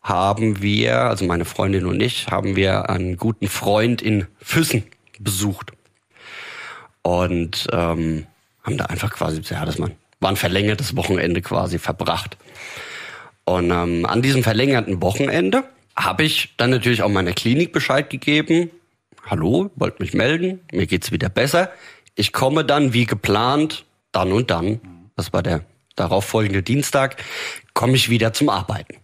haben 0.02 0.62
wir, 0.62 1.02
also 1.04 1.26
meine 1.26 1.46
Freundin 1.46 1.86
und 1.86 2.02
ich, 2.02 2.28
haben 2.28 2.56
wir 2.56 2.90
einen 2.90 3.18
guten 3.18 3.48
Freund 3.48 4.02
in 4.02 4.28
Füssen 4.42 4.84
besucht. 5.20 5.72
Und 7.02 7.68
ähm, 7.72 8.28
haben 8.64 8.78
da 8.78 8.86
einfach 8.86 9.12
quasi, 9.12 9.42
ja, 9.42 9.66
das 9.66 9.80
war 9.80 9.90
war 10.24 10.32
ein 10.32 10.38
verlängertes 10.38 10.96
Wochenende 10.96 11.42
quasi 11.42 11.78
verbracht. 11.78 12.38
Und 13.46 13.70
ähm, 13.70 14.06
an 14.06 14.22
diesem 14.24 14.42
verlängerten 14.42 15.02
Wochenende 15.02 15.66
habe 15.96 16.24
ich 16.24 16.54
dann 16.58 16.72
natürlich 16.72 17.04
auch 17.04 17.10
meiner 17.10 17.34
Klinik 17.34 17.72
Bescheid 17.72 18.10
gegeben. 18.10 18.72
Hallo, 19.26 19.72
wollt 19.76 20.00
mich 20.00 20.14
melden, 20.14 20.62
mir 20.72 20.88
geht's 20.88 21.12
wieder 21.12 21.30
besser. 21.30 21.72
Ich 22.16 22.34
komme 22.34 22.66
dann 22.66 22.94
wie 22.94 23.06
geplant, 23.06 23.86
dann 24.12 24.32
und 24.32 24.52
dann, 24.52 24.82
das 25.16 25.34
war 25.34 25.44
der 25.44 25.66
darauffolgende 25.96 26.64
Dienstag, 26.64 27.24
komme 27.74 27.96
ich 27.96 28.10
wieder 28.10 28.34
zum 28.34 28.50
Arbeiten. 28.50 28.98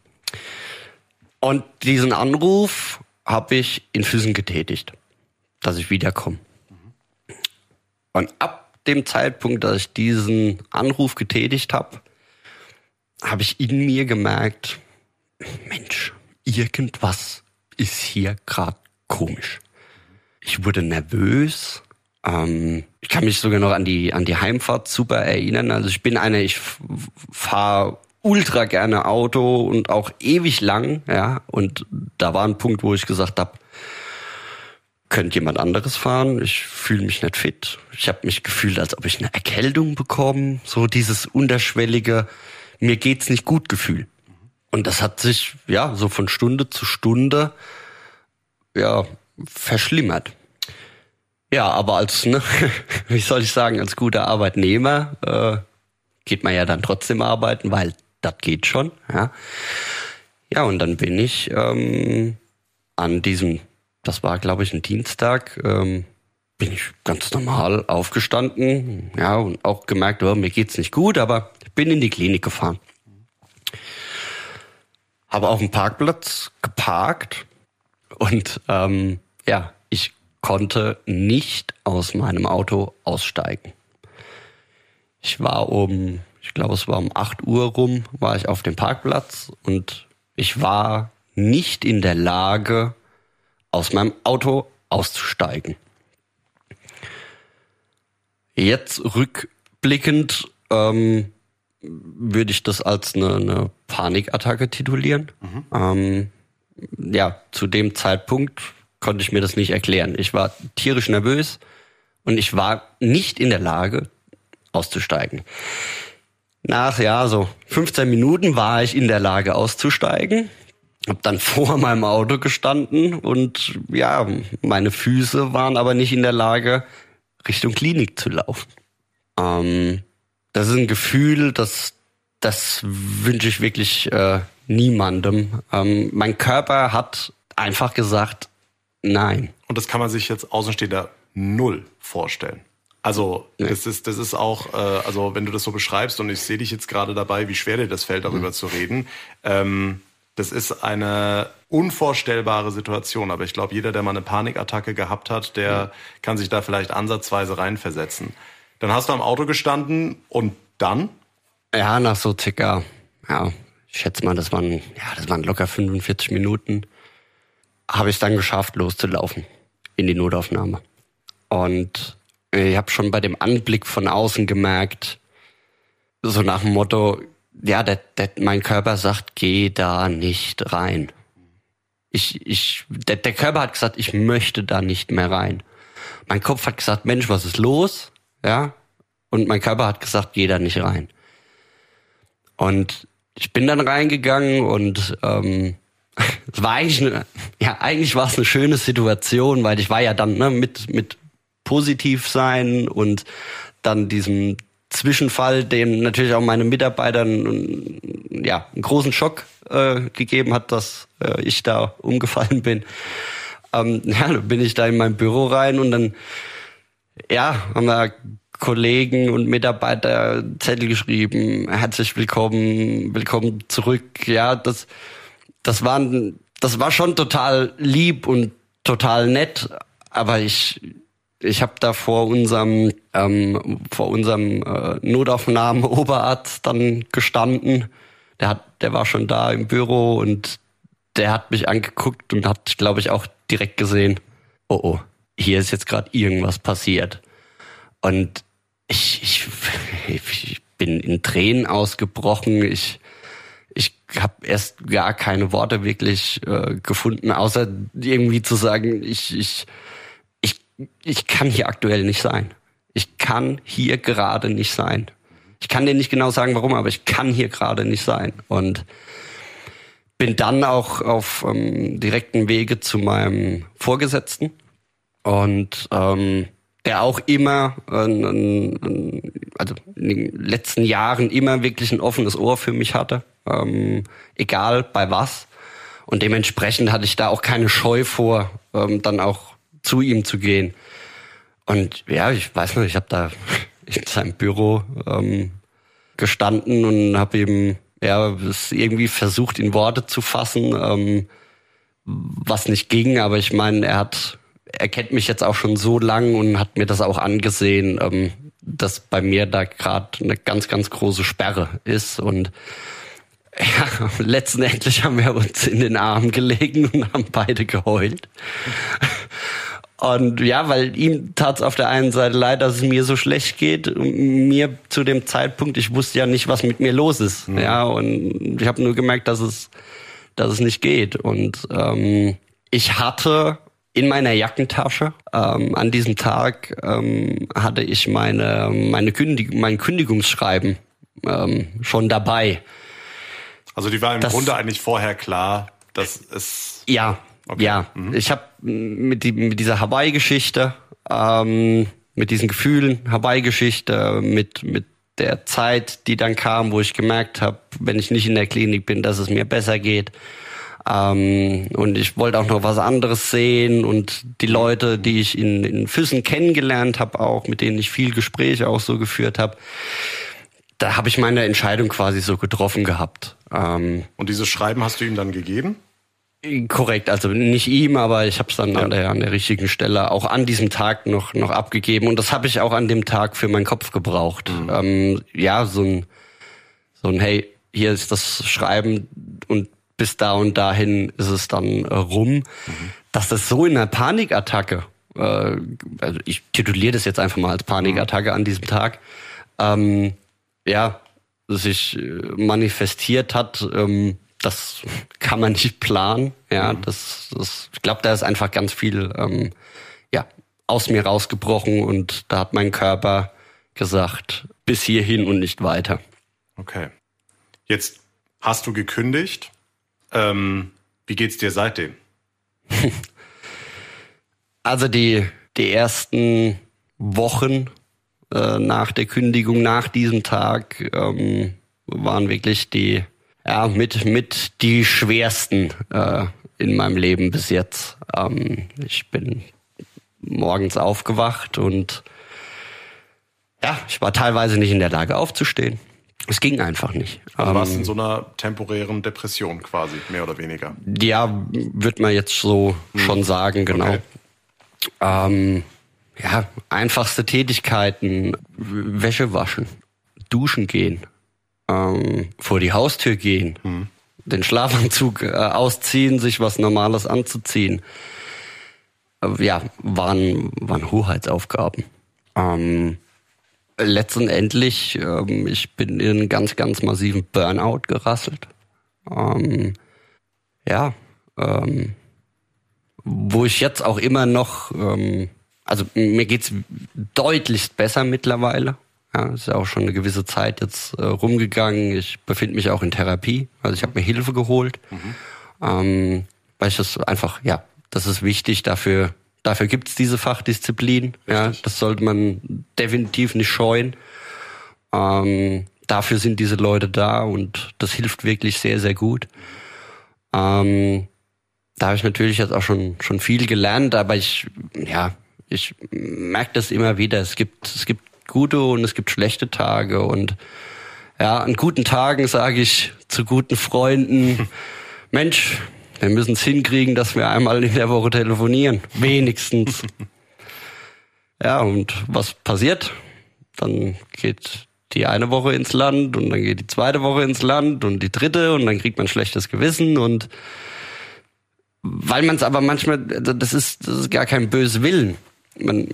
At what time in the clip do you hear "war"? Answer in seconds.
32.33-32.45, 64.23-64.39, 85.39-85.69, 86.87-86.97, 88.11-88.35, 90.61-91.11, 110.33-110.53, 112.55-112.83, 118.55-118.83, 196.61-196.73, 198.15-198.27, 199.89-200.01, 226.79-226.91, 238.93-239.05, 344.01-344.15, 444.01-444.13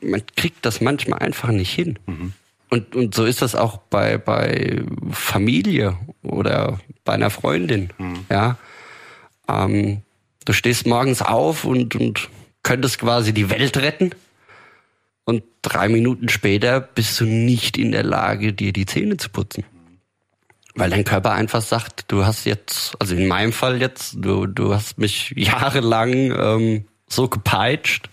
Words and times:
man 0.00 0.22
kriegt 0.34 0.64
das 0.64 0.80
manchmal 0.80 1.20
einfach 1.20 1.50
nicht 1.50 1.72
hin. 1.72 1.98
Mhm. 2.06 2.32
Und, 2.68 2.96
und 2.96 3.14
so 3.14 3.24
ist 3.24 3.42
das 3.42 3.54
auch 3.54 3.76
bei, 3.76 4.18
bei 4.18 4.82
Familie 5.12 5.96
oder 6.22 6.80
bei 7.04 7.12
einer 7.12 7.30
Freundin. 7.30 7.90
Mhm. 7.98 8.26
Ja. 8.28 8.58
Ähm, 9.48 10.02
du 10.44 10.52
stehst 10.52 10.86
morgens 10.86 11.22
auf 11.22 11.64
und, 11.64 11.94
und 11.96 12.28
könntest 12.62 12.98
quasi 12.98 13.32
die 13.32 13.50
Welt 13.50 13.76
retten. 13.76 14.10
Und 15.24 15.42
drei 15.62 15.88
Minuten 15.88 16.28
später 16.28 16.80
bist 16.80 17.20
du 17.20 17.24
nicht 17.24 17.78
in 17.78 17.92
der 17.92 18.04
Lage, 18.04 18.52
dir 18.52 18.72
die 18.72 18.86
Zähne 18.86 19.16
zu 19.16 19.28
putzen. 19.28 19.64
Weil 20.76 20.90
dein 20.90 21.04
Körper 21.04 21.32
einfach 21.32 21.62
sagt, 21.62 22.04
du 22.08 22.26
hast 22.26 22.44
jetzt, 22.44 22.94
also 23.00 23.16
in 23.16 23.26
meinem 23.26 23.52
Fall 23.52 23.80
jetzt, 23.80 24.16
du, 24.18 24.46
du 24.46 24.74
hast 24.74 24.98
mich 24.98 25.30
jahrelang 25.36 26.12
ähm, 26.12 26.84
so 27.08 27.28
gepeitscht, 27.28 28.08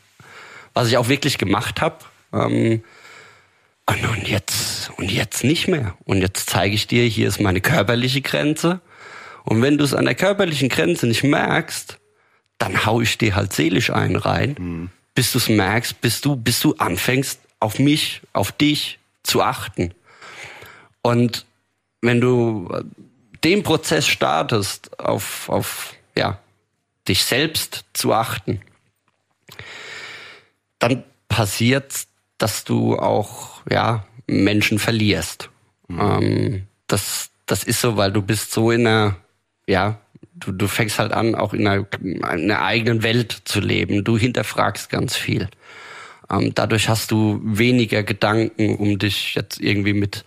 was 0.74 0.88
ich 0.88 0.98
auch 0.98 1.10
wirklich 1.10 1.38
gemacht 1.38 1.82
habe. 1.82 2.00
Ähm, 2.32 2.84
und 3.86 4.28
jetzt, 4.28 4.92
und 4.98 5.12
jetzt 5.12 5.44
nicht 5.44 5.68
mehr. 5.68 5.96
Und 6.06 6.22
jetzt 6.22 6.50
zeige 6.50 6.74
ich 6.74 6.88
dir, 6.88 7.04
hier 7.04 7.28
ist 7.28 7.42
meine 7.42 7.60
körperliche 7.60 8.22
Grenze. 8.22 8.80
Und 9.44 9.62
wenn 9.62 9.78
du 9.78 9.84
es 9.84 9.94
an 9.94 10.06
der 10.06 10.16
körperlichen 10.16 10.70
Grenze 10.70 11.08
nicht 11.08 11.24
merkst, 11.24 12.00
dann 12.58 12.86
hau 12.86 13.02
ich 13.02 13.18
dir 13.18 13.36
halt 13.36 13.54
seelisch 13.54 13.90
einen 13.90 14.16
rein, 14.16 14.56
mhm. 14.58 14.90
bis 15.16 15.32
du 15.32 15.38
es 15.38 15.50
merkst, 15.50 16.00
bis 16.02 16.22
du, 16.22 16.36
bis 16.36 16.60
du 16.60 16.76
anfängst, 16.76 17.40
auf 17.60 17.80
mich, 17.80 18.22
auf 18.32 18.52
dich 18.52 19.00
zu 19.24 19.42
achten. 19.42 19.94
Und 21.02 21.46
wenn 22.02 22.22
du 22.22 22.70
den 23.44 23.64
Prozess 23.64 24.08
startest, 24.08 25.00
auf, 25.00 25.50
auf, 25.50 25.94
ja, 26.18 26.40
dich 27.08 27.24
selbst 27.24 27.86
zu 27.94 28.14
achten, 28.14 28.62
dann 30.80 31.04
passiert, 31.28 32.08
dass 32.38 32.64
du 32.64 32.98
auch 32.98 33.62
ja 33.70 34.06
Menschen 34.28 34.80
verlierst. 34.80 35.50
Mhm. 35.88 36.00
Ähm, 36.00 36.68
das 36.88 37.30
das 37.46 37.64
ist 37.64 37.82
so, 37.82 37.98
weil 37.98 38.12
du 38.12 38.22
bist 38.22 38.52
so 38.52 38.72
in 38.72 38.88
einer 38.88 39.16
ja 39.68 40.00
du, 40.36 40.52
du 40.52 40.68
fängst 40.68 41.00
halt 41.00 41.12
an, 41.12 41.36
auch 41.36 41.54
in 41.54 41.68
einer, 41.68 41.86
in 42.02 42.24
einer 42.24 42.62
eigenen 42.62 43.04
Welt 43.04 43.42
zu 43.46 43.60
leben. 43.60 44.04
Du 44.04 44.18
hinterfragst 44.18 44.90
ganz 44.90 45.16
viel. 45.16 45.50
Ähm, 46.30 46.52
dadurch 46.56 46.90
hast 46.90 47.12
du 47.12 47.40
weniger 47.44 48.04
Gedanken, 48.04 48.76
um 48.76 49.00
dich 49.00 49.36
jetzt 49.36 49.60
irgendwie 49.60 49.94
mit 49.94 50.26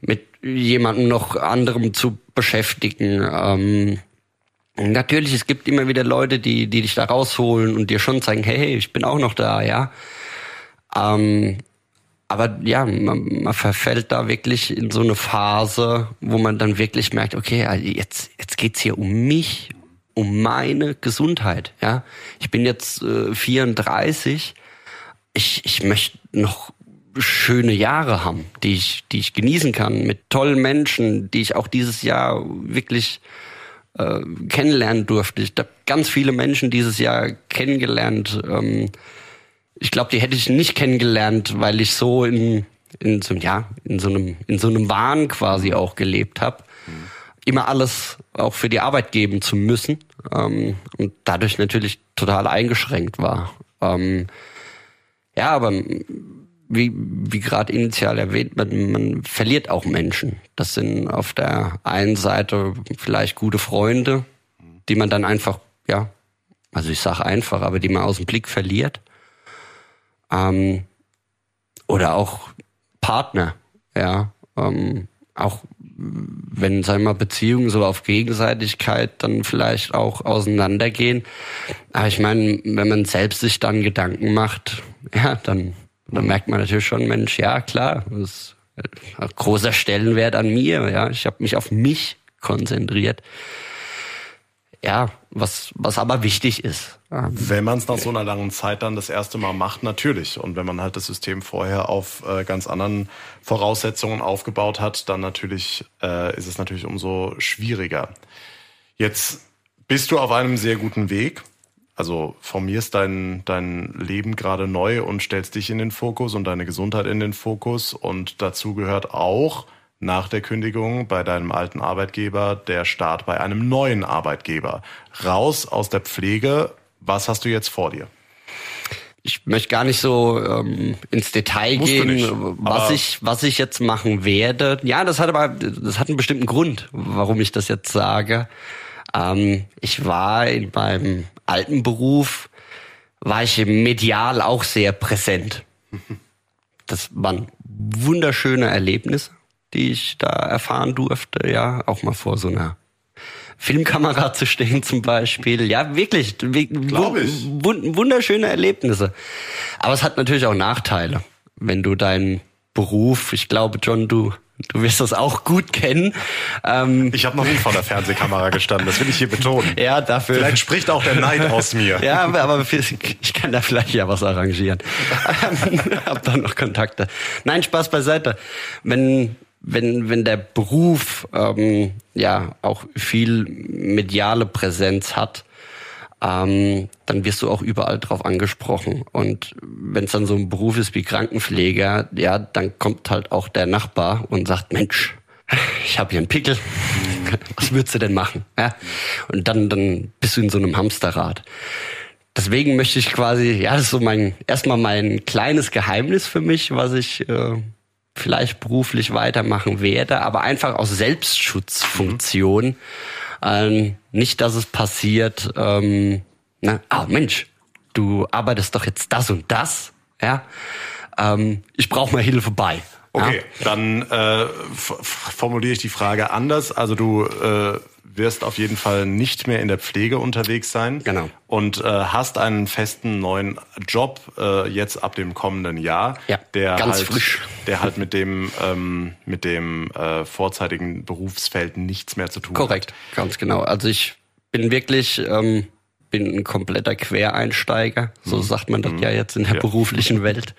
mit 0.00 0.26
jemandem 0.42 1.08
noch 1.08 1.36
anderem 1.36 1.94
zu 1.94 2.18
beschäftigen. 2.34 3.26
Ähm, 3.32 3.98
Natürlich, 4.76 5.32
es 5.32 5.46
gibt 5.46 5.68
immer 5.68 5.86
wieder 5.86 6.02
Leute, 6.02 6.40
die, 6.40 6.66
die 6.66 6.82
dich 6.82 6.96
da 6.96 7.04
rausholen 7.04 7.76
und 7.76 7.90
dir 7.90 8.00
schon 8.00 8.22
zeigen, 8.22 8.42
hey, 8.42 8.58
hey 8.58 8.76
ich 8.76 8.92
bin 8.92 9.04
auch 9.04 9.20
noch 9.20 9.34
da, 9.34 9.62
ja. 9.62 9.92
Ähm, 10.96 11.58
aber 12.28 12.58
ja, 12.62 12.84
man, 12.84 13.42
man 13.42 13.54
verfällt 13.54 14.10
da 14.10 14.28
wirklich 14.28 14.76
in 14.76 14.90
so 14.90 15.00
eine 15.00 15.14
Phase, 15.14 16.08
wo 16.20 16.38
man 16.38 16.58
dann 16.58 16.78
wirklich 16.78 17.12
merkt, 17.12 17.34
okay, 17.34 17.66
jetzt, 17.82 18.30
jetzt 18.38 18.56
geht's 18.56 18.80
hier 18.80 18.98
um 18.98 19.26
mich, 19.26 19.70
um 20.14 20.42
meine 20.42 20.94
Gesundheit, 20.94 21.72
ja. 21.82 22.04
Ich 22.40 22.50
bin 22.50 22.64
jetzt 22.64 23.02
äh, 23.02 23.34
34. 23.34 24.54
Ich, 25.34 25.62
ich 25.64 25.82
möchte 25.82 26.18
noch 26.32 26.72
schöne 27.18 27.72
Jahre 27.72 28.24
haben, 28.24 28.46
die 28.62 28.74
ich, 28.74 29.04
die 29.10 29.18
ich 29.18 29.34
genießen 29.34 29.72
kann 29.72 30.04
mit 30.04 30.30
tollen 30.30 30.60
Menschen, 30.60 31.30
die 31.30 31.40
ich 31.40 31.54
auch 31.56 31.68
dieses 31.68 32.02
Jahr 32.02 32.44
wirklich 32.46 33.20
äh, 33.98 34.20
kennenlernen 34.48 35.06
durfte. 35.06 35.42
Ich 35.42 35.52
habe 35.58 35.68
ganz 35.86 36.08
viele 36.08 36.32
Menschen 36.32 36.70
dieses 36.70 36.98
Jahr 36.98 37.30
kennengelernt. 37.48 38.40
Ähm, 38.48 38.90
ich 39.76 39.90
glaube, 39.90 40.10
die 40.10 40.20
hätte 40.20 40.36
ich 40.36 40.48
nicht 40.48 40.74
kennengelernt, 40.74 41.60
weil 41.60 41.80
ich 41.80 41.94
so 41.94 42.24
in, 42.24 42.66
in 43.00 43.22
so, 43.22 43.34
ja, 43.34 43.68
in 43.84 43.98
so 43.98 44.08
einem, 44.08 44.36
in 44.46 44.58
so 44.58 44.68
einem 44.68 44.88
Wahn 44.88 45.28
quasi 45.28 45.72
auch 45.74 45.96
gelebt 45.96 46.40
habe. 46.40 46.62
Mhm. 46.86 46.92
Immer 47.46 47.68
alles 47.68 48.16
auch 48.32 48.54
für 48.54 48.68
die 48.68 48.80
Arbeit 48.80 49.12
geben 49.12 49.42
zu 49.42 49.56
müssen 49.56 49.98
ähm, 50.32 50.76
und 50.96 51.12
dadurch 51.24 51.58
natürlich 51.58 52.00
total 52.16 52.46
eingeschränkt 52.46 53.18
war. 53.18 53.54
Ähm, 53.80 54.28
ja, 55.36 55.50
aber 55.50 55.72
wie, 56.68 56.92
wie 56.94 57.40
gerade 57.40 57.72
initial 57.72 58.18
erwähnt, 58.18 58.56
man, 58.56 58.92
man 58.92 59.22
verliert 59.24 59.68
auch 59.68 59.84
Menschen. 59.84 60.40
Das 60.56 60.74
sind 60.74 61.08
auf 61.08 61.32
der 61.32 61.78
einen 61.84 62.16
Seite 62.16 62.74
vielleicht 62.98 63.34
gute 63.34 63.58
Freunde, 63.58 64.24
die 64.88 64.94
man 64.94 65.10
dann 65.10 65.24
einfach, 65.24 65.58
ja, 65.88 66.08
also 66.72 66.90
ich 66.90 67.00
sage 67.00 67.24
einfach, 67.24 67.62
aber 67.62 67.78
die 67.78 67.88
man 67.88 68.02
aus 68.02 68.16
dem 68.16 68.26
Blick 68.26 68.48
verliert. 68.48 69.00
Ähm, 70.34 70.84
oder 71.86 72.14
auch 72.14 72.50
Partner, 73.00 73.54
ja. 73.96 74.32
Ähm, 74.56 75.08
auch 75.34 75.60
wenn, 75.78 76.82
sagen 76.82 77.02
wir 77.02 77.12
mal, 77.12 77.18
Beziehungen 77.18 77.70
so 77.70 77.84
auf 77.84 78.02
Gegenseitigkeit 78.02 79.22
dann 79.22 79.44
vielleicht 79.44 79.94
auch 79.94 80.24
auseinandergehen. 80.24 81.24
Aber 81.92 82.06
ich 82.06 82.18
meine, 82.18 82.60
wenn 82.64 82.88
man 82.88 83.04
selbst 83.04 83.40
sich 83.40 83.60
dann 83.60 83.82
Gedanken 83.82 84.34
macht, 84.34 84.82
ja, 85.14 85.36
dann 85.36 85.74
dann 86.14 86.26
merkt 86.26 86.48
man 86.48 86.60
natürlich 86.60 86.86
schon, 86.86 87.06
Mensch, 87.06 87.38
ja 87.38 87.60
klar, 87.60 88.04
das 88.10 88.20
ist 88.20 88.56
ein 89.18 89.28
großer 89.34 89.72
Stellenwert 89.72 90.34
an 90.34 90.52
mir. 90.52 90.90
Ja, 90.90 91.10
ich 91.10 91.26
habe 91.26 91.36
mich 91.40 91.56
auf 91.56 91.70
mich 91.70 92.16
konzentriert. 92.40 93.22
Ja, 94.82 95.10
was 95.34 95.72
was 95.74 95.98
aber 95.98 96.22
wichtig 96.22 96.64
ist. 96.64 96.98
Wenn 97.10 97.64
man 97.64 97.78
es 97.78 97.88
nach 97.88 97.98
so 97.98 98.08
einer 98.08 98.24
langen 98.24 98.50
Zeit 98.50 98.82
dann 98.82 98.96
das 98.96 99.10
erste 99.10 99.38
Mal 99.38 99.52
macht, 99.52 99.82
natürlich. 99.82 100.38
Und 100.38 100.56
wenn 100.56 100.66
man 100.66 100.80
halt 100.80 100.96
das 100.96 101.06
System 101.06 101.42
vorher 101.42 101.88
auf 101.88 102.22
äh, 102.26 102.44
ganz 102.44 102.66
anderen 102.66 103.08
Voraussetzungen 103.42 104.20
aufgebaut 104.20 104.80
hat, 104.80 105.08
dann 105.08 105.20
natürlich 105.20 105.84
äh, 106.02 106.36
ist 106.36 106.46
es 106.46 106.58
natürlich 106.58 106.86
umso 106.86 107.34
schwieriger. 107.38 108.08
Jetzt 108.96 109.42
bist 109.86 110.10
du 110.10 110.18
auf 110.18 110.30
einem 110.30 110.56
sehr 110.56 110.76
guten 110.76 111.10
Weg 111.10 111.42
also 111.96 112.34
formierst 112.40 112.94
dein, 112.94 113.44
dein 113.44 113.94
Leben 113.94 114.34
gerade 114.36 114.66
neu 114.66 115.02
und 115.04 115.22
stellst 115.22 115.54
dich 115.54 115.70
in 115.70 115.78
den 115.78 115.90
Fokus 115.90 116.34
und 116.34 116.44
deine 116.44 116.66
Gesundheit 116.66 117.06
in 117.06 117.20
den 117.20 117.32
Fokus. 117.32 117.94
Und 117.94 118.42
dazu 118.42 118.74
gehört 118.74 119.14
auch 119.14 119.66
nach 120.04 120.28
der 120.28 120.40
Kündigung 120.40 121.08
bei 121.08 121.22
deinem 121.22 121.50
alten 121.52 121.80
Arbeitgeber 121.80 122.54
der 122.54 122.84
Start 122.84 123.26
bei 123.26 123.40
einem 123.40 123.68
neuen 123.68 124.04
Arbeitgeber. 124.04 124.82
Raus 125.24 125.66
aus 125.66 125.88
der 125.88 126.00
Pflege. 126.00 126.72
Was 127.00 127.28
hast 127.28 127.44
du 127.44 127.48
jetzt 127.48 127.68
vor 127.68 127.90
dir? 127.90 128.06
ich 129.26 129.46
möchte 129.46 129.70
gar 129.70 129.84
nicht 129.84 130.00
so 130.00 130.38
ähm, 130.38 130.96
ins 131.10 131.32
Detail 131.32 131.78
Musst 131.78 131.90
gehen, 131.90 132.14
nicht, 132.14 132.30
was 132.30 132.90
ich 132.90 133.18
was 133.22 133.42
ich 133.42 133.56
jetzt 133.56 133.80
machen 133.80 134.22
werde. 134.22 134.78
Ja, 134.82 135.02
das 135.02 135.18
hat 135.18 135.30
aber 135.30 135.48
das 135.48 135.98
hat 135.98 136.08
einen 136.08 136.18
bestimmten 136.18 136.44
Grund, 136.44 136.88
warum 136.92 137.40
ich 137.40 137.50
das 137.50 137.68
jetzt 137.68 137.90
sage. 137.90 138.48
Ähm, 139.14 139.64
ich 139.80 140.04
war 140.04 140.46
in 140.46 140.70
meinem 140.74 141.24
alten 141.46 141.82
Beruf, 141.82 142.50
war 143.20 143.42
ich 143.42 143.64
medial 143.64 144.42
auch 144.42 144.62
sehr 144.62 144.92
präsent. 144.92 145.64
Das 146.86 147.08
waren 147.14 147.48
wunderschöne 147.64 148.66
Erlebnisse, 148.66 149.30
die 149.74 149.90
ich 149.90 150.16
da 150.18 150.28
erfahren 150.28 150.94
durfte, 150.94 151.48
ja, 151.48 151.82
auch 151.86 152.02
mal 152.02 152.14
vor 152.14 152.38
so 152.38 152.48
einer 152.48 152.76
Filmkamera 153.58 154.32
zu 154.32 154.46
stehen 154.46 154.82
zum 154.82 155.02
Beispiel. 155.02 155.62
Ja, 155.62 155.96
wirklich, 155.96 156.36
wunderschöne 156.40 158.46
Erlebnisse. 158.46 159.12
Aber 159.78 159.92
es 159.92 160.02
hat 160.02 160.16
natürlich 160.16 160.46
auch 160.46 160.54
Nachteile, 160.54 161.22
wenn 161.56 161.82
du 161.82 161.94
deinen 161.94 162.40
Beruf, 162.72 163.32
ich 163.32 163.48
glaube, 163.48 163.78
John, 163.82 164.08
du 164.08 164.32
Du 164.72 164.82
wirst 164.82 165.00
das 165.00 165.12
auch 165.12 165.42
gut 165.42 165.72
kennen. 165.72 166.14
Ähm, 166.62 167.10
ich 167.12 167.26
habe 167.26 167.36
noch 167.36 167.44
nie 167.44 167.56
vor 167.56 167.72
der 167.72 167.82
Fernsehkamera 167.82 168.50
gestanden, 168.50 168.86
das 168.86 169.00
will 169.00 169.08
ich 169.08 169.18
hier 169.18 169.28
betonen. 169.28 169.74
Ja, 169.76 170.00
dafür. 170.00 170.36
Vielleicht 170.36 170.58
spricht 170.58 170.90
auch 170.90 171.02
der 171.02 171.16
Neid 171.16 171.50
aus 171.50 171.74
mir. 171.74 171.98
ja, 172.02 172.22
aber 172.22 172.64
ich 172.70 173.34
kann 173.34 173.50
da 173.50 173.60
vielleicht 173.60 173.90
ja 173.90 174.06
was 174.06 174.22
arrangieren. 174.22 174.78
hab 176.06 176.22
da 176.22 176.36
noch 176.36 176.54
Kontakte. 176.54 177.08
Nein, 177.42 177.64
Spaß 177.64 177.90
beiseite. 177.90 178.38
Wenn 178.84 179.34
wenn 179.66 180.08
wenn 180.08 180.24
der 180.24 180.36
Beruf 180.36 181.26
ähm, 181.32 181.92
ja 182.14 182.54
auch 182.62 182.84
viel 182.96 183.44
mediale 183.44 184.46
Präsenz 184.46 185.16
hat, 185.16 185.44
ähm, 186.22 186.88
dann 187.06 187.24
wirst 187.24 187.42
du 187.42 187.50
auch 187.50 187.62
überall 187.62 187.98
drauf 187.98 188.24
angesprochen. 188.24 189.04
Und 189.12 189.54
wenn 189.62 190.04
es 190.04 190.12
dann 190.12 190.26
so 190.26 190.34
ein 190.34 190.48
Beruf 190.48 190.78
ist 190.78 190.94
wie 190.94 191.02
Krankenpfleger, 191.02 192.08
ja, 192.14 192.38
dann 192.38 192.78
kommt 192.78 193.10
halt 193.10 193.32
auch 193.32 193.48
der 193.48 193.66
Nachbar 193.66 194.24
und 194.30 194.48
sagt, 194.48 194.72
Mensch, 194.72 195.14
ich 195.84 195.98
habe 195.98 196.10
hier 196.10 196.18
einen 196.18 196.28
Pickel, 196.28 196.56
was 197.56 197.72
würdest 197.72 197.94
du 197.94 197.98
denn 197.98 198.14
machen? 198.14 198.44
Ja? 198.58 198.74
Und 199.32 199.48
dann, 199.48 199.68
dann 199.68 200.12
bist 200.20 200.36
du 200.36 200.42
in 200.42 200.50
so 200.50 200.58
einem 200.58 200.76
Hamsterrad. 200.76 201.42
Deswegen 202.36 202.76
möchte 202.76 202.98
ich 202.98 203.12
quasi, 203.12 203.52
ja, 203.52 203.72
das 203.72 203.82
ist 203.82 203.90
so 203.90 204.00
mein, 204.00 204.34
erstmal 204.46 204.78
mein 204.78 205.24
kleines 205.24 205.70
Geheimnis 205.70 206.26
für 206.26 206.40
mich, 206.40 206.72
was 206.72 206.92
ich 206.92 207.28
äh, 207.28 207.62
vielleicht 208.14 208.60
beruflich 208.60 209.12
weitermachen 209.12 209.80
werde, 209.80 210.20
aber 210.20 210.42
einfach 210.42 210.74
aus 210.76 210.90
Selbstschutzfunktion. 210.90 212.66
Mhm 212.66 212.76
ähm, 213.44 213.96
nicht, 214.10 214.40
dass 214.40 214.54
es 214.54 214.64
passiert, 214.64 215.50
ähm, 215.56 216.22
na, 216.62 216.80
ah 216.88 217.04
Mensch, 217.06 217.46
du 217.92 218.26
arbeitest 218.30 218.74
doch 218.74 218.86
jetzt 218.86 219.12
das 219.12 219.30
und 219.30 219.44
das, 219.48 219.92
ja. 220.20 220.42
Ähm, 221.18 221.62
ich 221.76 221.88
brauche 221.88 222.12
mal 222.12 222.22
Hilfe 222.22 222.50
bei. 222.50 222.82
Okay, 223.12 223.42
ja? 223.60 223.64
dann 223.64 224.02
äh, 224.10 224.46
formuliere 224.74 225.74
ich 225.74 225.78
die 225.78 225.88
Frage 225.88 226.30
anders. 226.30 226.72
Also 226.72 226.96
du 226.96 227.24
äh, 227.24 227.78
wirst 228.04 228.44
auf 228.44 228.58
jeden 228.58 228.76
Fall 228.76 229.06
nicht 229.06 229.46
mehr 229.46 229.60
in 229.60 229.68
der 229.68 229.78
Pflege 229.78 230.18
unterwegs 230.18 230.70
sein. 230.70 231.02
Genau. 231.02 231.30
Und 231.46 231.78
äh, 231.78 231.84
hast 231.84 232.38
einen 232.38 232.66
festen 232.66 233.18
neuen 233.18 233.58
Job 233.88 234.20
äh, 234.38 234.68
jetzt 234.68 235.02
ab 235.02 235.14
dem 235.16 235.34
kommenden 235.34 235.76
Jahr, 235.76 236.18
ja, 236.28 236.38
der 236.52 236.76
ganz 236.76 236.98
halt, 236.98 237.06
frisch. 237.06 237.40
der 237.66 237.82
halt 237.82 237.96
mit 237.96 238.12
dem 238.12 238.50
ähm, 238.62 239.14
mit 239.24 239.44
dem 239.44 239.90
äh, 239.92 240.24
vorzeitigen 240.24 241.04
Berufsfeld 241.04 241.76
nichts 241.76 242.16
mehr 242.16 242.30
zu 242.30 242.40
tun 242.40 242.54
Korrekt, 242.54 242.92
hat. 242.92 242.94
Korrekt, 242.94 243.16
ganz 243.16 243.38
genau. 243.38 243.60
Also 243.60 243.88
ich 243.88 244.14
bin 244.52 244.70
wirklich 244.70 245.18
ähm, 245.26 245.66
bin 246.10 246.38
ein 246.38 246.44
kompletter 246.44 246.94
Quereinsteiger, 246.94 248.12
so 248.22 248.36
mhm. 248.36 248.42
sagt 248.42 248.70
man 248.70 248.82
das 248.82 248.92
mhm. 248.92 248.98
ja 248.98 249.10
jetzt 249.10 249.36
in 249.36 249.44
der 249.44 249.54
ja. 249.54 249.60
beruflichen 249.60 250.22
Welt. 250.22 250.54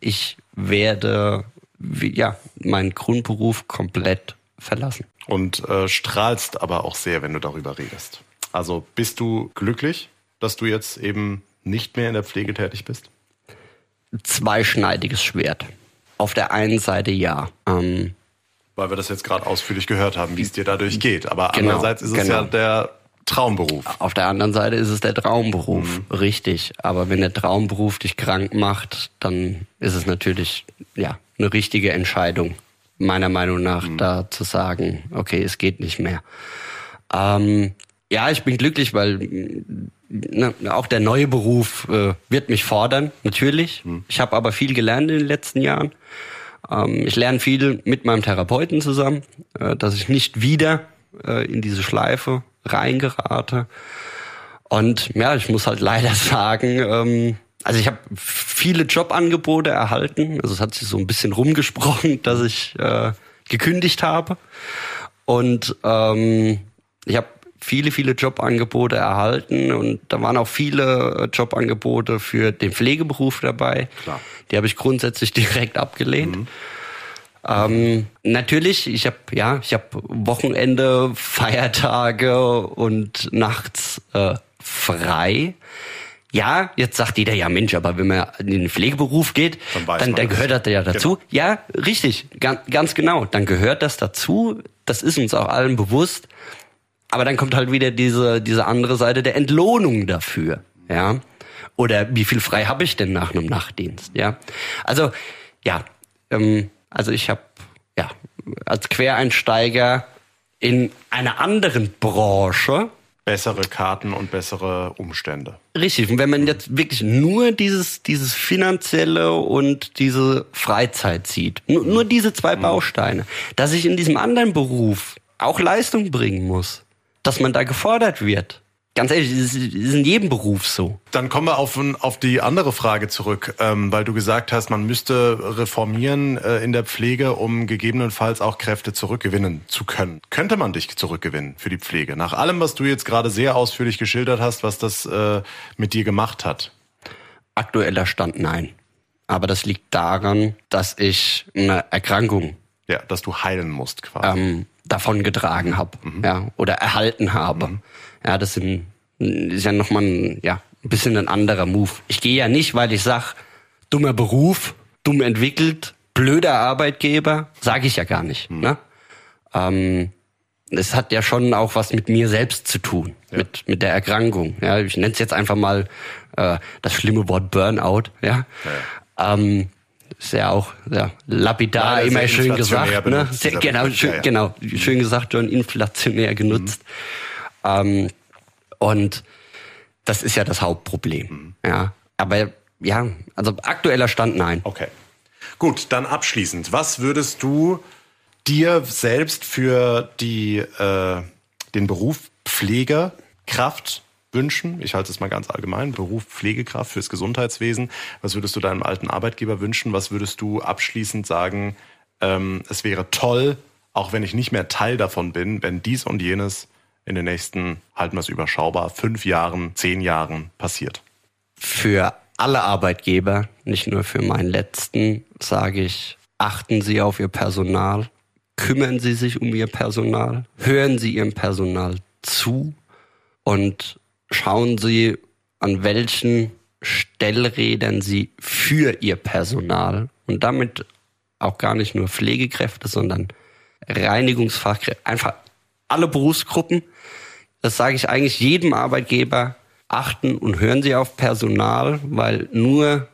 Ich 0.00 0.36
werde 0.54 1.44
wie, 1.78 2.14
ja 2.14 2.36
meinen 2.60 2.94
Grundberuf 2.94 3.68
komplett 3.68 4.36
verlassen 4.58 5.06
und 5.28 5.68
äh, 5.68 5.88
strahlst 5.88 6.60
aber 6.60 6.84
auch 6.84 6.96
sehr, 6.96 7.22
wenn 7.22 7.34
du 7.34 7.38
darüber 7.38 7.78
redest. 7.78 8.22
Also 8.50 8.84
bist 8.94 9.20
du 9.20 9.50
glücklich, 9.54 10.08
dass 10.40 10.56
du 10.56 10.64
jetzt 10.64 10.96
eben 10.96 11.42
nicht 11.64 11.96
mehr 11.96 12.08
in 12.08 12.14
der 12.14 12.24
Pflege 12.24 12.54
tätig 12.54 12.84
bist? 12.84 13.10
Zweischneidiges 14.22 15.22
Schwert. 15.22 15.66
Auf 16.16 16.32
der 16.32 16.50
einen 16.50 16.78
Seite 16.78 17.10
ja. 17.10 17.50
Ähm, 17.66 18.14
Weil 18.74 18.88
wir 18.88 18.96
das 18.96 19.08
jetzt 19.10 19.22
gerade 19.22 19.46
ausführlich 19.46 19.86
gehört 19.86 20.16
haben, 20.16 20.38
wie 20.38 20.42
es 20.42 20.52
dir 20.52 20.64
dadurch 20.64 20.98
geht. 20.98 21.30
Aber 21.30 21.50
genau, 21.54 21.72
andererseits 21.72 22.00
ist 22.00 22.12
es 22.12 22.16
genau. 22.16 22.34
ja 22.34 22.42
der 22.44 22.90
Traumberuf. 23.26 23.84
Auf 23.98 24.14
der 24.14 24.28
anderen 24.28 24.54
Seite 24.54 24.76
ist 24.76 24.88
es 24.88 25.00
der 25.00 25.12
Traumberuf, 25.12 25.98
mhm. 25.98 26.16
richtig. 26.16 26.72
Aber 26.78 27.10
wenn 27.10 27.20
der 27.20 27.34
Traumberuf 27.34 27.98
dich 27.98 28.16
krank 28.16 28.54
macht, 28.54 29.10
dann 29.20 29.66
ist 29.78 29.94
es 29.94 30.06
natürlich 30.06 30.64
ja 30.94 31.18
eine 31.38 31.52
richtige 31.52 31.92
Entscheidung 31.92 32.54
meiner 32.98 33.28
Meinung 33.28 33.62
nach, 33.62 33.88
mhm. 33.88 33.96
da 33.96 34.30
zu 34.30 34.44
sagen, 34.44 35.04
okay, 35.12 35.42
es 35.42 35.58
geht 35.58 35.80
nicht 35.80 35.98
mehr. 35.98 36.22
Ähm, 37.12 37.72
ja, 38.10 38.30
ich 38.30 38.42
bin 38.42 38.56
glücklich, 38.56 38.94
weil 38.94 39.64
ne, 40.08 40.54
auch 40.70 40.86
der 40.86 41.00
neue 41.00 41.28
Beruf 41.28 41.86
äh, 41.90 42.14
wird 42.28 42.48
mich 42.48 42.64
fordern, 42.64 43.12
natürlich. 43.22 43.84
Mhm. 43.84 44.04
Ich 44.08 44.20
habe 44.20 44.36
aber 44.36 44.52
viel 44.52 44.74
gelernt 44.74 45.10
in 45.10 45.18
den 45.18 45.26
letzten 45.26 45.60
Jahren. 45.60 45.92
Ähm, 46.70 47.06
ich 47.06 47.16
lerne 47.16 47.40
viel 47.40 47.82
mit 47.84 48.04
meinem 48.04 48.22
Therapeuten 48.22 48.80
zusammen, 48.80 49.22
äh, 49.58 49.76
dass 49.76 49.94
ich 49.94 50.08
nicht 50.08 50.40
wieder 50.40 50.86
äh, 51.26 51.44
in 51.44 51.62
diese 51.62 51.82
Schleife 51.82 52.42
reingerate. 52.64 53.66
Und 54.64 55.10
ja, 55.14 55.34
ich 55.34 55.48
muss 55.48 55.66
halt 55.66 55.80
leider 55.80 56.14
sagen, 56.14 56.78
ähm, 56.78 57.36
also 57.68 57.80
ich 57.80 57.86
habe 57.86 57.98
viele 58.16 58.84
Jobangebote 58.84 59.68
erhalten. 59.68 60.40
Also 60.42 60.54
es 60.54 60.60
hat 60.60 60.74
sich 60.74 60.88
so 60.88 60.96
ein 60.96 61.06
bisschen 61.06 61.34
rumgesprochen, 61.34 62.22
dass 62.22 62.40
ich 62.40 62.74
äh, 62.78 63.12
gekündigt 63.46 64.02
habe. 64.02 64.38
Und 65.26 65.76
ähm, 65.84 66.60
ich 67.04 67.16
habe 67.16 67.26
viele, 67.60 67.90
viele 67.90 68.12
Jobangebote 68.12 68.96
erhalten 68.96 69.72
und 69.72 70.00
da 70.08 70.22
waren 70.22 70.38
auch 70.38 70.48
viele 70.48 71.28
Jobangebote 71.30 72.20
für 72.20 72.52
den 72.52 72.72
Pflegeberuf 72.72 73.40
dabei. 73.40 73.88
Klar. 74.02 74.18
Die 74.50 74.56
habe 74.56 74.66
ich 74.66 74.74
grundsätzlich 74.74 75.32
direkt 75.34 75.76
abgelehnt. 75.76 76.36
Mhm. 76.36 76.46
Ähm, 77.46 78.06
natürlich, 78.22 78.86
ich 78.86 79.04
habe 79.04 79.16
ja, 79.32 79.60
ich 79.62 79.74
habe 79.74 79.84
Wochenende, 79.92 81.12
Feiertage 81.14 82.66
und 82.66 83.28
nachts 83.30 84.00
äh, 84.14 84.36
frei. 84.58 85.52
Ja, 86.32 86.72
jetzt 86.76 86.96
sagt 86.96 87.16
jeder, 87.16 87.32
ja 87.32 87.48
Mensch, 87.48 87.74
aber 87.74 87.96
wenn 87.96 88.06
man 88.06 88.26
in 88.38 88.48
den 88.48 88.68
Pflegeberuf 88.68 89.32
geht, 89.32 89.58
dann, 89.72 89.98
dann, 89.98 90.14
dann 90.14 90.28
gehört 90.28 90.50
das 90.50 90.72
ja 90.72 90.82
dazu. 90.82 91.16
Genau. 91.16 91.26
Ja, 91.30 91.58
richtig, 91.74 92.28
ganz, 92.38 92.60
ganz 92.70 92.94
genau. 92.94 93.24
Dann 93.24 93.46
gehört 93.46 93.82
das 93.82 93.96
dazu. 93.96 94.62
Das 94.84 95.02
ist 95.02 95.16
uns 95.18 95.32
auch 95.32 95.48
allen 95.48 95.76
bewusst. 95.76 96.28
Aber 97.10 97.24
dann 97.24 97.38
kommt 97.38 97.54
halt 97.54 97.72
wieder 97.72 97.90
diese, 97.90 98.42
diese 98.42 98.66
andere 98.66 98.96
Seite 98.96 99.22
der 99.22 99.36
Entlohnung 99.36 100.06
dafür. 100.06 100.62
Ja. 100.88 101.20
Oder 101.76 102.14
wie 102.14 102.24
viel 102.24 102.40
frei 102.40 102.66
habe 102.66 102.84
ich 102.84 102.96
denn 102.96 103.12
nach 103.12 103.32
einem 103.32 103.46
Nachtdienst? 103.46 104.12
Ja. 104.14 104.36
Also, 104.84 105.12
ja, 105.64 105.84
ähm, 106.30 106.70
also 106.90 107.10
ich 107.10 107.30
habe 107.30 107.40
ja 107.96 108.10
als 108.66 108.90
Quereinsteiger 108.90 110.06
in 110.58 110.90
einer 111.10 111.40
anderen 111.40 111.94
Branche 112.00 112.90
bessere 113.28 113.60
Karten 113.60 114.14
und 114.14 114.30
bessere 114.30 114.94
Umstände. 114.96 115.58
Richtig. 115.76 116.08
Und 116.08 116.16
wenn 116.16 116.30
man 116.30 116.46
jetzt 116.46 116.74
wirklich 116.78 117.02
nur 117.02 117.52
dieses, 117.52 118.02
dieses 118.02 118.32
finanzielle 118.32 119.32
und 119.32 119.98
diese 119.98 120.46
Freizeit 120.52 121.26
sieht, 121.26 121.60
nur, 121.66 121.84
nur 121.84 122.04
diese 122.06 122.32
zwei 122.32 122.56
mhm. 122.56 122.62
Bausteine, 122.62 123.26
dass 123.54 123.74
ich 123.74 123.84
in 123.84 123.98
diesem 123.98 124.16
anderen 124.16 124.54
Beruf 124.54 125.16
auch 125.36 125.60
Leistung 125.60 126.10
bringen 126.10 126.46
muss, 126.46 126.84
dass 127.22 127.38
man 127.38 127.52
da 127.52 127.64
gefordert 127.64 128.24
wird, 128.24 128.62
Ganz 128.94 129.12
ehrlich, 129.12 129.30
das 129.30 129.54
ist 129.54 129.94
in 129.94 130.04
jedem 130.04 130.28
Beruf 130.28 130.66
so. 130.66 130.98
Dann 131.12 131.28
kommen 131.28 131.46
wir 131.46 131.58
auf, 131.58 131.78
auf 132.00 132.18
die 132.18 132.40
andere 132.40 132.72
Frage 132.72 133.06
zurück, 133.06 133.54
ähm, 133.60 133.92
weil 133.92 134.02
du 134.04 134.12
gesagt 134.12 134.50
hast, 134.50 134.70
man 134.70 134.86
müsste 134.86 135.38
reformieren 135.56 136.36
äh, 136.36 136.58
in 136.64 136.72
der 136.72 136.84
Pflege, 136.84 137.34
um 137.34 137.68
gegebenenfalls 137.68 138.40
auch 138.40 138.58
Kräfte 138.58 138.92
zurückgewinnen 138.92 139.62
zu 139.68 139.84
können. 139.84 140.20
Könnte 140.30 140.56
man 140.56 140.72
dich 140.72 140.96
zurückgewinnen 140.96 141.54
für 141.58 141.68
die 141.68 141.78
Pflege? 141.78 142.16
Nach 142.16 142.32
allem, 142.32 142.58
was 142.58 142.74
du 142.74 142.84
jetzt 142.84 143.04
gerade 143.04 143.30
sehr 143.30 143.54
ausführlich 143.54 143.98
geschildert 143.98 144.40
hast, 144.40 144.64
was 144.64 144.78
das 144.78 145.06
äh, 145.06 145.42
mit 145.76 145.92
dir 145.92 146.02
gemacht 146.02 146.44
hat? 146.44 146.72
Aktueller 147.54 148.04
Stand 148.04 148.38
nein. 148.40 148.70
Aber 149.28 149.46
das 149.46 149.64
liegt 149.64 149.94
daran, 149.94 150.56
dass 150.70 150.98
ich 150.98 151.46
eine 151.54 151.84
Erkrankung. 151.90 152.56
Ja, 152.88 153.00
dass 153.06 153.20
du 153.20 153.36
heilen 153.36 153.68
musst 153.70 154.02
quasi. 154.02 154.40
Ähm, 154.40 154.66
davon 154.88 155.22
getragen 155.22 155.76
habe, 155.76 155.98
mhm. 156.02 156.24
ja, 156.24 156.46
oder 156.56 156.74
erhalten 156.74 157.34
habe. 157.34 157.68
Mhm. 157.68 157.82
Ja, 158.28 158.36
das 158.36 158.52
sind, 158.52 158.84
ist 159.18 159.64
ja 159.64 159.72
nochmal 159.72 160.02
ein, 160.02 160.40
ja, 160.42 160.60
ein 160.84 160.88
bisschen 160.90 161.16
ein 161.16 161.28
anderer 161.28 161.64
Move. 161.64 161.90
Ich 162.08 162.20
gehe 162.20 162.36
ja 162.36 162.46
nicht, 162.46 162.74
weil 162.74 162.92
ich 162.92 163.02
sag, 163.02 163.34
dummer 163.88 164.12
Beruf, 164.12 164.74
dumm 165.02 165.22
entwickelt, 165.22 165.94
blöder 166.12 166.52
Arbeitgeber, 166.52 167.48
sage 167.62 167.86
ich 167.86 167.96
ja 167.96 168.04
gar 168.04 168.22
nicht. 168.22 168.50
Mhm. 168.50 168.60
Ne? 168.60 168.76
Ähm, 169.54 170.12
es 170.68 170.94
hat 170.94 171.10
ja 171.10 171.22
schon 171.22 171.54
auch 171.54 171.74
was 171.74 171.90
mit 171.94 172.10
mir 172.10 172.28
selbst 172.28 172.68
zu 172.68 172.78
tun, 172.80 173.14
ja. 173.30 173.38
mit, 173.38 173.66
mit 173.66 173.80
der 173.80 173.94
Erkrankung. 173.94 174.56
Ja, 174.60 174.78
ich 174.78 174.98
nenne 174.98 175.14
es 175.14 175.18
jetzt 175.18 175.32
einfach 175.32 175.56
mal 175.56 175.88
äh, 176.36 176.58
das 176.82 176.92
schlimme 176.92 177.30
Wort 177.30 177.50
Burnout. 177.50 178.10
Ja, 178.20 178.44
ja. 179.16 179.32
Ähm, 179.32 179.68
ist 180.18 180.34
ja 180.34 180.50
auch 180.50 180.74
ja, 180.90 181.12
lapidar 181.26 182.02
immer 182.02 182.28
schön 182.28 182.54
gesagt. 182.56 183.06
Ne? 183.06 183.26
Sehr, 183.30 183.52
genau, 183.52 183.88
schön, 183.88 184.12
ja, 184.12 184.20
genau, 184.20 184.54
schön 184.76 184.98
gesagt, 184.98 185.32
schon 185.32 185.48
inflationär 185.48 186.34
genutzt. 186.34 186.82
Mhm. 186.84 186.88
Ähm, 187.64 188.08
und 188.78 189.24
das 190.04 190.22
ist 190.22 190.36
ja 190.36 190.44
das 190.44 190.62
Hauptproblem. 190.62 191.26
Mhm. 191.28 191.54
Ja, 191.64 191.92
aber 192.16 192.50
ja, 192.80 193.06
also 193.34 193.54
aktueller 193.62 194.08
Stand 194.08 194.36
nein. 194.36 194.60
Okay. 194.64 194.88
Gut, 195.58 195.86
dann 195.90 196.06
abschließend. 196.06 196.72
Was 196.72 197.00
würdest 197.00 197.42
du 197.42 197.82
dir 198.46 198.82
selbst 198.84 199.44
für 199.44 200.10
die, 200.20 200.58
äh, 200.58 201.22
den 201.74 201.86
Beruf 201.86 202.30
Pflegekraft 202.44 204.02
wünschen? 204.32 204.80
Ich 204.80 204.94
halte 204.94 205.10
es 205.10 205.20
mal 205.20 205.28
ganz 205.28 205.50
allgemein. 205.50 205.92
Beruf 205.92 206.24
Pflegekraft 206.24 206.92
fürs 206.92 207.08
Gesundheitswesen. 207.08 207.90
Was 208.22 208.34
würdest 208.34 208.54
du 208.56 208.60
deinem 208.60 208.82
alten 208.82 209.10
Arbeitgeber 209.10 209.60
wünschen? 209.60 209.92
Was 209.92 210.10
würdest 210.10 210.40
du 210.40 210.60
abschließend 210.60 211.26
sagen, 211.26 211.76
ähm, 212.20 212.62
es 212.68 212.84
wäre 212.84 213.10
toll, 213.10 213.56
auch 213.92 214.12
wenn 214.12 214.22
ich 214.22 214.34
nicht 214.34 214.52
mehr 214.52 214.68
Teil 214.68 214.96
davon 214.96 215.32
bin, 215.32 215.62
wenn 215.62 215.82
dies 215.82 216.04
und 216.04 216.22
jenes 216.22 216.68
in 217.08 217.14
den 217.14 217.24
nächsten, 217.24 217.78
halten 217.96 218.16
wir 218.16 218.20
es 218.20 218.28
überschaubar, 218.28 218.90
fünf 218.90 219.24
Jahren, 219.24 219.72
zehn 219.74 220.00
Jahren 220.00 220.50
passiert? 220.58 221.02
Für 221.58 222.14
alle 222.36 222.62
Arbeitgeber, 222.62 223.48
nicht 223.64 223.86
nur 223.86 224.04
für 224.04 224.22
meinen 224.22 224.50
letzten, 224.50 225.24
sage 225.40 225.80
ich, 225.80 226.18
achten 226.36 226.82
Sie 226.82 227.00
auf 227.00 227.18
Ihr 227.18 227.28
Personal, 227.28 228.10
kümmern 228.56 229.00
Sie 229.00 229.14
sich 229.14 229.40
um 229.40 229.54
Ihr 229.54 229.66
Personal, 229.66 230.44
hören 230.58 230.98
Sie 230.98 231.14
Ihrem 231.14 231.32
Personal 231.32 231.96
zu 232.22 232.74
und 233.42 233.98
schauen 234.30 234.76
Sie, 234.76 235.16
an 235.60 235.82
welchen 235.82 236.52
Stellrädern 236.82 238.02
Sie 238.02 238.32
für 238.38 238.98
Ihr 239.00 239.16
Personal 239.16 240.10
und 240.26 240.44
damit 240.44 240.84
auch 241.38 241.56
gar 241.56 241.74
nicht 241.74 241.94
nur 241.94 242.08
Pflegekräfte, 242.08 242.86
sondern 242.86 243.28
Reinigungsfachkräfte, 243.88 245.06
einfach 245.06 245.34
alle 245.88 246.06
Berufsgruppen. 246.06 246.82
Das 247.60 247.76
sage 247.76 247.96
ich 247.96 248.08
eigentlich 248.08 248.40
jedem 248.40 248.72
Arbeitgeber. 248.74 249.56
Achten 249.88 250.36
und 250.36 250.60
hören 250.60 250.82
Sie 250.82 250.94
auf 250.94 251.16
Personal, 251.16 251.98
weil 252.02 252.48
nur 252.52 253.08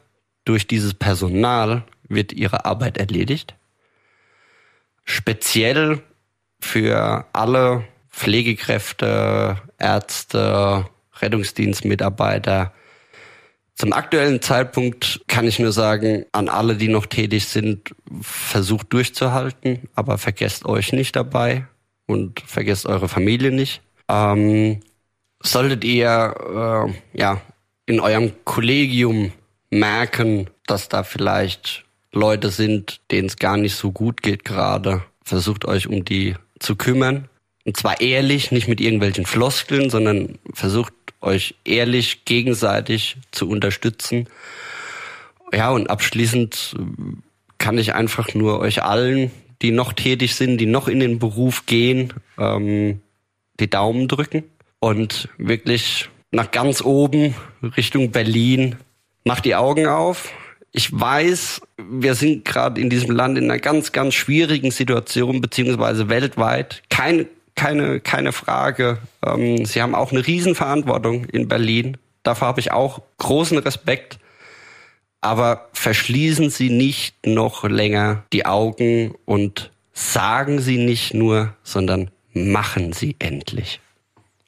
durch 0.45 0.67
dieses 0.67 0.93
Personal 0.95 1.85
wird 2.09 2.33
Ihre 2.33 2.65
Arbeit 2.65 2.99
erledigt. 2.99 3.55
Speziell 5.05 6.01
für 6.61 7.27
alle 7.33 7.85
Pflegekräfte, 8.11 9.57
Ärzte, 9.79 10.87
Rettungsdienstmitarbeiter. 11.21 12.73
Zum 13.75 13.93
aktuellen 13.93 14.41
Zeitpunkt 14.41 15.21
kann 15.27 15.47
ich 15.47 15.59
nur 15.59 15.73
sagen, 15.73 16.25
an 16.33 16.49
alle, 16.49 16.77
die 16.77 16.89
noch 16.89 17.07
tätig 17.07 17.47
sind, 17.47 17.95
versucht 18.21 18.93
durchzuhalten, 18.93 19.89
aber 19.95 20.17
vergesst 20.19 20.65
euch 20.65 20.93
nicht 20.93 21.17
dabei 21.17 21.67
und 22.07 22.41
vergesst 22.47 22.87
eure 22.87 23.09
Familie 23.09 23.51
nicht. 23.51 23.83
Ähm, 24.09 24.81
solltet 25.41 25.85
ihr 25.85 26.35
äh, 26.95 27.19
ja 27.19 27.41
in 27.87 28.01
eurem 28.01 28.33
Kollegium 28.45 29.33
merken, 29.71 30.49
dass 30.67 30.89
da 30.89 31.03
vielleicht 31.03 31.85
Leute 32.13 32.51
sind, 32.51 33.01
denen 33.11 33.27
es 33.27 33.37
gar 33.37 33.57
nicht 33.57 33.75
so 33.75 33.93
gut 33.93 34.23
geht 34.23 34.45
gerade, 34.45 35.03
versucht 35.23 35.65
euch 35.65 35.89
um 35.89 36.05
die 36.05 36.37
zu 36.59 36.77
kümmern. 36.77 37.29
Und 37.65 37.77
zwar 37.77 38.01
ehrlich, 38.01 38.53
nicht 38.53 38.69
mit 38.69 38.81
irgendwelchen 38.81 39.27
Floskeln, 39.27 39.91
sondern 39.91 40.39
versucht 40.53 40.93
euch 41.21 41.55
ehrlich 41.65 42.25
gegenseitig 42.25 43.17
zu 43.33 43.49
unterstützen. 43.49 44.29
Ja, 45.53 45.71
und 45.71 45.89
abschließend 45.89 46.77
kann 47.59 47.79
ich 47.79 47.95
einfach 47.95 48.35
nur 48.35 48.61
euch 48.61 48.83
allen, 48.83 49.31
die 49.63 49.71
noch 49.71 49.93
tätig 49.93 50.35
sind, 50.35 50.59
die 50.59 50.67
noch 50.67 50.89
in 50.89 51.01
den 51.01 51.19
Beruf 51.19 51.65
gehen, 51.67 52.13
ähm, 52.39 53.01
die 53.61 53.71
Daumen 53.71 54.09
drücken 54.09 54.45
und 54.81 55.29
wirklich 55.39 56.09
nach 56.31 56.51
ganz 56.51 56.83
oben 56.83 57.35
Richtung 57.77 58.11
Berlin. 58.11 58.77
Macht 59.25 59.45
die 59.45 59.55
Augen 59.55 59.87
auf. 59.87 60.31
Ich 60.73 60.93
weiß, 60.93 61.63
wir 61.79 62.15
sind 62.15 62.45
gerade 62.45 62.81
in 62.81 62.91
diesem 62.91 63.11
Land 63.11 63.39
in 63.39 63.45
einer 63.45 63.61
ganz, 63.61 63.93
ganz 63.93 64.15
schwierigen 64.15 64.71
Situation, 64.71 65.41
beziehungsweise 65.41 66.09
weltweit. 66.09 66.83
Kein 66.91 67.27
keine, 67.55 68.01
keine 68.01 68.33
Frage. 68.33 68.99
Ähm, 69.25 69.65
sie 69.65 69.81
haben 69.83 69.95
auch 69.95 70.13
eine 70.13 70.27
Riesenverantwortung 70.27 71.25
in 71.27 71.49
Berlin. 71.49 71.97
Dafür 72.23 72.49
habe 72.49 72.61
ich 72.61 72.73
auch 72.73 73.03
großen 73.19 73.59
Respekt. 73.59 74.19
Aber 75.21 75.69
verschließen 75.73 76.51
Sie 76.51 76.69
nicht 76.69 77.27
noch 77.27 77.65
länger 77.65 78.25
die 78.33 78.45
Augen 78.45 79.15
und 79.25 79.71
sagen 79.95 80.61
Sie 80.61 80.77
nicht 80.77 81.15
nur, 81.15 81.55
sondern 81.63 82.11
machen 82.35 82.93
Sie 82.93 83.17
endlich. 83.19 83.81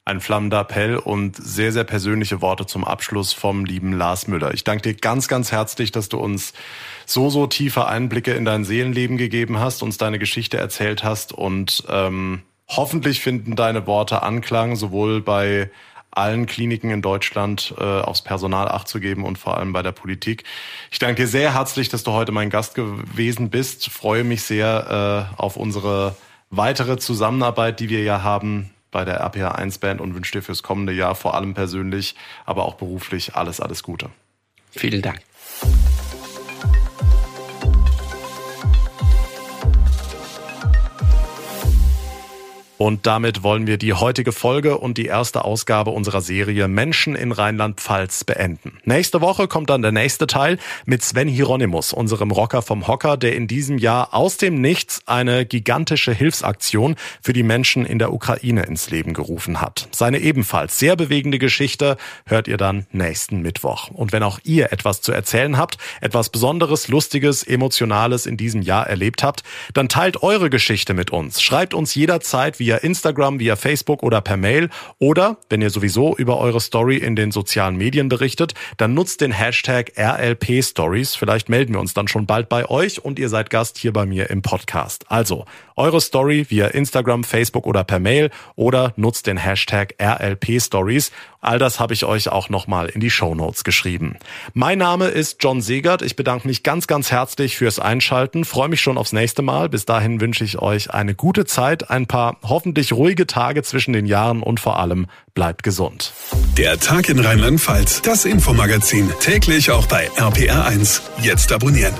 Ein 0.05 0.21
flammender 0.21 0.61
Appell 0.61 0.97
und 0.97 1.35
sehr, 1.35 1.73
sehr 1.73 1.83
persönliche 1.83 2.39
Worte 2.41 2.65
zum 2.65 2.85
Abschluss 2.85 3.33
vom 3.33 3.65
lieben 3.65 3.91
Lars 3.91 4.27
Müller. 4.27 4.53
Ich 4.53 4.63
danke 4.63 4.83
dir 4.83 4.93
ganz, 4.93 5.27
ganz 5.27 5.51
herzlich, 5.51 5.91
dass 5.91 6.07
du 6.07 6.17
uns 6.17 6.53
so, 7.05 7.29
so 7.29 7.47
tiefe 7.47 7.87
Einblicke 7.87 8.33
in 8.33 8.45
dein 8.45 8.63
Seelenleben 8.63 9.17
gegeben 9.17 9.59
hast, 9.59 9.83
uns 9.83 9.97
deine 9.97 10.19
Geschichte 10.19 10.57
erzählt 10.57 11.03
hast 11.03 11.33
und 11.33 11.83
ähm, 11.89 12.43
Hoffentlich 12.67 13.21
finden 13.21 13.55
deine 13.55 13.87
Worte 13.87 14.23
Anklang, 14.23 14.75
sowohl 14.75 15.21
bei 15.21 15.71
allen 16.11 16.47
Kliniken 16.47 16.89
in 16.89 17.01
Deutschland 17.01 17.73
äh, 17.77 17.83
aufs 17.83 18.21
Personal 18.23 18.67
acht 18.67 18.87
zu 18.87 18.99
geben 18.99 19.23
und 19.23 19.37
vor 19.37 19.57
allem 19.57 19.71
bei 19.71 19.83
der 19.83 19.93
Politik. 19.93 20.43
Ich 20.91 20.99
danke 20.99 21.21
dir 21.21 21.27
sehr 21.27 21.53
herzlich, 21.53 21.89
dass 21.89 22.03
du 22.03 22.11
heute 22.11 22.31
mein 22.31 22.49
Gast 22.49 22.75
gewesen 22.75 23.49
bist. 23.49 23.89
Freue 23.89 24.23
mich 24.23 24.43
sehr 24.43 25.29
äh, 25.37 25.41
auf 25.41 25.55
unsere 25.55 26.15
weitere 26.49 26.97
Zusammenarbeit, 26.97 27.79
die 27.79 27.89
wir 27.89 28.03
ja 28.03 28.23
haben 28.23 28.71
bei 28.91 29.05
der 29.05 29.19
RPA 29.19 29.51
1 29.51 29.79
Band 29.79 30.01
und 30.01 30.15
wünsche 30.15 30.31
dir 30.31 30.41
fürs 30.41 30.63
kommende 30.63 30.93
Jahr 30.93 31.15
vor 31.15 31.35
allem 31.35 31.53
persönlich, 31.53 32.15
aber 32.45 32.65
auch 32.65 32.75
beruflich 32.75 33.35
alles, 33.35 33.59
alles 33.59 33.83
Gute. 33.83 34.09
Vielen 34.71 35.01
Dank. 35.01 35.19
Und 42.77 43.07
damit 43.07 43.41
wollen 43.41 43.65
wir 43.65 43.77
die 43.77 43.93
heutige 43.93 44.31
Folge 44.31 44.77
und 44.77 44.97
die 44.99 45.07
erste 45.07 45.43
Ausgabe 45.43 45.89
unserer 45.89 46.21
Serie 46.21 46.67
Menschen 46.67 47.15
in 47.15 47.31
Rheinland-Pfalz 47.31 48.23
beenden. 48.23 48.77
Nächste 48.85 49.19
Woche 49.19 49.47
kommt 49.47 49.71
dann 49.71 49.81
der 49.81 49.91
nächste 49.91 50.27
Teil 50.27 50.59
mit 50.85 51.03
Sven 51.03 51.27
Hieronymus, 51.27 51.91
unserem 51.91 52.29
Rocker 52.29 52.61
vom 52.61 52.87
Hocker, 52.87 53.17
der 53.17 53.35
in 53.35 53.47
diesem 53.47 53.79
Jahr 53.79 54.13
aus 54.13 54.37
dem 54.37 54.61
Nichts 54.61 55.01
eine 55.07 55.45
gigantische 55.45 56.13
Hilfsaktion 56.13 56.95
für 57.21 57.33
die 57.33 57.41
Menschen 57.41 57.85
in 57.85 57.97
der 57.97 58.13
Ukraine 58.13 58.63
ins 58.63 58.91
Leben 58.91 59.13
gerufen 59.13 59.59
hat. 59.59 59.87
Seine 59.91 60.19
ebenfalls 60.19 60.77
sehr 60.77 60.95
bewegende 60.95 61.39
Geschichte 61.39 61.97
hört 62.27 62.47
ihr 62.47 62.57
dann 62.57 62.85
nächsten 62.91 63.41
Mittwoch. 63.41 63.89
Und 63.89 64.11
wenn 64.11 64.21
auch 64.21 64.39
ihr 64.43 64.71
etwas 64.71 65.01
zu 65.01 65.11
erzählen 65.11 65.57
habt, 65.57 65.79
etwas 65.99 66.29
Besonderes, 66.29 66.89
Lustiges, 66.89 67.41
Emotionales 67.41 68.27
in 68.27 68.37
diesem 68.37 68.61
Jahr 68.61 68.85
erlebt 68.85 69.23
habt, 69.23 69.41
dann 69.73 69.89
teilt 69.89 70.21
eure 70.21 70.51
Geschichte 70.51 70.93
mit 70.93 71.09
uns. 71.09 71.41
Schreibt 71.41 71.73
uns 71.73 71.95
jederzeit, 71.95 72.59
wie 72.59 72.66
via 72.67 72.75
Instagram, 72.75 73.39
via 73.39 73.55
Facebook 73.55 74.03
oder 74.03 74.19
per 74.19 74.35
Mail. 74.35 74.69
Oder, 74.99 75.37
wenn 75.49 75.61
ihr 75.61 75.69
sowieso 75.69 76.17
über 76.17 76.37
eure 76.37 76.59
Story 76.59 76.97
in 76.97 77.15
den 77.15 77.31
sozialen 77.31 77.77
Medien 77.77 78.09
berichtet, 78.09 78.55
dann 78.75 78.93
nutzt 78.93 79.21
den 79.21 79.31
Hashtag 79.31 79.93
RLP 79.97 80.61
Stories. 80.61 81.15
Vielleicht 81.15 81.47
melden 81.47 81.75
wir 81.75 81.79
uns 81.79 81.93
dann 81.93 82.09
schon 82.09 82.25
bald 82.25 82.49
bei 82.49 82.69
euch 82.69 83.05
und 83.05 83.19
ihr 83.19 83.29
seid 83.29 83.51
Gast 83.51 83.77
hier 83.77 83.93
bei 83.93 84.05
mir 84.05 84.29
im 84.29 84.41
Podcast. 84.41 85.05
Also, 85.07 85.45
eure 85.77 86.01
Story 86.01 86.45
via 86.49 86.67
Instagram, 86.67 87.23
Facebook 87.23 87.65
oder 87.65 87.85
per 87.85 87.99
Mail 87.99 88.31
oder 88.57 88.91
nutzt 88.97 89.27
den 89.27 89.37
Hashtag 89.37 89.95
RLP 90.01 90.61
Stories. 90.61 91.13
All 91.41 91.59
das 91.59 91.79
habe 91.79 91.93
ich 91.93 92.05
euch 92.05 92.29
auch 92.29 92.49
nochmal 92.49 92.87
in 92.87 92.99
die 92.99 93.09
Show 93.09 93.35
Notes 93.35 93.63
geschrieben. 93.63 94.17
Mein 94.53 94.79
Name 94.79 95.07
ist 95.07 95.37
John 95.41 95.61
Segert. 95.61 96.01
Ich 96.01 96.15
bedanke 96.15 96.47
mich 96.47 96.63
ganz, 96.63 96.87
ganz 96.87 97.11
herzlich 97.11 97.57
fürs 97.57 97.79
Einschalten. 97.79 98.45
Freue 98.45 98.69
mich 98.69 98.81
schon 98.81 98.97
aufs 98.97 99.13
nächste 99.13 99.41
Mal. 99.41 99.69
Bis 99.69 99.85
dahin 99.85 100.19
wünsche 100.19 100.43
ich 100.43 100.59
euch 100.59 100.91
eine 100.91 101.15
gute 101.15 101.45
Zeit, 101.45 101.89
ein 101.89 102.07
paar 102.07 102.37
hoffentlich 102.43 102.93
ruhige 102.93 103.27
Tage 103.27 103.63
zwischen 103.63 103.93
den 103.93 104.05
Jahren 104.05 104.41
und 104.41 104.59
vor 104.59 104.79
allem 104.79 105.07
bleibt 105.33 105.63
gesund. 105.63 106.13
Der 106.57 106.79
Tag 106.79 107.09
in 107.09 107.19
Rheinland-Pfalz, 107.19 108.01
das 108.01 108.25
Infomagazin, 108.25 109.11
täglich 109.19 109.69
auch 109.69 109.85
bei 109.85 110.09
RPR1. 110.17 111.01
Jetzt 111.21 111.51
abonnieren. 111.51 111.93